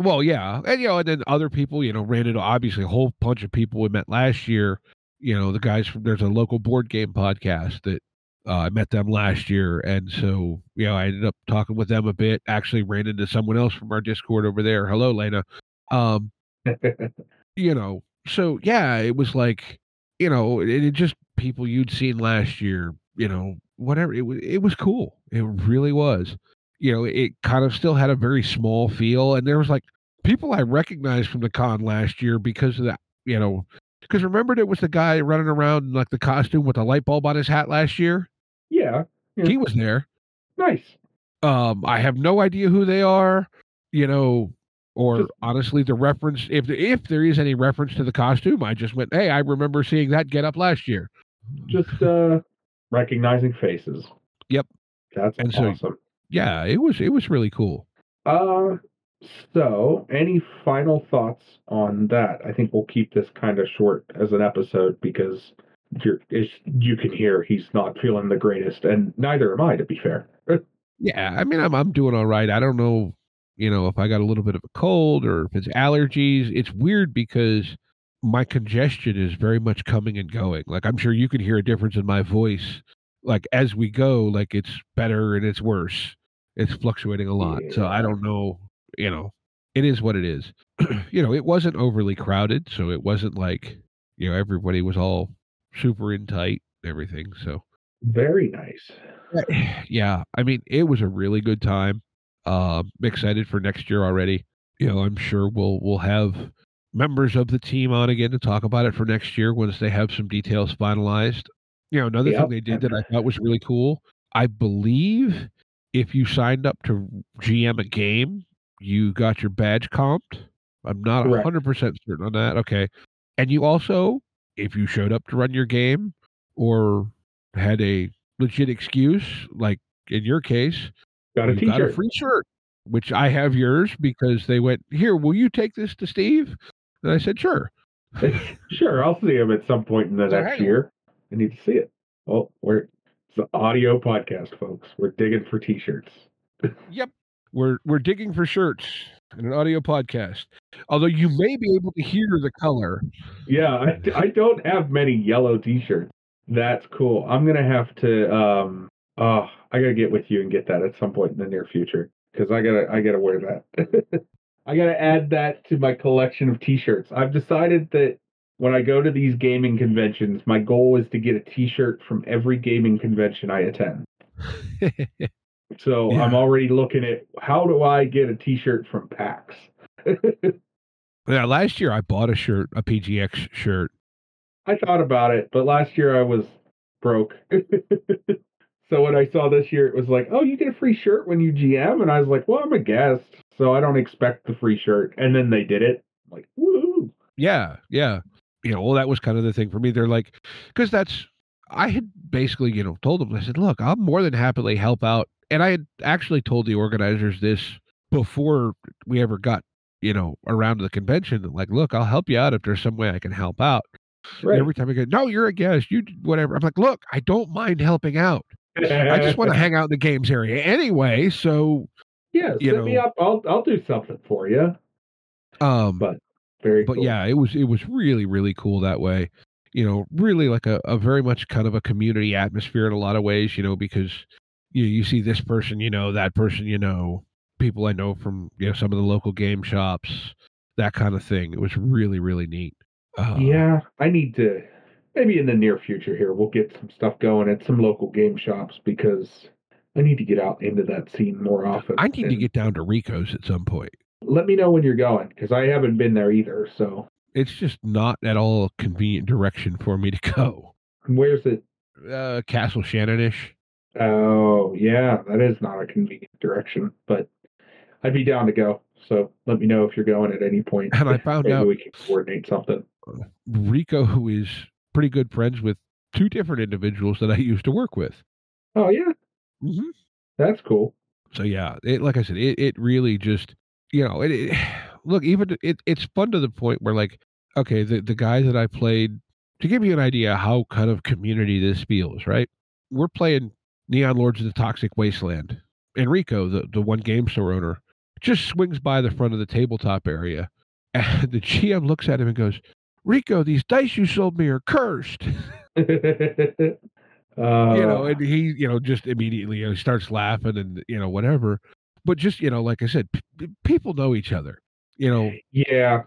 well 0.00 0.22
yeah 0.22 0.60
and 0.64 0.80
you 0.80 0.86
know 0.86 0.98
and 0.98 1.08
then 1.08 1.24
other 1.26 1.50
people 1.50 1.82
you 1.82 1.92
know 1.92 2.02
ran 2.02 2.28
into 2.28 2.38
obviously 2.38 2.84
a 2.84 2.88
whole 2.88 3.12
bunch 3.18 3.42
of 3.42 3.50
people 3.50 3.80
we 3.80 3.88
met 3.88 4.08
last 4.08 4.46
year 4.46 4.78
you 5.18 5.36
know 5.36 5.50
the 5.50 5.58
guys 5.58 5.88
from 5.88 6.04
there's 6.04 6.22
a 6.22 6.26
local 6.28 6.60
board 6.60 6.88
game 6.88 7.12
podcast 7.12 7.82
that 7.82 8.00
uh, 8.48 8.60
I 8.60 8.70
met 8.70 8.88
them 8.88 9.08
last 9.08 9.50
year, 9.50 9.80
and 9.80 10.10
so 10.10 10.62
you 10.74 10.86
know 10.86 10.96
I 10.96 11.06
ended 11.06 11.24
up 11.26 11.36
talking 11.46 11.76
with 11.76 11.88
them 11.88 12.06
a 12.06 12.14
bit. 12.14 12.42
Actually, 12.48 12.82
ran 12.82 13.06
into 13.06 13.26
someone 13.26 13.58
else 13.58 13.74
from 13.74 13.92
our 13.92 14.00
Discord 14.00 14.46
over 14.46 14.62
there. 14.62 14.86
Hello, 14.86 15.10
Lena. 15.10 15.44
Um, 15.90 16.30
you 17.56 17.74
know, 17.74 18.02
so 18.26 18.58
yeah, 18.62 18.98
it 18.98 19.16
was 19.16 19.34
like 19.34 19.78
you 20.18 20.30
know, 20.30 20.60
it, 20.60 20.68
it 20.70 20.92
just 20.92 21.14
people 21.36 21.66
you'd 21.66 21.90
seen 21.90 22.16
last 22.16 22.60
year. 22.60 22.94
You 23.16 23.28
know, 23.28 23.56
whatever. 23.76 24.14
It 24.14 24.22
was 24.22 24.38
it 24.42 24.62
was 24.62 24.74
cool. 24.74 25.16
It 25.30 25.42
really 25.42 25.92
was. 25.92 26.36
You 26.80 26.92
know, 26.92 27.04
it 27.04 27.32
kind 27.42 27.64
of 27.64 27.74
still 27.74 27.94
had 27.94 28.10
a 28.10 28.14
very 28.16 28.42
small 28.42 28.88
feel, 28.88 29.34
and 29.34 29.46
there 29.46 29.58
was 29.58 29.68
like 29.68 29.84
people 30.24 30.52
I 30.52 30.62
recognized 30.62 31.28
from 31.28 31.40
the 31.40 31.50
con 31.50 31.80
last 31.80 32.22
year 32.22 32.38
because 32.38 32.78
of 32.78 32.84
that. 32.84 33.00
You 33.24 33.38
know, 33.38 33.66
because 34.00 34.22
remembered 34.22 34.58
it 34.58 34.68
was 34.68 34.78
the 34.80 34.88
guy 34.88 35.20
running 35.20 35.48
around 35.48 35.84
in 35.84 35.92
like 35.92 36.10
the 36.10 36.18
costume 36.18 36.64
with 36.64 36.76
a 36.78 36.84
light 36.84 37.04
bulb 37.04 37.26
on 37.26 37.36
his 37.36 37.48
hat 37.48 37.68
last 37.68 37.98
year. 37.98 38.28
yeah, 38.70 39.04
Yeah. 39.36 39.46
He 39.46 39.56
was 39.56 39.74
there. 39.74 40.06
nice. 40.56 40.96
Um, 41.42 41.84
I 41.84 42.00
have 42.00 42.16
no 42.16 42.40
idea 42.40 42.68
who 42.68 42.84
they 42.84 43.00
are, 43.02 43.46
you 43.92 44.06
know, 44.08 44.52
or 44.96 45.18
Just- 45.18 45.30
honestly, 45.42 45.82
the 45.84 45.94
reference 45.94 46.46
if 46.50 46.68
if 46.70 47.04
there 47.08 47.24
is 47.24 47.38
any 47.38 47.54
reference 47.54 47.94
to 47.96 48.04
the 48.04 48.12
costume, 48.12 48.62
I 48.64 48.74
just 48.74 48.94
went, 48.94 49.12
hey, 49.12 49.30
I 49.30 49.38
remember 49.40 49.82
seeing 49.84 50.10
that 50.10 50.28
get 50.28 50.44
up 50.44 50.56
last 50.56 50.88
year. 50.88 51.10
Just 51.66 52.02
uh 52.02 52.40
recognizing 52.90 53.52
faces. 53.52 54.04
Yep. 54.48 54.66
That's 55.14 55.38
And 55.38 55.52
so- 55.52 55.70
awesome. 55.70 55.98
Yeah, 56.30 56.64
it 56.64 56.80
was 56.80 57.00
it 57.00 57.10
was 57.10 57.30
really 57.30 57.50
cool. 57.50 57.86
Uh, 58.26 58.76
so 59.54 60.06
any 60.10 60.40
final 60.64 61.06
thoughts 61.10 61.44
on 61.68 62.06
that? 62.08 62.40
I 62.46 62.52
think 62.52 62.72
we'll 62.72 62.84
keep 62.84 63.12
this 63.12 63.28
kind 63.34 63.58
of 63.58 63.66
short 63.76 64.04
as 64.14 64.32
an 64.32 64.42
episode 64.42 65.00
because 65.00 65.52
you're, 66.04 66.20
you 66.30 66.96
can 66.96 67.12
hear 67.12 67.42
he's 67.42 67.68
not 67.72 67.98
feeling 67.98 68.28
the 68.28 68.36
greatest, 68.36 68.84
and 68.84 69.14
neither 69.16 69.52
am 69.52 69.60
I, 69.60 69.76
to 69.76 69.84
be 69.84 69.98
fair. 70.02 70.28
Yeah, 71.00 71.36
I 71.38 71.44
mean, 71.44 71.60
I'm 71.60 71.76
I'm 71.76 71.92
doing 71.92 72.16
all 72.16 72.26
right. 72.26 72.50
I 72.50 72.58
don't 72.58 72.76
know, 72.76 73.14
you 73.56 73.70
know, 73.70 73.86
if 73.86 73.98
I 73.98 74.08
got 74.08 74.20
a 74.20 74.24
little 74.24 74.42
bit 74.42 74.56
of 74.56 74.62
a 74.64 74.78
cold 74.78 75.24
or 75.24 75.44
if 75.44 75.54
it's 75.54 75.68
allergies. 75.68 76.50
It's 76.52 76.72
weird 76.72 77.14
because 77.14 77.76
my 78.20 78.44
congestion 78.44 79.16
is 79.16 79.34
very 79.34 79.60
much 79.60 79.84
coming 79.84 80.18
and 80.18 80.30
going. 80.30 80.64
Like 80.66 80.84
I'm 80.84 80.96
sure 80.96 81.12
you 81.12 81.28
can 81.28 81.40
hear 81.40 81.56
a 81.56 81.64
difference 81.64 81.94
in 81.94 82.04
my 82.04 82.22
voice. 82.22 82.82
Like 83.22 83.46
as 83.52 83.76
we 83.76 83.90
go, 83.90 84.24
like 84.24 84.54
it's 84.54 84.70
better 84.96 85.36
and 85.36 85.46
it's 85.46 85.62
worse. 85.62 86.16
It's 86.58 86.74
fluctuating 86.74 87.28
a 87.28 87.34
lot. 87.34 87.62
So 87.72 87.86
I 87.86 88.02
don't 88.02 88.22
know, 88.22 88.58
you 88.98 89.10
know, 89.10 89.30
it 89.74 89.84
is 89.84 90.02
what 90.02 90.16
it 90.16 90.24
is. 90.24 90.52
you 91.10 91.22
know, 91.22 91.32
it 91.32 91.44
wasn't 91.44 91.76
overly 91.76 92.14
crowded, 92.14 92.68
so 92.70 92.90
it 92.90 93.02
wasn't 93.02 93.36
like, 93.38 93.78
you 94.18 94.30
know, 94.30 94.36
everybody 94.36 94.82
was 94.82 94.96
all 94.96 95.30
super 95.74 96.12
in 96.12 96.26
tight 96.26 96.62
and 96.82 96.90
everything. 96.90 97.26
So 97.44 97.62
Very 98.02 98.48
nice. 98.48 98.90
yeah, 99.88 100.24
I 100.36 100.42
mean, 100.42 100.62
it 100.66 100.84
was 100.84 101.00
a 101.00 101.08
really 101.08 101.40
good 101.40 101.62
time. 101.62 102.02
Um, 102.46 102.90
excited 103.02 103.46
for 103.48 103.60
next 103.60 103.90
year 103.90 104.04
already. 104.04 104.44
You 104.80 104.88
know, 104.88 105.00
I'm 105.00 105.16
sure 105.16 105.48
we'll 105.48 105.78
we'll 105.82 105.98
have 105.98 106.50
members 106.94 107.36
of 107.36 107.48
the 107.48 107.58
team 107.58 107.92
on 107.92 108.10
again 108.10 108.30
to 108.30 108.38
talk 108.38 108.64
about 108.64 108.86
it 108.86 108.94
for 108.94 109.04
next 109.04 109.36
year 109.36 109.52
once 109.52 109.78
they 109.78 109.90
have 109.90 110.10
some 110.12 110.28
details 110.28 110.74
finalized. 110.74 111.44
You 111.90 112.00
know, 112.00 112.06
another 112.06 112.30
Yep. 112.30 112.40
thing 112.40 112.48
they 112.48 112.60
did 112.60 112.80
that 112.82 112.92
I 112.92 113.02
thought 113.12 113.24
was 113.24 113.38
really 113.38 113.58
cool. 113.60 114.02
I 114.34 114.46
believe 114.46 115.48
if 115.92 116.14
you 116.14 116.24
signed 116.26 116.66
up 116.66 116.76
to 116.84 117.08
GM 117.42 117.78
a 117.80 117.84
game, 117.84 118.44
you 118.80 119.12
got 119.12 119.42
your 119.42 119.50
badge 119.50 119.90
comped. 119.90 120.38
I'm 120.84 121.02
not 121.02 121.24
Correct. 121.24 121.44
hundred 121.44 121.64
percent 121.64 121.98
certain 122.06 122.26
on 122.26 122.32
that. 122.32 122.56
Okay, 122.58 122.86
and 123.36 123.50
you 123.50 123.64
also, 123.64 124.20
if 124.56 124.76
you 124.76 124.86
showed 124.86 125.12
up 125.12 125.26
to 125.28 125.36
run 125.36 125.52
your 125.52 125.66
game 125.66 126.14
or 126.56 127.10
had 127.54 127.80
a 127.80 128.10
legit 128.38 128.68
excuse, 128.68 129.24
like 129.50 129.78
in 130.08 130.24
your 130.24 130.40
case, 130.40 130.90
Got 131.36 131.50
a 131.50 131.54
you 131.54 131.66
got 131.66 131.80
a 131.80 131.84
T-shirt. 131.84 131.94
free 131.94 132.10
shirt, 132.14 132.46
which 132.84 133.12
I 133.12 133.28
have 133.28 133.54
yours 133.54 133.90
because 134.00 134.46
they 134.46 134.60
went, 134.60 134.84
Here, 134.90 135.16
will 135.16 135.34
you 135.34 135.48
take 135.48 135.74
this 135.74 135.94
to 135.96 136.06
Steve? 136.06 136.54
And 137.02 137.12
I 137.12 137.18
said, 137.18 137.38
Sure. 137.38 137.70
sure, 138.70 139.04
I'll 139.04 139.20
see 139.20 139.34
him 139.36 139.50
at 139.50 139.66
some 139.66 139.84
point 139.84 140.08
in 140.10 140.16
the 140.16 140.26
next 140.28 140.50
hang 140.52 140.60
on. 140.60 140.64
year. 140.64 140.92
I 141.32 141.36
need 141.36 141.54
to 141.56 141.62
see 141.64 141.72
it. 141.72 141.90
Oh, 142.26 142.50
we're 142.62 142.88
an 143.38 143.46
audio 143.54 143.98
podcast, 143.98 144.58
folks. 144.58 144.88
We're 144.98 145.12
digging 145.12 145.44
for 145.50 145.58
T-shirts. 145.58 146.10
Yep. 146.90 147.10
We're 147.52 147.78
we're 147.86 147.98
digging 147.98 148.34
for 148.34 148.44
shirts 148.44 148.84
in 149.38 149.46
an 149.46 149.52
audio 149.52 149.80
podcast. 149.80 150.44
Although 150.88 151.06
you 151.06 151.28
may 151.30 151.56
be 151.56 151.74
able 151.76 151.92
to 151.92 152.02
hear 152.02 152.26
the 152.42 152.50
color. 152.60 153.00
Yeah, 153.46 153.74
I, 153.74 154.00
I 154.14 154.26
don't 154.26 154.64
have 154.66 154.90
many 154.90 155.12
yellow 155.12 155.56
T-shirts. 155.56 156.10
That's 156.48 156.86
cool. 156.88 157.24
I'm 157.28 157.46
gonna 157.46 157.62
have 157.62 157.94
to. 157.96 158.34
Um, 158.34 158.88
oh, 159.16 159.46
I 159.72 159.80
gotta 159.80 159.94
get 159.94 160.10
with 160.10 160.30
you 160.30 160.42
and 160.42 160.50
get 160.50 160.66
that 160.68 160.82
at 160.82 160.98
some 160.98 161.12
point 161.12 161.32
in 161.32 161.38
the 161.38 161.46
near 161.46 161.64
future 161.64 162.10
because 162.32 162.50
I 162.50 162.60
gotta 162.60 162.86
I 162.90 163.00
gotta 163.00 163.18
wear 163.18 163.40
that. 163.40 164.24
I 164.66 164.76
gotta 164.76 165.00
add 165.00 165.30
that 165.30 165.66
to 165.68 165.78
my 165.78 165.94
collection 165.94 166.50
of 166.50 166.60
T-shirts. 166.60 167.10
I've 167.12 167.32
decided 167.32 167.90
that 167.92 168.18
when 168.58 168.74
I 168.74 168.82
go 168.82 169.00
to 169.00 169.10
these 169.10 169.34
gaming 169.36 169.78
conventions, 169.78 170.42
my 170.44 170.58
goal 170.58 170.96
is 170.96 171.08
to 171.10 171.18
get 171.18 171.36
a 171.36 171.40
T-shirt 171.40 172.00
from 172.06 172.24
every 172.26 172.58
gaming 172.58 172.98
convention 172.98 173.50
I 173.50 173.60
attend. 173.60 174.04
So 175.78 176.10
Yeah. 176.12 176.24
I'm 176.24 176.34
already 176.34 176.68
looking 176.68 177.04
at 177.04 177.26
how 177.40 177.66
do 177.66 177.82
I 177.82 178.04
get 178.06 178.30
a 178.30 178.34
T-shirt 178.34 178.86
from 178.90 179.08
PAX. 179.08 179.54
yeah, 181.28 181.44
last 181.44 181.80
year 181.80 181.92
I 181.92 182.00
bought 182.00 182.30
a 182.30 182.34
shirt, 182.34 182.70
a 182.74 182.82
PGX 182.82 183.52
shirt. 183.52 183.92
I 184.66 184.76
thought 184.76 185.00
about 185.00 185.34
it, 185.34 185.50
but 185.52 185.66
last 185.66 185.98
year 185.98 186.18
I 186.18 186.22
was 186.22 186.46
broke. 187.02 187.34
so 188.90 189.02
when 189.02 189.14
I 189.14 189.26
saw 189.26 189.48
this 189.50 189.70
year, 189.70 189.86
it 189.88 189.94
was 189.94 190.08
like, 190.08 190.28
oh, 190.32 190.42
you 190.42 190.56
get 190.56 190.68
a 190.68 190.72
free 190.72 190.96
shirt 190.96 191.28
when 191.28 191.40
you 191.40 191.52
GM, 191.52 192.00
and 192.02 192.10
I 192.10 192.20
was 192.20 192.28
like, 192.28 192.48
well, 192.48 192.60
I'm 192.62 192.72
a 192.72 192.78
guest, 192.78 193.24
so 193.56 193.74
I 193.74 193.80
don't 193.80 193.98
expect 193.98 194.46
the 194.46 194.54
free 194.54 194.78
shirt. 194.78 195.14
And 195.18 195.34
then 195.34 195.50
they 195.50 195.64
did 195.64 195.82
it. 195.82 196.02
I'm 196.26 196.38
like, 196.38 196.48
woo! 196.56 197.12
Yeah, 197.36 197.76
yeah. 197.88 198.20
You 198.68 198.74
know, 198.74 198.82
well, 198.82 198.94
that 198.94 199.08
was 199.08 199.18
kind 199.20 199.38
of 199.38 199.44
the 199.44 199.52
thing 199.52 199.70
for 199.70 199.78
me. 199.78 199.90
They're 199.90 200.06
like, 200.08 200.34
because 200.68 200.90
that's, 200.90 201.26
I 201.70 201.88
had 201.88 202.10
basically, 202.30 202.72
you 202.72 202.84
know, 202.84 202.96
told 203.02 203.20
them, 203.20 203.34
I 203.34 203.40
said, 203.40 203.58
look, 203.58 203.80
I'll 203.80 203.96
more 203.96 204.22
than 204.22 204.32
happily 204.34 204.76
help 204.76 205.02
out. 205.02 205.28
And 205.50 205.62
I 205.62 205.70
had 205.70 205.86
actually 206.02 206.42
told 206.42 206.66
the 206.66 206.74
organizers 206.74 207.40
this 207.40 207.62
before 208.10 208.72
we 209.06 209.20
ever 209.22 209.38
got, 209.38 209.64
you 210.02 210.12
know, 210.12 210.36
around 210.46 210.78
to 210.78 210.84
the 210.84 210.90
convention. 210.90 211.42
that, 211.42 211.54
Like, 211.54 211.70
look, 211.70 211.94
I'll 211.94 212.04
help 212.04 212.28
you 212.28 212.38
out 212.38 212.54
if 212.54 212.62
there's 212.62 212.82
some 212.82 212.96
way 212.96 213.10
I 213.10 213.18
can 213.18 213.32
help 213.32 213.60
out. 213.60 213.84
Right. 214.42 214.58
Every 214.58 214.74
time 214.74 214.90
I 214.90 214.92
go, 214.92 215.04
no, 215.08 215.26
you're 215.26 215.46
a 215.46 215.52
guest, 215.52 215.90
you 215.90 216.02
whatever. 216.22 216.54
I'm 216.54 216.60
like, 216.62 216.78
look, 216.78 217.02
I 217.12 217.20
don't 217.20 217.50
mind 217.50 217.80
helping 217.80 218.16
out. 218.18 218.44
I 218.76 219.18
just 219.18 219.38
want 219.38 219.50
to 219.50 219.56
hang 219.58 219.74
out 219.74 219.84
in 219.84 219.90
the 219.90 219.96
games 219.96 220.30
area 220.30 220.62
anyway. 220.62 221.30
So, 221.30 221.88
yeah, 222.32 222.54
you 222.60 222.72
set 222.72 222.84
me 222.84 222.94
know. 222.94 223.00
up. 223.02 223.14
I'll 223.18 223.42
I'll 223.48 223.62
do 223.62 223.82
something 223.86 224.18
for 224.26 224.48
you. 224.48 224.76
um, 225.60 225.98
But 225.98 226.18
very 226.62 226.84
but 226.84 226.94
cool. 226.94 227.04
yeah, 227.04 227.24
it 227.24 227.34
was 227.34 227.54
it 227.54 227.64
was 227.64 227.86
really 227.88 228.26
really 228.26 228.54
cool 228.54 228.80
that 228.80 229.00
way. 229.00 229.30
You 229.72 229.84
know, 229.86 230.06
really 230.12 230.48
like 230.48 230.66
a, 230.66 230.80
a 230.84 230.96
very 230.96 231.22
much 231.22 231.46
kind 231.48 231.66
of 231.66 231.74
a 231.74 231.80
community 231.80 232.34
atmosphere 232.34 232.86
in 232.86 232.92
a 232.92 232.98
lot 232.98 233.16
of 233.16 233.22
ways. 233.22 233.56
You 233.56 233.62
know, 233.62 233.76
because 233.76 234.12
you 234.72 234.84
you 234.84 235.04
see 235.04 235.20
this 235.20 235.40
person, 235.40 235.80
you 235.80 235.90
know, 235.90 236.12
that 236.12 236.34
person, 236.34 236.66
you 236.66 236.78
know, 236.78 237.24
people 237.58 237.86
I 237.86 237.92
know 237.92 238.14
from 238.14 238.50
you 238.58 238.68
know 238.68 238.72
some 238.72 238.92
of 238.92 238.98
the 238.98 239.04
local 239.04 239.32
game 239.32 239.62
shops, 239.62 240.34
that 240.76 240.94
kind 240.94 241.14
of 241.14 241.22
thing. 241.22 241.52
It 241.52 241.60
was 241.60 241.76
really 241.76 242.18
really 242.18 242.46
neat. 242.46 242.74
Uh, 243.16 243.36
yeah, 243.38 243.80
I 243.98 244.08
need 244.08 244.34
to. 244.36 244.62
maybe 245.14 245.38
in 245.38 245.46
the 245.46 245.54
near 245.54 245.78
future 245.78 246.16
here 246.16 246.32
we'll 246.32 246.48
get 246.48 246.76
some 246.78 246.90
stuff 246.90 247.18
going 247.18 247.48
at 247.48 247.64
some 247.64 247.80
local 247.80 248.10
game 248.10 248.36
shops 248.36 248.80
because 248.84 249.48
I 249.96 250.02
need 250.02 250.18
to 250.18 250.24
get 250.24 250.38
out 250.38 250.62
into 250.62 250.84
that 250.84 251.10
scene 251.10 251.42
more 251.42 251.66
often. 251.66 251.96
I 251.98 252.08
need 252.08 252.28
to 252.28 252.36
get 252.36 252.52
down 252.52 252.74
to 252.74 252.82
Rico's 252.82 253.34
at 253.34 253.44
some 253.44 253.64
point. 253.64 253.92
Let 254.22 254.46
me 254.46 254.56
know 254.56 254.70
when 254.70 254.82
you're 254.82 254.94
going 254.96 255.28
because 255.28 255.52
I 255.52 255.66
haven't 255.66 255.96
been 255.96 256.14
there 256.14 256.30
either. 256.32 256.68
So 256.76 257.08
It's 257.34 257.52
just 257.52 257.78
not 257.82 258.16
at 258.24 258.36
all 258.36 258.64
a 258.66 258.82
convenient 258.82 259.26
direction 259.26 259.76
for 259.76 259.96
me 259.96 260.10
to 260.10 260.32
go. 260.32 260.74
where's 261.06 261.44
it? 261.46 261.62
Uh, 262.10 262.42
Castle 262.46 262.82
Shannonish. 262.82 263.34
Oh 263.98 264.74
yeah, 264.74 265.18
that 265.28 265.40
is 265.40 265.56
not 265.60 265.80
a 265.80 265.86
convenient 265.86 266.30
direction, 266.40 266.92
but 267.06 267.28
I'd 268.04 268.14
be 268.14 268.22
down 268.24 268.46
to 268.46 268.52
go. 268.52 268.82
So 269.08 269.32
let 269.46 269.58
me 269.58 269.66
know 269.66 269.84
if 269.84 269.96
you're 269.96 270.04
going 270.06 270.32
at 270.32 270.42
any 270.42 270.62
point. 270.62 270.90
And 270.92 271.08
I 271.08 271.16
found 271.24 271.44
Maybe 271.44 271.54
out 271.54 271.66
we 271.66 271.76
can 271.76 271.90
coordinate 272.06 272.46
something. 272.46 272.84
Rico, 273.46 274.04
who 274.04 274.28
is 274.28 274.48
pretty 274.92 275.08
good 275.08 275.32
friends 275.32 275.60
with 275.60 275.76
two 276.14 276.28
different 276.28 276.62
individuals 276.62 277.18
that 277.20 277.30
I 277.30 277.36
used 277.36 277.64
to 277.64 277.70
work 277.72 277.96
with. 277.96 278.22
Oh 278.76 278.90
yeah, 278.90 279.12
Mm-hmm. 279.62 279.88
that's 280.36 280.60
cool. 280.60 280.94
So 281.32 281.42
yeah, 281.42 281.76
it, 281.82 282.00
like 282.02 282.16
I 282.16 282.22
said, 282.22 282.36
it, 282.36 282.58
it 282.60 282.78
really 282.78 283.18
just 283.18 283.54
you 283.92 284.06
know 284.06 284.22
it, 284.22 284.30
it 284.30 284.56
look 285.04 285.24
even 285.24 285.56
it 285.62 285.80
it's 285.86 286.06
fun 286.14 286.30
to 286.30 286.40
the 286.40 286.48
point 286.48 286.82
where 286.82 286.94
like 286.94 287.20
okay 287.56 287.82
the 287.82 288.00
the 288.00 288.14
guys 288.14 288.44
that 288.46 288.56
I 288.56 288.66
played 288.66 289.20
to 289.60 289.68
give 289.68 289.84
you 289.84 289.92
an 289.92 289.98
idea 289.98 290.36
how 290.36 290.64
kind 290.70 290.90
of 290.90 291.02
community 291.02 291.60
this 291.60 291.84
feels 291.84 292.26
right? 292.26 292.48
We're 292.90 293.08
playing 293.08 293.52
Neon 293.88 294.16
Lords 294.16 294.40
of 294.40 294.46
the 294.46 294.52
Toxic 294.52 294.96
Wasteland 294.96 295.60
Enrico 295.96 296.48
the 296.48 296.64
the 296.72 296.82
one 296.82 297.00
game 297.00 297.28
store 297.28 297.52
owner 297.52 297.80
just 298.20 298.46
swings 298.46 298.78
by 298.78 299.00
the 299.00 299.10
front 299.10 299.32
of 299.32 299.38
the 299.38 299.46
tabletop 299.46 300.08
area 300.08 300.48
and 300.94 301.30
the 301.30 301.40
GM 301.40 301.86
looks 301.86 302.08
at 302.08 302.20
him 302.20 302.28
and 302.28 302.36
goes 302.36 302.60
Rico 303.08 303.42
these 303.42 303.64
dice 303.64 303.96
you 303.96 304.06
sold 304.06 304.38
me 304.38 304.48
are 304.48 304.60
cursed. 304.60 305.24
Uh, 305.76 305.76
you 305.78 306.78
know, 307.38 308.04
and 308.04 308.20
he, 308.20 308.52
you 308.56 308.68
know, 308.68 308.78
just 308.78 309.06
immediately 309.06 309.58
you 309.58 309.68
know, 309.68 309.74
starts 309.74 310.10
laughing 310.10 310.58
and 310.58 310.84
you 310.88 310.98
know 310.98 311.08
whatever. 311.08 311.58
But 312.08 312.16
just 312.18 312.40
you 312.40 312.48
know, 312.48 312.62
like 312.62 312.82
I 312.82 312.86
said, 312.86 313.06
p- 313.12 313.48
people 313.64 313.92
know 313.92 314.14
each 314.14 314.32
other. 314.32 314.58
You 314.96 315.10
know, 315.10 315.26
eh, 315.26 315.38
yeah, 315.52 316.02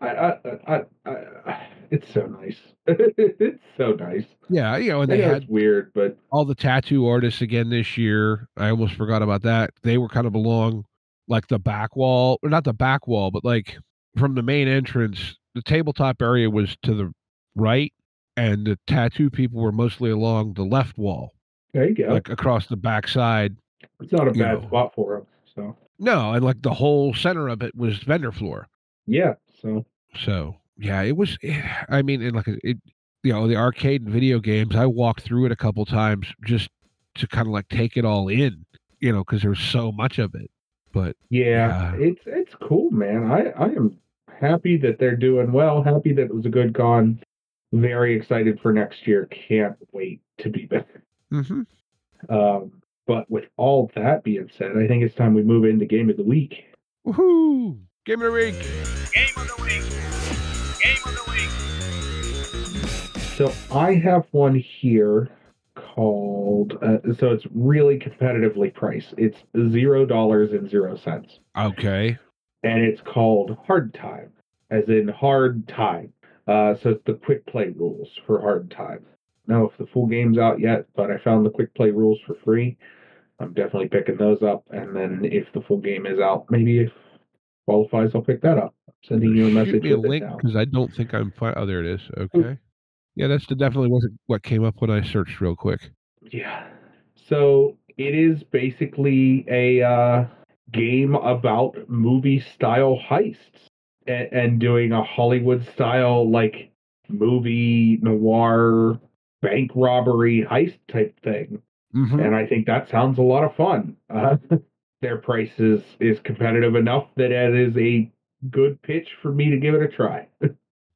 I, 0.00 0.06
I, 0.06 0.38
I, 0.66 0.80
I, 1.06 1.66
it's 1.90 2.12
so 2.12 2.26
nice. 2.26 2.58
it's 2.86 3.62
so 3.78 3.92
nice. 3.92 4.26
yeah, 4.50 4.76
you 4.76 4.90
know, 4.90 5.00
and 5.00 5.10
they 5.10 5.18
know 5.18 5.28
had 5.28 5.42
it's 5.44 5.50
weird, 5.50 5.92
but 5.94 6.18
all 6.30 6.44
the 6.44 6.54
tattoo 6.54 7.06
artists 7.06 7.40
again 7.40 7.70
this 7.70 7.96
year. 7.96 8.48
I 8.58 8.68
almost 8.68 8.94
forgot 8.94 9.22
about 9.22 9.42
that. 9.42 9.70
They 9.82 9.96
were 9.96 10.08
kind 10.08 10.26
of 10.26 10.34
along 10.34 10.84
like 11.26 11.48
the 11.48 11.58
back 11.58 11.96
wall, 11.96 12.38
or 12.42 12.50
not 12.50 12.64
the 12.64 12.74
back 12.74 13.08
wall, 13.08 13.30
but 13.30 13.42
like 13.42 13.78
from 14.18 14.34
the 14.34 14.42
main 14.42 14.68
entrance. 14.68 15.36
The 15.54 15.62
tabletop 15.62 16.22
area 16.22 16.48
was 16.50 16.76
to 16.82 16.94
the 16.94 17.12
right, 17.56 17.92
and 18.36 18.66
the 18.66 18.78
tattoo 18.86 19.30
people 19.30 19.60
were 19.60 19.72
mostly 19.72 20.10
along 20.10 20.52
the 20.54 20.64
left 20.64 20.96
wall, 20.98 21.32
there 21.72 21.88
you 21.88 21.94
go. 21.94 22.12
like 22.12 22.28
across 22.28 22.66
the 22.66 22.76
back 22.76 23.08
side. 23.08 23.56
It's 24.00 24.12
not 24.12 24.28
a 24.28 24.32
you 24.32 24.42
bad 24.42 24.62
know. 24.62 24.62
spot 24.62 24.94
for 24.94 25.16
him. 25.18 25.26
So 25.54 25.76
No, 25.98 26.32
and 26.32 26.44
like 26.44 26.62
the 26.62 26.74
whole 26.74 27.14
center 27.14 27.48
of 27.48 27.62
it 27.62 27.74
was 27.76 27.98
vendor 27.98 28.32
floor. 28.32 28.68
yeah, 29.06 29.34
so 29.60 29.84
So 30.14 30.56
yeah, 30.76 31.02
it 31.02 31.16
was. 31.16 31.38
I 31.88 32.02
mean, 32.02 32.22
and 32.22 32.34
like 32.36 32.48
it, 32.48 32.78
you 33.22 33.32
know, 33.32 33.46
the 33.46 33.56
arcade 33.56 34.02
and 34.02 34.10
video 34.10 34.40
games. 34.40 34.74
I 34.76 34.86
walked 34.86 35.22
through 35.22 35.46
it 35.46 35.52
a 35.52 35.56
couple 35.56 35.84
times 35.84 36.26
just 36.44 36.70
to 37.16 37.26
kind 37.28 37.46
of 37.46 37.52
like 37.52 37.68
take 37.68 37.96
it 37.96 38.04
all 38.04 38.28
in, 38.28 38.64
you 39.00 39.12
know, 39.12 39.20
because 39.24 39.42
there's 39.42 39.60
so 39.60 39.92
much 39.92 40.18
of 40.18 40.34
it. 40.34 40.50
But 40.92 41.16
yeah, 41.28 41.94
it's 41.96 42.22
it's 42.26 42.54
cool, 42.62 42.90
man. 42.90 43.30
I 43.30 43.50
I 43.50 43.66
am 43.68 43.98
happy 44.40 44.76
that 44.78 44.98
they're 44.98 45.16
doing 45.16 45.52
well. 45.52 45.82
Happy 45.82 46.12
that 46.14 46.24
it 46.24 46.34
was 46.34 46.46
a 46.46 46.50
good 46.50 46.74
con. 46.74 47.22
Very 47.72 48.16
excited 48.16 48.58
for 48.60 48.72
next 48.72 49.06
year. 49.06 49.26
Can't 49.26 49.76
wait 49.92 50.20
to 50.38 50.48
be 50.50 50.66
back. 50.66 50.88
mhm. 51.32 51.66
Um, 52.28 52.79
but 53.10 53.28
with 53.28 53.46
all 53.56 53.90
that 53.96 54.22
being 54.22 54.48
said, 54.56 54.76
I 54.78 54.86
think 54.86 55.02
it's 55.02 55.16
time 55.16 55.34
we 55.34 55.42
move 55.42 55.64
into 55.64 55.84
game 55.84 56.10
of 56.10 56.16
the 56.16 56.22
week. 56.22 56.66
woohoo, 57.04 57.76
game 58.06 58.22
of 58.22 58.26
the 58.26 58.38
week. 58.38 58.54
Game 59.12 59.26
of 59.36 59.48
the 59.48 59.56
week. 59.60 59.82
Game 60.80 60.96
of 61.04 61.16
the 61.16 61.24
week. 61.28 61.50
So 63.34 63.52
I 63.76 63.94
have 63.94 64.28
one 64.30 64.54
here 64.54 65.28
called. 65.74 66.78
Uh, 66.80 66.98
so 67.18 67.32
it's 67.32 67.46
really 67.52 67.98
competitively 67.98 68.72
priced. 68.72 69.12
It's 69.18 69.38
zero 69.72 70.06
dollars 70.06 70.52
and 70.52 70.70
zero 70.70 70.96
cents, 70.96 71.40
Okay, 71.58 72.16
and 72.62 72.84
it's 72.84 73.00
called 73.00 73.58
Hard 73.66 73.92
Time, 73.92 74.30
as 74.70 74.88
in 74.88 75.08
hard 75.08 75.66
time. 75.66 76.12
Uh, 76.46 76.76
so 76.76 76.90
it's 76.90 77.02
the 77.06 77.14
quick 77.14 77.44
play 77.46 77.70
rules 77.70 78.08
for 78.24 78.40
Hard 78.40 78.70
Time. 78.70 79.04
Now, 79.48 79.64
if 79.64 79.76
the 79.78 79.86
full 79.86 80.06
game's 80.06 80.38
out 80.38 80.60
yet, 80.60 80.86
but 80.94 81.10
I 81.10 81.18
found 81.18 81.44
the 81.44 81.50
quick 81.50 81.74
play 81.74 81.90
rules 81.90 82.20
for 82.24 82.36
free. 82.44 82.78
I'm 83.40 83.54
definitely 83.54 83.88
picking 83.88 84.16
those 84.16 84.42
up, 84.42 84.64
and 84.70 84.94
then 84.94 85.20
if 85.24 85.50
the 85.54 85.62
full 85.62 85.78
game 85.78 86.06
is 86.06 86.20
out, 86.20 86.46
maybe 86.50 86.80
if 86.80 86.92
qualifies, 87.66 88.10
I'll 88.14 88.22
pick 88.22 88.42
that 88.42 88.58
up. 88.58 88.74
I'm 88.86 88.94
Sending 89.02 89.34
you 89.34 89.46
a 89.46 89.50
message 89.50 89.72
shoot 89.72 89.82
me 89.82 89.90
a 89.92 89.96
link 89.96 90.24
because 90.36 90.56
I 90.56 90.66
don't 90.66 90.92
think 90.94 91.14
I'm. 91.14 91.32
Fi- 91.32 91.54
oh, 91.54 91.66
there 91.66 91.80
it 91.80 91.86
is. 91.86 92.00
Okay. 92.18 92.58
Yeah, 93.16 93.26
that's 93.28 93.46
the, 93.46 93.54
definitely 93.54 93.88
wasn't 93.88 94.18
what 94.26 94.42
came 94.42 94.64
up 94.64 94.76
when 94.78 94.90
I 94.90 95.02
searched 95.02 95.40
real 95.40 95.56
quick. 95.56 95.90
Yeah. 96.30 96.66
So 97.28 97.76
it 97.96 98.14
is 98.14 98.42
basically 98.42 99.44
a 99.48 99.82
uh, 99.82 100.26
game 100.72 101.14
about 101.14 101.76
movie 101.88 102.44
style 102.54 102.98
heists 103.08 103.68
and, 104.06 104.28
and 104.32 104.60
doing 104.60 104.92
a 104.92 105.02
Hollywood 105.02 105.66
style, 105.72 106.30
like 106.30 106.70
movie 107.08 107.98
noir 108.02 109.00
bank 109.42 109.70
robbery 109.74 110.46
heist 110.48 110.78
type 110.88 111.18
thing. 111.22 111.62
Mhm. 111.94 112.24
And 112.24 112.34
I 112.36 112.46
think 112.46 112.66
that 112.66 112.88
sounds 112.88 113.18
a 113.18 113.22
lot 113.22 113.44
of 113.44 113.54
fun. 113.56 113.96
Uh, 114.08 114.36
their 115.02 115.16
price 115.18 115.58
is, 115.58 115.82
is 115.98 116.20
competitive 116.20 116.74
enough 116.76 117.06
that 117.16 117.32
it 117.32 117.54
is 117.54 117.76
a 117.76 118.10
good 118.50 118.80
pitch 118.82 119.08
for 119.22 119.32
me 119.32 119.50
to 119.50 119.56
give 119.56 119.74
it 119.74 119.82
a 119.82 119.88
try. 119.88 120.26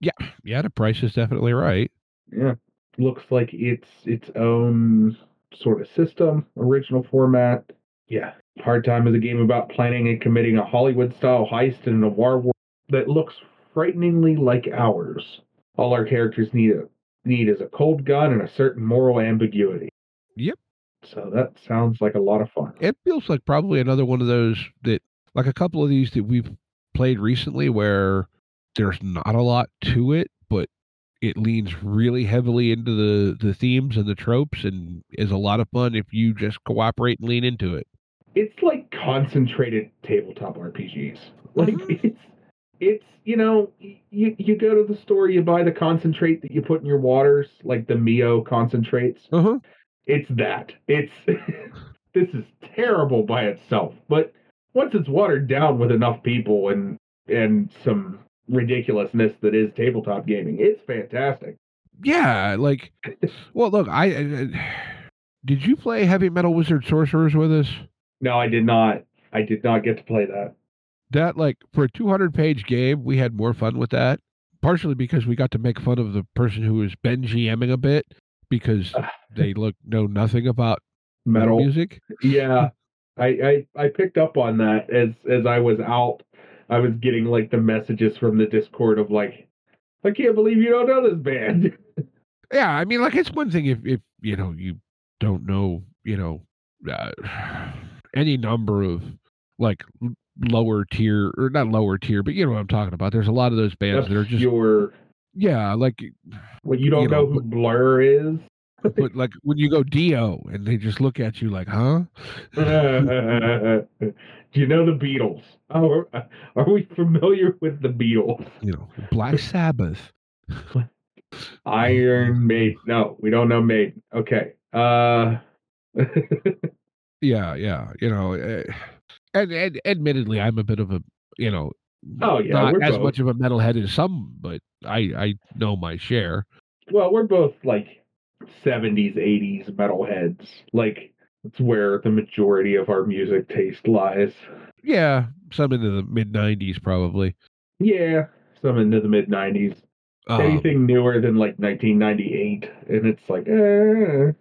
Yeah, 0.00 0.10
Yeah. 0.44 0.62
the 0.62 0.70
price 0.70 1.02
is 1.02 1.14
definitely 1.14 1.52
right. 1.52 1.90
Yeah. 2.30 2.54
Looks 2.98 3.24
like 3.30 3.50
it's 3.52 3.88
its 4.04 4.30
own 4.36 5.16
sort 5.54 5.80
of 5.80 5.88
system, 5.88 6.46
original 6.56 7.02
format. 7.10 7.64
Yeah. 8.08 8.34
Hard 8.60 8.84
Time 8.84 9.08
is 9.08 9.14
a 9.14 9.18
game 9.18 9.40
about 9.40 9.68
planning 9.70 10.08
and 10.08 10.20
committing 10.20 10.58
a 10.58 10.64
Hollywood 10.64 11.14
style 11.16 11.48
heist 11.50 11.86
in 11.86 11.94
a 11.94 11.96
noir 11.96 12.38
world 12.38 12.54
that 12.90 13.08
looks 13.08 13.34
frighteningly 13.72 14.36
like 14.36 14.68
ours. 14.72 15.40
All 15.76 15.92
our 15.92 16.04
characters 16.04 16.52
need 16.54 16.70
a 16.70 16.84
need 17.24 17.48
is 17.48 17.60
a 17.60 17.66
cold 17.66 18.04
gun 18.04 18.32
and 18.32 18.42
a 18.42 18.48
certain 18.54 18.84
moral 18.84 19.18
ambiguity. 19.18 19.88
Yep. 20.36 20.58
So 21.04 21.30
that 21.34 21.52
sounds 21.66 22.00
like 22.00 22.14
a 22.14 22.20
lot 22.20 22.40
of 22.40 22.50
fun. 22.50 22.72
it 22.80 22.96
feels 23.04 23.28
like 23.28 23.44
probably 23.44 23.80
another 23.80 24.04
one 24.04 24.20
of 24.20 24.26
those 24.26 24.58
that 24.82 25.02
like 25.34 25.46
a 25.46 25.52
couple 25.52 25.82
of 25.82 25.88
these 25.88 26.10
that 26.12 26.24
we've 26.24 26.50
played 26.94 27.18
recently 27.18 27.68
where 27.68 28.28
there's 28.76 29.02
not 29.02 29.34
a 29.34 29.42
lot 29.42 29.68
to 29.82 30.12
it 30.12 30.30
but 30.48 30.68
it 31.20 31.36
leans 31.36 31.82
really 31.82 32.24
heavily 32.24 32.70
into 32.72 32.94
the 32.94 33.36
the 33.46 33.52
themes 33.54 33.96
and 33.96 34.06
the 34.06 34.14
tropes 34.14 34.64
and 34.64 35.02
is 35.12 35.30
a 35.30 35.36
lot 35.36 35.58
of 35.60 35.68
fun 35.70 35.94
if 35.94 36.06
you 36.12 36.32
just 36.34 36.62
cooperate 36.64 37.18
and 37.20 37.28
lean 37.28 37.44
into 37.44 37.74
it 37.74 37.86
it's 38.36 38.62
like 38.62 38.90
concentrated 38.90 39.90
tabletop 40.02 40.56
RPGs. 40.56 41.18
Like 41.56 41.74
Mhm. 41.74 42.00
it's 42.04 42.20
it's 42.80 43.04
you 43.24 43.36
know 43.36 43.70
you 43.78 44.34
you 44.38 44.56
go 44.56 44.74
to 44.74 44.92
the 44.92 45.00
store 45.00 45.28
you 45.28 45.40
buy 45.42 45.62
the 45.62 45.70
concentrate 45.72 46.42
that 46.42 46.50
you 46.50 46.60
put 46.62 46.80
in 46.80 46.86
your 46.86 46.98
waters 46.98 47.46
like 47.62 47.86
the 47.86 47.94
Mio 47.94 48.40
concentrates. 48.42 49.28
uh-huh 49.32 49.58
It's 50.06 50.28
that. 50.30 50.72
It's 50.88 51.12
this 52.14 52.28
is 52.34 52.44
terrible 52.74 53.22
by 53.22 53.44
itself, 53.44 53.94
but 54.08 54.32
once 54.74 54.94
it's 54.94 55.08
watered 55.08 55.48
down 55.48 55.78
with 55.78 55.90
enough 55.90 56.22
people 56.22 56.68
and 56.70 56.96
and 57.28 57.70
some 57.84 58.18
ridiculousness 58.48 59.32
that 59.40 59.54
is 59.54 59.70
tabletop 59.76 60.26
gaming, 60.26 60.58
it's 60.60 60.80
fantastic. 60.86 61.56
yeah 62.02 62.56
like 62.58 62.92
well 63.54 63.70
look 63.70 63.88
i, 63.88 64.04
I 64.06 64.48
did 65.44 65.64
you 65.64 65.76
play 65.76 66.04
heavy 66.04 66.28
metal 66.28 66.52
wizard 66.52 66.84
sorcerers 66.86 67.34
with 67.34 67.52
us 67.52 67.68
No, 68.20 68.38
I 68.38 68.48
did 68.48 68.64
not. 68.66 69.04
I 69.32 69.42
did 69.42 69.62
not 69.64 69.82
get 69.84 69.96
to 69.98 70.02
play 70.04 70.26
that. 70.26 70.54
that 71.10 71.36
like 71.38 71.56
for 71.72 71.84
a 71.84 71.90
200 71.90 72.34
page 72.34 72.64
game 72.66 73.04
we 73.04 73.16
had 73.18 73.34
more 73.34 73.54
fun 73.54 73.78
with 73.78 73.90
that 73.90 74.20
partially 74.60 74.94
because 74.94 75.24
we 75.26 75.36
got 75.36 75.50
to 75.52 75.58
make 75.58 75.80
fun 75.80 75.98
of 75.98 76.12
the 76.12 76.24
person 76.34 76.62
who 76.62 76.74
was 76.74 76.94
ben 77.02 77.22
gming 77.22 77.72
a 77.72 77.76
bit 77.78 78.04
because 78.58 78.94
they 79.34 79.52
look 79.54 79.74
know 79.84 80.06
nothing 80.06 80.46
about 80.46 80.80
metal, 81.26 81.56
Metal. 81.56 81.58
music? 81.58 82.00
Yeah. 82.22 82.70
I, 83.16 83.26
I 83.26 83.66
i 83.84 83.88
picked 83.88 84.18
up 84.18 84.36
on 84.36 84.58
that 84.58 84.90
as 84.90 85.10
as 85.30 85.46
i 85.46 85.58
was 85.60 85.78
out. 85.80 86.22
I 86.68 86.78
was 86.78 86.92
getting 87.00 87.26
like 87.26 87.50
the 87.50 87.58
messages 87.58 88.16
from 88.16 88.38
the 88.38 88.46
discord 88.46 88.98
of 88.98 89.10
like 89.10 89.46
i 90.04 90.10
can't 90.10 90.34
believe 90.34 90.58
you 90.58 90.70
don't 90.70 90.88
know 90.88 91.08
this 91.08 91.18
band. 91.18 91.76
Yeah 92.52 92.70
i 92.70 92.84
mean 92.84 93.00
like 93.00 93.14
it's 93.16 93.32
one 93.32 93.50
thing 93.50 93.66
if 93.66 93.78
if 93.84 94.00
you 94.20 94.36
know 94.36 94.52
you 94.56 94.76
don't 95.18 95.44
know 95.46 95.82
you 96.04 96.16
know 96.16 96.42
uh, 96.88 97.10
any 98.14 98.36
number 98.36 98.82
of 98.82 99.02
like 99.58 99.82
lower 100.40 100.84
tier 100.84 101.32
or 101.38 101.50
not 101.50 101.68
lower 101.68 101.98
tier 101.98 102.22
but 102.22 102.34
you 102.34 102.44
know 102.44 102.52
what 102.52 102.58
i'm 102.58 102.68
talking 102.68 102.94
about. 102.94 103.12
There's 103.12 103.28
a 103.28 103.32
lot 103.32 103.50
of 103.50 103.58
those 103.58 103.74
bands 103.74 104.08
that 104.08 104.16
are 104.16 104.24
just 104.24 104.40
your 104.42 104.92
Yeah, 105.34 105.74
like 105.74 106.00
Well, 106.62 106.78
you 106.78 106.90
don't 106.90 107.02
You 107.04 107.08
know, 107.08 107.24
know 107.26 107.32
who 107.32 107.40
Blur 107.42 108.00
is. 108.02 108.36
but 108.82 109.14
like 109.16 109.30
when 109.42 109.58
you 109.58 109.68
go 109.70 109.82
Dio 109.82 110.40
and 110.52 110.66
they 110.66 110.76
just 110.76 111.00
look 111.00 111.18
at 111.18 111.40
you 111.42 111.50
like, 111.50 111.66
huh? 111.68 112.02
Do 112.54 113.86
you 114.60 114.66
know 114.68 114.86
the 114.86 114.92
Beatles? 114.92 115.42
Oh, 115.70 116.04
are- 116.12 116.28
are 116.56 116.70
we 116.72 116.84
familiar 116.94 117.56
with 117.60 117.80
the 117.82 117.88
Beatles? 117.88 118.46
You 118.60 118.72
know, 118.74 118.88
Black 119.10 119.38
Sabbath. 119.38 120.12
Iron 121.66 122.46
Maiden. 122.46 122.76
No, 122.86 123.16
we 123.20 123.30
don't 123.30 123.48
know 123.48 123.60
Maiden. 123.60 124.02
Okay. 124.14 124.52
Uh, 124.72 125.36
Yeah, 127.20 127.54
yeah. 127.54 127.90
You 128.02 128.10
know, 128.10 128.34
eh, 128.34 128.64
and, 129.32 129.50
and 129.50 129.80
admittedly, 129.86 130.42
I'm 130.42 130.58
a 130.58 130.64
bit 130.64 130.78
of 130.78 130.90
a 130.90 131.02
you 131.38 131.50
know, 131.50 131.72
Oh, 132.22 132.38
yeah, 132.38 132.52
not 132.52 132.82
as 132.82 132.96
both. 132.96 133.02
much 133.02 133.18
of 133.18 133.28
a 133.28 133.34
metalhead 133.34 133.82
as 133.82 133.92
some, 133.92 134.34
but 134.40 134.60
I 134.84 134.98
I 135.16 135.34
know 135.56 135.76
my 135.76 135.96
share. 135.96 136.46
well, 136.92 137.12
we're 137.12 137.22
both 137.24 137.54
like 137.64 138.04
70s, 138.64 139.16
80s 139.16 139.70
metalheads. 139.70 140.46
Like, 140.72 141.12
it's 141.44 141.58
where 141.60 142.00
the 142.02 142.10
majority 142.10 142.74
of 142.74 142.88
our 142.90 143.04
music 143.04 143.48
taste 143.48 143.86
lies. 143.88 144.32
Yeah, 144.82 145.26
some 145.52 145.72
into 145.72 145.90
the 145.90 146.02
mid 146.02 146.32
'90s 146.32 146.82
probably. 146.82 147.34
Yeah, 147.80 148.26
some 148.60 148.78
into 148.78 149.00
the 149.00 149.08
mid 149.08 149.28
90s. 149.28 149.76
Um, 150.28 150.40
Anything 150.40 150.86
newer 150.86 151.20
than 151.20 151.36
like 151.36 151.58
1998, 151.58 152.70
and 152.88 153.06
it's 153.06 153.28
like, 153.28 153.46
eh. 153.48 154.32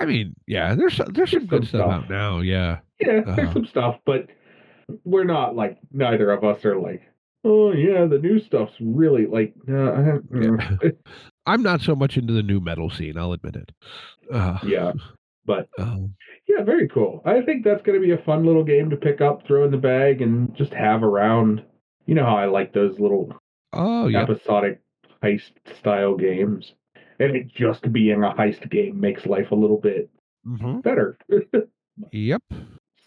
I 0.00 0.06
mean, 0.06 0.34
yeah, 0.46 0.74
there's 0.74 0.94
some- 0.96 1.12
there's 1.12 1.30
some 1.30 1.40
There's 1.46 1.50
good 1.50 1.68
some 1.68 1.80
stuff 1.80 1.90
stuff. 1.90 2.04
out 2.04 2.10
now. 2.10 2.40
Yeah, 2.40 2.78
Yeah, 3.00 3.20
there's 3.20 3.38
Uh-huh. 3.38 3.52
some 3.52 3.66
stuff, 3.66 3.98
but 4.06 4.28
we're 5.04 5.24
not 5.24 5.56
like 5.56 5.78
neither 5.92 6.30
of 6.30 6.44
us 6.44 6.64
are 6.64 6.78
like, 6.78 7.02
oh 7.44 7.72
yeah, 7.72 8.06
the 8.06 8.18
new 8.18 8.38
stuff's 8.40 8.74
really 8.80 9.26
like, 9.26 9.54
I- 9.68 10.20
mm." 10.32 10.96
I'm 11.46 11.62
not 11.62 11.80
so 11.80 11.94
much 11.96 12.16
into 12.16 12.32
the 12.34 12.42
new 12.42 12.60
metal 12.60 12.90
scene. 12.90 13.16
I'll 13.16 13.32
admit 13.32 13.56
it. 13.56 13.72
Uh, 14.32 14.58
yeah, 14.62 14.92
but 15.44 15.68
um, 15.78 16.14
yeah, 16.48 16.62
very 16.62 16.88
cool. 16.88 17.22
I 17.24 17.42
think 17.42 17.64
that's 17.64 17.82
gonna 17.82 18.00
be 18.00 18.12
a 18.12 18.18
fun 18.18 18.44
little 18.44 18.64
game 18.64 18.90
to 18.90 18.96
pick 18.96 19.20
up, 19.20 19.46
throw 19.46 19.64
in 19.64 19.70
the 19.70 19.76
bag, 19.78 20.20
and 20.22 20.54
just 20.54 20.72
have 20.72 21.02
around. 21.02 21.64
You 22.06 22.14
know 22.14 22.24
how 22.24 22.36
I 22.36 22.46
like 22.46 22.72
those 22.72 22.98
little 22.98 23.32
oh 23.72 24.08
yeah, 24.08 24.22
episodic 24.22 24.80
heist 25.22 25.52
style 25.78 26.16
games, 26.16 26.74
and 27.18 27.36
it 27.36 27.48
just 27.48 27.92
being 27.92 28.22
a 28.24 28.34
heist 28.34 28.68
game 28.70 29.00
makes 29.00 29.26
life 29.26 29.50
a 29.50 29.56
little 29.56 29.78
bit 29.80 30.10
hmm 30.44 30.80
better. 30.80 31.18
yep. 32.12 32.42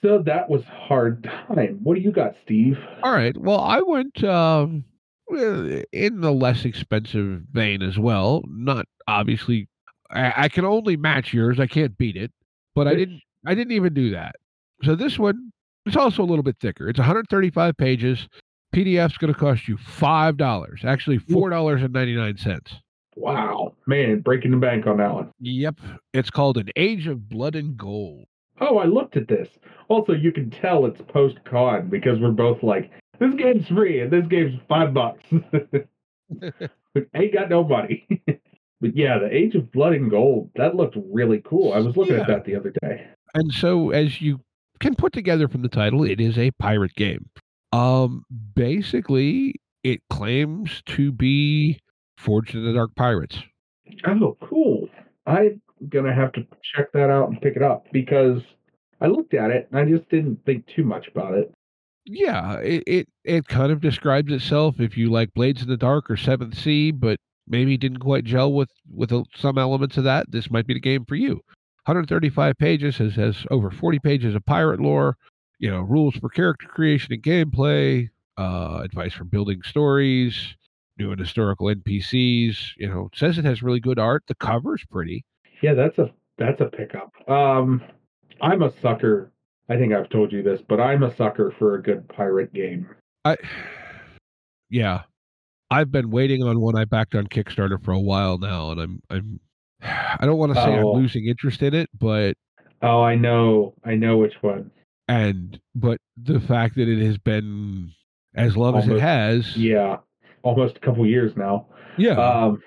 So 0.04 0.20
that 0.26 0.50
was 0.50 0.64
hard 0.64 1.24
time. 1.24 1.80
What 1.84 1.96
do 1.96 2.02
you 2.02 2.12
got, 2.12 2.36
Steve? 2.44 2.78
All 3.04 3.12
right. 3.12 3.38
Well, 3.38 3.60
I 3.60 3.82
went 3.82 4.24
um, 4.24 4.84
in 5.30 6.22
the 6.22 6.32
less 6.32 6.66
expensive 6.66 7.44
vein 7.52 7.82
as 7.82 7.98
well. 7.98 8.44
Not 8.48 8.86
obviously, 9.08 9.68
I, 10.10 10.34
I 10.36 10.50
can 10.50 10.66
only 10.66 10.98
match 10.98 11.34
yours. 11.34 11.60
I 11.60 11.68
can't 11.68 11.98
beat 11.98 12.16
it, 12.16 12.32
but 12.76 12.88
I 12.88 12.96
didn't. 12.96 13.22
I 13.46 13.56
didn't 13.56 13.74
even 13.74 13.94
do 13.94 14.12
that. 14.12 14.36
So 14.84 14.96
this 14.96 15.18
one, 15.18 15.52
it's 15.86 15.96
also 15.96 16.24
a 16.24 16.26
little 16.26 16.44
bit 16.44 16.58
thicker. 16.60 16.88
It's 16.90 17.00
135 17.00 17.76
pages. 17.78 18.28
PDF's 18.76 19.18
going 19.18 19.34
to 19.34 19.40
cost 19.40 19.68
you 19.68 19.78
five 19.78 20.38
dollars. 20.38 20.82
Actually, 20.86 21.18
four 21.18 21.50
dollars 21.50 21.82
and 21.84 21.94
ninety 21.94 22.16
nine 22.16 22.38
cents. 22.38 22.74
Wow, 23.16 23.76
man, 23.88 24.22
breaking 24.22 24.52
the 24.52 24.58
bank 24.58 24.88
on 24.88 24.98
that 24.98 25.14
one. 25.14 25.32
Yep. 25.42 25.80
It's 26.14 26.30
called 26.30 26.58
An 26.58 26.70
Age 26.78 27.08
of 27.08 27.28
Blood 27.28 27.56
and 27.56 27.76
Gold. 27.76 28.26
Oh, 28.62 28.78
I 28.78 28.86
looked 28.86 29.18
at 29.18 29.28
this. 29.28 29.50
Also, 29.88 30.14
you 30.14 30.32
can 30.32 30.50
tell 30.50 30.86
it's 30.86 31.02
post 31.10 31.38
con 31.44 31.90
because 31.90 32.20
we're 32.20 32.32
both 32.32 32.64
like, 32.64 32.92
this 33.20 33.34
game's 33.36 33.68
free 33.68 34.02
and 34.02 34.12
this 34.12 34.26
game's 34.28 34.60
five 34.70 34.94
bucks. 34.94 35.24
Ain't 37.16 37.34
got 37.34 37.50
no 37.50 37.64
money. 37.64 38.08
but 38.28 38.96
yeah, 38.96 39.18
the 39.18 39.36
Age 39.36 39.56
of 39.56 39.72
Blood 39.72 39.94
and 39.94 40.10
Gold, 40.10 40.52
that 40.56 40.76
looked 40.76 40.96
really 41.12 41.42
cool. 41.44 41.74
I 41.74 41.80
was 41.80 41.98
looking 41.98 42.16
at 42.16 42.28
that 42.28 42.46
the 42.46 42.56
other 42.56 42.74
day. 42.82 43.08
And 43.34 43.52
so, 43.52 43.90
as 43.90 44.22
you 44.22 44.40
can 44.80 44.96
put 44.96 45.14
together 45.14 45.48
from 45.48 45.62
the 45.62 45.70
title, 45.70 46.04
it 46.04 46.22
is 46.22 46.38
a 46.38 46.52
pirate 46.52 46.96
game. 46.96 47.30
Um, 47.74 48.26
basically, 48.56 49.56
it 49.84 50.02
claims 50.10 50.84
to 50.88 51.12
be 51.12 51.80
Forged 52.18 52.54
in 52.54 52.66
the 52.66 52.74
Dark 52.74 52.94
Pirates. 52.96 53.40
Oh, 54.06 54.38
cool. 54.42 54.88
I'm 55.26 55.62
gonna 55.90 56.14
have 56.14 56.32
to 56.34 56.46
check 56.76 56.92
that 56.94 57.10
out 57.10 57.30
and 57.30 57.42
pick 57.42 57.56
it 57.56 57.64
up 57.64 57.88
because 57.92 58.42
I 59.00 59.08
looked 59.08 59.34
at 59.34 59.52
it 59.52 59.68
and 59.72 59.80
I 59.80 59.86
just 59.86 60.10
didn't 60.10 60.46
think 60.46 60.66
too 60.68 60.84
much 60.84 61.08
about 61.08 61.34
it. 61.34 61.52
Yeah, 62.06 62.58
it, 62.60 62.84
it 62.88 63.08
it 63.24 63.48
kind 63.48 63.72
of 63.72 63.82
describes 63.82 64.32
itself. 64.32 64.80
If 64.80 64.98
you 64.98 65.12
like 65.12 65.34
Blades 65.34 65.62
in 65.62 65.68
the 65.68 65.78
Dark 65.78 66.10
or 66.10 66.18
Seventh 66.18 66.58
Sea, 66.58 66.92
but 66.92 67.20
maybe 67.48 67.78
didn't 67.78 68.00
quite 68.00 68.24
gel 68.24 68.54
with 68.54 68.70
with 68.92 69.12
some 69.36 69.58
elements 69.58 69.98
of 69.98 70.04
that, 70.06 70.32
this 70.32 70.50
might 70.50 70.68
be 70.68 70.74
the 70.74 70.80
game 70.80 71.06
for 71.06 71.16
you. 71.16 71.42
135 71.86 72.58
pages 72.58 72.98
has 72.98 73.16
has 73.16 73.46
over 73.52 73.72
40 73.72 74.00
pages 74.00 74.36
of 74.36 74.46
pirate 74.46 74.80
lore. 74.80 75.18
You 75.60 75.70
know, 75.70 75.82
rules 75.82 76.16
for 76.16 76.30
character 76.30 76.68
creation 76.68 77.14
and 77.14 77.22
gameplay, 77.22 78.10
uh, 78.38 78.82
advice 78.84 79.14
for 79.14 79.26
building 79.26 79.62
stories, 79.64 80.56
new 80.98 81.12
and 81.12 81.20
historical 81.20 81.68
NPCs. 81.68 82.72
You 82.78 82.90
know, 82.90 83.10
says 83.14 83.38
it 83.38 83.46
has 83.46 83.62
really 83.62 83.80
good 83.80 84.00
art. 84.00 84.24
The 84.28 84.36
cover's 84.36 84.84
pretty. 84.90 85.24
Yeah, 85.62 85.74
that's 85.74 85.98
a 86.00 86.12
that's 86.38 86.62
a 86.62 86.66
pickup. 86.66 87.12
Um, 87.30 87.82
I'm 88.42 88.62
a 88.64 88.72
sucker. 88.82 89.32
I 89.70 89.78
think 89.78 89.94
I've 89.94 90.10
told 90.10 90.32
you 90.32 90.44
this, 90.44 90.60
but 90.68 90.80
I'm 90.82 91.04
a 91.04 91.16
sucker 91.16 91.54
for 91.58 91.76
a 91.76 91.82
good 91.82 92.08
pirate 92.10 92.54
game. 92.54 92.88
I, 93.24 93.38
yeah, 94.70 95.02
I've 95.70 95.92
been 95.92 96.10
waiting 96.10 96.44
on 96.44 96.60
one 96.60 96.76
I 96.78 96.86
backed 96.86 97.16
on 97.16 97.28
Kickstarter 97.28 97.84
for 97.84 97.92
a 97.92 98.00
while 98.00 98.38
now, 98.38 98.72
and 98.72 98.82
I'm 98.82 99.02
I'm 99.10 99.40
I 99.82 100.26
don't 100.26 100.38
want 100.38 100.54
to 100.54 100.62
say 100.62 100.78
Oh. 100.80 100.94
I'm 100.96 101.02
losing 101.02 101.28
interest 101.28 101.62
in 101.62 101.74
it, 101.74 101.90
but 101.98 102.36
Oh, 102.84 103.02
I 103.04 103.14
know, 103.16 103.76
I 103.86 103.94
know 103.96 104.18
which 104.18 104.34
one. 104.42 104.72
and 105.08 105.60
but 105.76 106.00
the 106.18 106.40
fact 106.40 106.76
that 106.76 106.88
it 106.88 107.04
has 107.06 107.18
been 107.20 107.92
as 108.36 108.58
long 108.58 108.76
as 108.76 108.88
it 108.88 109.00
has, 109.00 109.56
Yeah, 109.56 109.98
almost 110.42 110.78
a 110.78 110.80
couple 110.80 111.06
years 111.06 111.36
now. 111.38 111.68
yeah, 111.98 112.14
Um, 112.14 112.62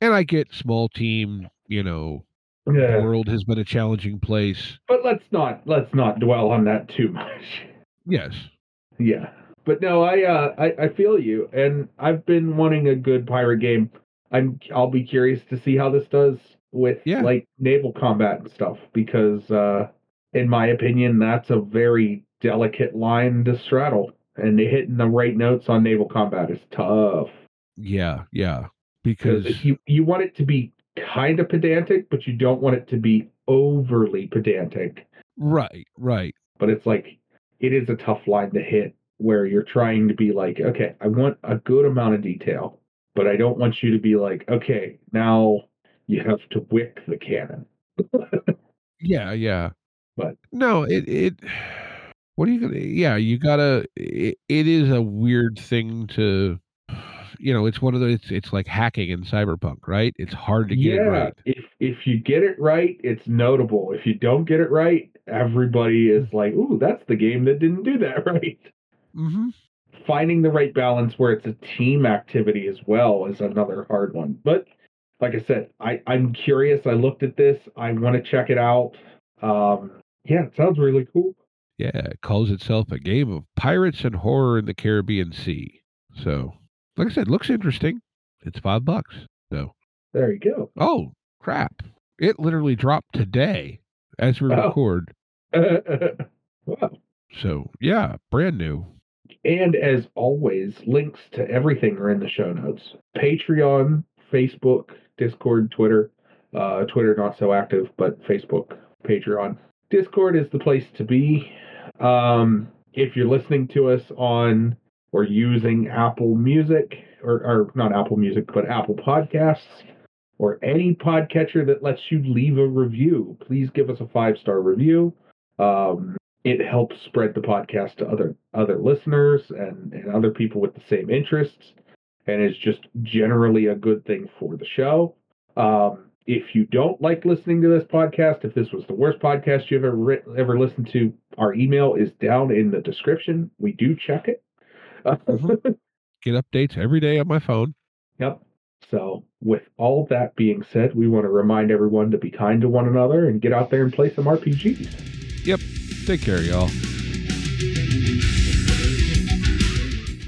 and 0.00 0.14
I 0.14 0.22
get 0.22 0.54
small 0.54 0.88
team, 0.88 1.48
you 1.66 1.82
know, 1.82 2.24
yeah. 2.74 2.96
the 2.98 3.02
world 3.02 3.28
has 3.28 3.44
been 3.44 3.58
a 3.58 3.64
challenging 3.64 4.18
place. 4.20 4.78
but 4.88 5.04
let's 5.04 5.24
not 5.30 5.62
let's 5.66 5.92
not 5.94 6.20
dwell 6.20 6.50
on 6.50 6.64
that 6.64 6.88
too 6.88 7.08
much. 7.12 7.62
Yes, 8.06 8.34
Yeah, 8.98 9.30
but 9.64 9.80
no, 9.82 10.02
I 10.02 10.22
uh, 10.22 10.54
I, 10.58 10.84
I 10.84 10.88
feel 10.88 11.18
you, 11.18 11.48
and 11.52 11.88
I've 11.98 12.24
been 12.26 12.56
wanting 12.56 12.88
a 12.88 12.94
good 12.94 13.26
pirate 13.26 13.58
game. 13.58 13.90
I'm 14.32 14.58
I'll 14.74 14.90
be 14.90 15.04
curious 15.04 15.40
to 15.50 15.60
see 15.60 15.76
how 15.76 15.90
this 15.90 16.06
does 16.08 16.38
with 16.72 16.98
Yeah. 17.04 17.22
like 17.22 17.46
naval 17.58 17.92
combat 17.92 18.40
and 18.40 18.50
stuff 18.50 18.78
because 18.92 19.50
uh, 19.50 19.88
in 20.32 20.48
my 20.48 20.66
opinion, 20.68 21.18
that's 21.18 21.50
a 21.50 21.60
very 21.60 22.24
delicate 22.40 22.94
line 22.94 23.44
to 23.44 23.58
straddle, 23.58 24.12
and 24.36 24.58
hitting 24.58 24.96
the 24.96 25.08
right 25.08 25.36
notes 25.36 25.68
on 25.68 25.82
naval 25.82 26.06
combat 26.08 26.50
is 26.50 26.60
tough 26.70 27.28
yeah, 27.80 28.24
yeah, 28.32 28.66
because 29.04 29.44
because 29.44 29.64
you 29.64 29.78
you 29.86 30.04
want 30.04 30.22
it 30.22 30.34
to 30.36 30.44
be 30.44 30.72
kind 31.14 31.40
of 31.40 31.48
pedantic, 31.48 32.08
but 32.10 32.26
you 32.26 32.34
don't 32.34 32.60
want 32.60 32.76
it 32.76 32.88
to 32.88 32.96
be 32.96 33.28
overly 33.46 34.26
pedantic. 34.26 35.06
right, 35.36 35.86
right, 35.96 36.34
but 36.58 36.68
it's 36.70 36.86
like 36.86 37.18
it 37.60 37.72
is 37.72 37.88
a 37.88 37.96
tough 37.96 38.20
line 38.26 38.50
to 38.52 38.62
hit 38.62 38.94
where 39.18 39.46
you're 39.46 39.62
trying 39.64 40.06
to 40.08 40.14
be 40.14 40.32
like, 40.32 40.60
okay, 40.60 40.94
I 41.00 41.08
want 41.08 41.38
a 41.42 41.56
good 41.56 41.84
amount 41.84 42.14
of 42.14 42.22
detail, 42.22 42.78
but 43.14 43.26
I 43.26 43.36
don't 43.36 43.58
want 43.58 43.82
you 43.82 43.90
to 43.92 43.98
be 43.98 44.16
like, 44.16 44.44
okay, 44.48 44.98
now 45.12 45.62
you 46.06 46.22
have 46.22 46.40
to 46.50 46.66
wick 46.70 47.00
the 47.08 47.16
cannon. 47.16 47.66
yeah, 49.00 49.32
yeah. 49.32 49.70
But- 50.16 50.36
no, 50.52 50.82
it 50.84 51.08
it. 51.08 51.34
What 52.36 52.48
are 52.48 52.52
you 52.52 52.60
gonna? 52.60 52.78
Yeah, 52.78 53.16
you 53.16 53.38
gotta. 53.38 53.84
It, 53.96 54.38
it 54.48 54.68
is 54.68 54.90
a 54.90 55.02
weird 55.02 55.58
thing 55.58 56.06
to. 56.08 56.60
You 57.38 57.52
know, 57.52 57.66
it's 57.66 57.80
one 57.80 57.94
of 57.94 58.00
those. 58.00 58.14
It's, 58.14 58.30
it's 58.30 58.52
like 58.52 58.66
hacking 58.66 59.10
in 59.10 59.24
cyberpunk, 59.24 59.86
right? 59.86 60.14
It's 60.16 60.34
hard 60.34 60.68
to 60.70 60.76
get 60.76 60.94
yeah, 60.94 61.00
it 61.00 61.08
right. 61.08 61.34
if 61.44 61.64
if 61.80 62.06
you 62.06 62.18
get 62.18 62.42
it 62.42 62.58
right, 62.60 63.00
it's 63.02 63.26
notable. 63.26 63.92
If 63.92 64.06
you 64.06 64.14
don't 64.14 64.44
get 64.44 64.60
it 64.60 64.70
right, 64.70 65.10
everybody 65.26 66.10
is 66.10 66.26
like, 66.32 66.54
ooh, 66.54 66.78
that's 66.80 67.02
the 67.06 67.16
game 67.16 67.44
that 67.44 67.58
didn't 67.58 67.84
do 67.84 67.98
that 67.98 68.26
right. 68.26 68.58
Mm-hmm. 69.16 69.48
Finding 70.06 70.42
the 70.42 70.50
right 70.50 70.72
balance 70.72 71.14
where 71.18 71.32
it's 71.32 71.46
a 71.46 71.56
team 71.76 72.06
activity 72.06 72.66
as 72.66 72.78
well 72.86 73.26
is 73.26 73.40
another 73.40 73.86
hard 73.88 74.14
one. 74.14 74.38
But 74.42 74.66
like 75.20 75.34
I 75.34 75.44
said, 75.46 75.70
I, 75.80 76.00
I'm 76.06 76.32
curious. 76.32 76.86
I 76.86 76.92
looked 76.92 77.22
at 77.22 77.36
this. 77.36 77.58
I 77.76 77.92
want 77.92 78.16
to 78.16 78.30
check 78.30 78.50
it 78.50 78.58
out. 78.58 78.92
Um, 79.42 79.90
yeah, 80.24 80.44
it 80.44 80.52
sounds 80.56 80.78
really 80.78 81.06
cool. 81.12 81.34
Yeah, 81.78 81.90
it 81.94 82.20
calls 82.22 82.50
itself 82.50 82.90
a 82.90 82.98
game 82.98 83.30
of 83.32 83.44
pirates 83.56 84.02
and 84.02 84.16
horror 84.16 84.58
in 84.58 84.64
the 84.64 84.74
Caribbean 84.74 85.32
Sea. 85.32 85.82
So, 86.22 86.54
like 86.98 87.08
I 87.08 87.14
said, 87.14 87.28
looks 87.28 87.50
interesting. 87.50 88.00
It's 88.42 88.58
five 88.58 88.84
bucks. 88.84 89.14
So, 89.52 89.72
There 90.12 90.32
you 90.32 90.38
go. 90.38 90.70
oh 90.78 91.12
crap! 91.40 91.82
It 92.18 92.38
literally 92.38 92.76
dropped 92.76 93.14
today 93.14 93.80
as 94.18 94.40
we 94.40 94.52
Oh. 94.52 94.66
record. 94.66 95.14
wow. 96.66 96.90
So, 97.42 97.70
yeah, 97.80 98.16
brand 98.30 98.58
new. 98.58 98.86
And 99.44 99.76
as 99.76 100.08
always, 100.14 100.74
links 100.86 101.20
to 101.32 101.48
everything 101.48 101.96
are 101.98 102.10
in 102.10 102.20
the 102.20 102.28
show 102.28 102.52
notes. 102.52 102.82
Patreon 103.16 104.04
Facebook, 104.32 104.90
Discord, 105.16 105.70
Twitter. 105.70 106.10
Uh, 106.54 106.84
Twitter 106.86 107.14
not 107.16 107.38
so 107.38 107.52
active, 107.52 107.90
but 107.98 108.20
Facebook, 108.24 108.76
Patreon. 109.06 109.56
Discord 109.90 110.36
is 110.36 110.46
the 110.50 110.58
place 110.58 110.84
to 110.96 111.04
be. 111.04 111.50
Um, 112.00 112.68
if 112.94 113.14
you're 113.16 113.28
listening 113.28 113.68
to 113.68 113.90
us 113.90 114.02
on 114.16 114.76
or 115.12 115.24
using 115.24 115.88
Apple 115.88 116.34
Music, 116.34 116.92
or, 117.22 117.34
or 117.44 117.72
not 117.74 117.94
Apple 117.94 118.16
Music, 118.16 118.44
but 118.52 118.68
Apple 118.68 118.94
Podcasts, 118.94 119.82
or 120.38 120.58
any 120.62 120.94
podcatcher 120.94 121.66
that 121.66 121.82
lets 121.82 122.00
you 122.10 122.22
leave 122.22 122.58
a 122.58 122.66
review, 122.66 123.36
please 123.46 123.68
give 123.74 123.90
us 123.90 124.00
a 124.00 124.06
five 124.08 124.36
star 124.38 124.60
review. 124.60 125.12
Um, 125.58 126.16
it 126.44 126.64
helps 126.64 126.94
spread 127.06 127.34
the 127.34 127.40
podcast 127.40 127.96
to 127.96 128.06
other 128.06 128.36
other 128.54 128.78
listeners 128.78 129.42
and, 129.50 129.92
and 129.92 130.14
other 130.14 130.30
people 130.30 130.60
with 130.60 130.74
the 130.74 130.82
same 130.88 131.10
interests, 131.10 131.72
and 132.26 132.42
is 132.42 132.56
just 132.58 132.86
generally 133.02 133.66
a 133.66 133.74
good 133.74 134.04
thing 134.06 134.28
for 134.38 134.56
the 134.56 134.66
show. 134.76 135.14
Um, 135.56 136.04
if 136.26 136.54
you 136.54 136.66
don't 136.66 137.00
like 137.00 137.24
listening 137.24 137.62
to 137.62 137.68
this 137.68 137.84
podcast, 137.84 138.44
if 138.44 138.54
this 138.54 138.70
was 138.70 138.84
the 138.86 138.94
worst 138.94 139.18
podcast 139.18 139.70
you've 139.70 139.84
ever 139.84 139.96
writ- 139.96 140.24
ever 140.36 140.58
listened 140.58 140.90
to, 140.92 141.12
our 141.38 141.54
email 141.54 141.94
is 141.94 142.10
down 142.20 142.52
in 142.54 142.70
the 142.70 142.80
description. 142.80 143.50
We 143.58 143.72
do 143.72 143.96
check 143.96 144.28
it. 144.28 144.42
Mm-hmm. 145.04 145.70
Get 146.22 146.34
updates 146.34 146.76
every 146.76 147.00
day 147.00 147.18
on 147.18 147.28
my 147.28 147.38
phone. 147.38 147.74
Yep. 148.18 148.40
So, 148.90 149.24
with 149.40 149.62
all 149.76 150.06
that 150.10 150.34
being 150.34 150.62
said, 150.62 150.94
we 150.94 151.08
want 151.08 151.24
to 151.24 151.30
remind 151.30 151.70
everyone 151.70 152.10
to 152.10 152.18
be 152.18 152.30
kind 152.30 152.60
to 152.62 152.68
one 152.68 152.88
another 152.88 153.28
and 153.28 153.40
get 153.40 153.52
out 153.52 153.70
there 153.70 153.82
and 153.82 153.92
play 153.92 154.12
some 154.12 154.24
RPGs. 154.24 155.46
Yep. 155.46 155.60
Take 156.06 156.22
care, 156.22 156.42
y'all. 156.42 156.70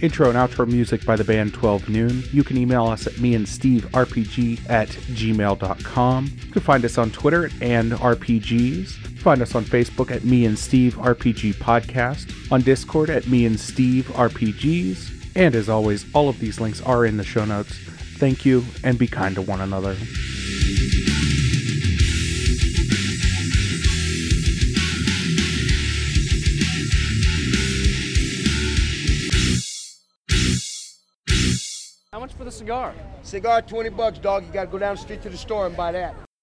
Intro 0.02 0.30
and 0.30 0.38
outro 0.38 0.66
music 0.66 1.04
by 1.04 1.14
the 1.14 1.24
band 1.24 1.52
12 1.52 1.88
Noon. 1.88 2.22
You 2.32 2.42
can 2.42 2.56
email 2.56 2.86
us 2.86 3.06
at 3.06 3.18
me 3.18 3.34
and 3.34 3.46
Steve 3.48 3.84
RPG 3.92 4.68
at 4.70 4.88
gmail.com. 4.88 6.26
You 6.46 6.52
can 6.52 6.62
find 6.62 6.84
us 6.84 6.96
on 6.96 7.10
Twitter 7.10 7.46
at 7.46 7.52
and 7.60 7.92
RPGs. 7.92 9.09
Find 9.20 9.42
us 9.42 9.54
on 9.54 9.64
Facebook 9.64 10.10
at 10.10 10.24
Me 10.24 10.46
and 10.46 10.58
Steve 10.58 10.94
RPG 10.94 11.56
Podcast, 11.56 12.50
on 12.50 12.62
Discord 12.62 13.10
at 13.10 13.26
Me 13.26 13.44
and 13.44 13.60
Steve 13.60 14.06
RPGs, 14.06 15.36
and 15.36 15.54
as 15.54 15.68
always, 15.68 16.06
all 16.14 16.30
of 16.30 16.38
these 16.38 16.58
links 16.58 16.80
are 16.80 17.04
in 17.04 17.18
the 17.18 17.22
show 17.22 17.44
notes. 17.44 17.76
Thank 18.16 18.46
you, 18.46 18.64
and 18.82 18.98
be 18.98 19.06
kind 19.06 19.34
to 19.34 19.42
one 19.42 19.60
another. 19.60 19.94
How 32.10 32.20
much 32.20 32.32
for 32.32 32.44
the 32.44 32.50
cigar? 32.50 32.94
Cigar, 33.22 33.60
20 33.60 33.90
bucks, 33.90 34.18
dog. 34.18 34.46
You 34.46 34.52
gotta 34.52 34.66
go 34.68 34.78
down 34.78 34.96
the 34.96 35.02
street 35.02 35.20
to 35.22 35.28
the 35.28 35.36
store 35.36 35.66
and 35.66 35.76
buy 35.76 35.92
that. 35.92 36.14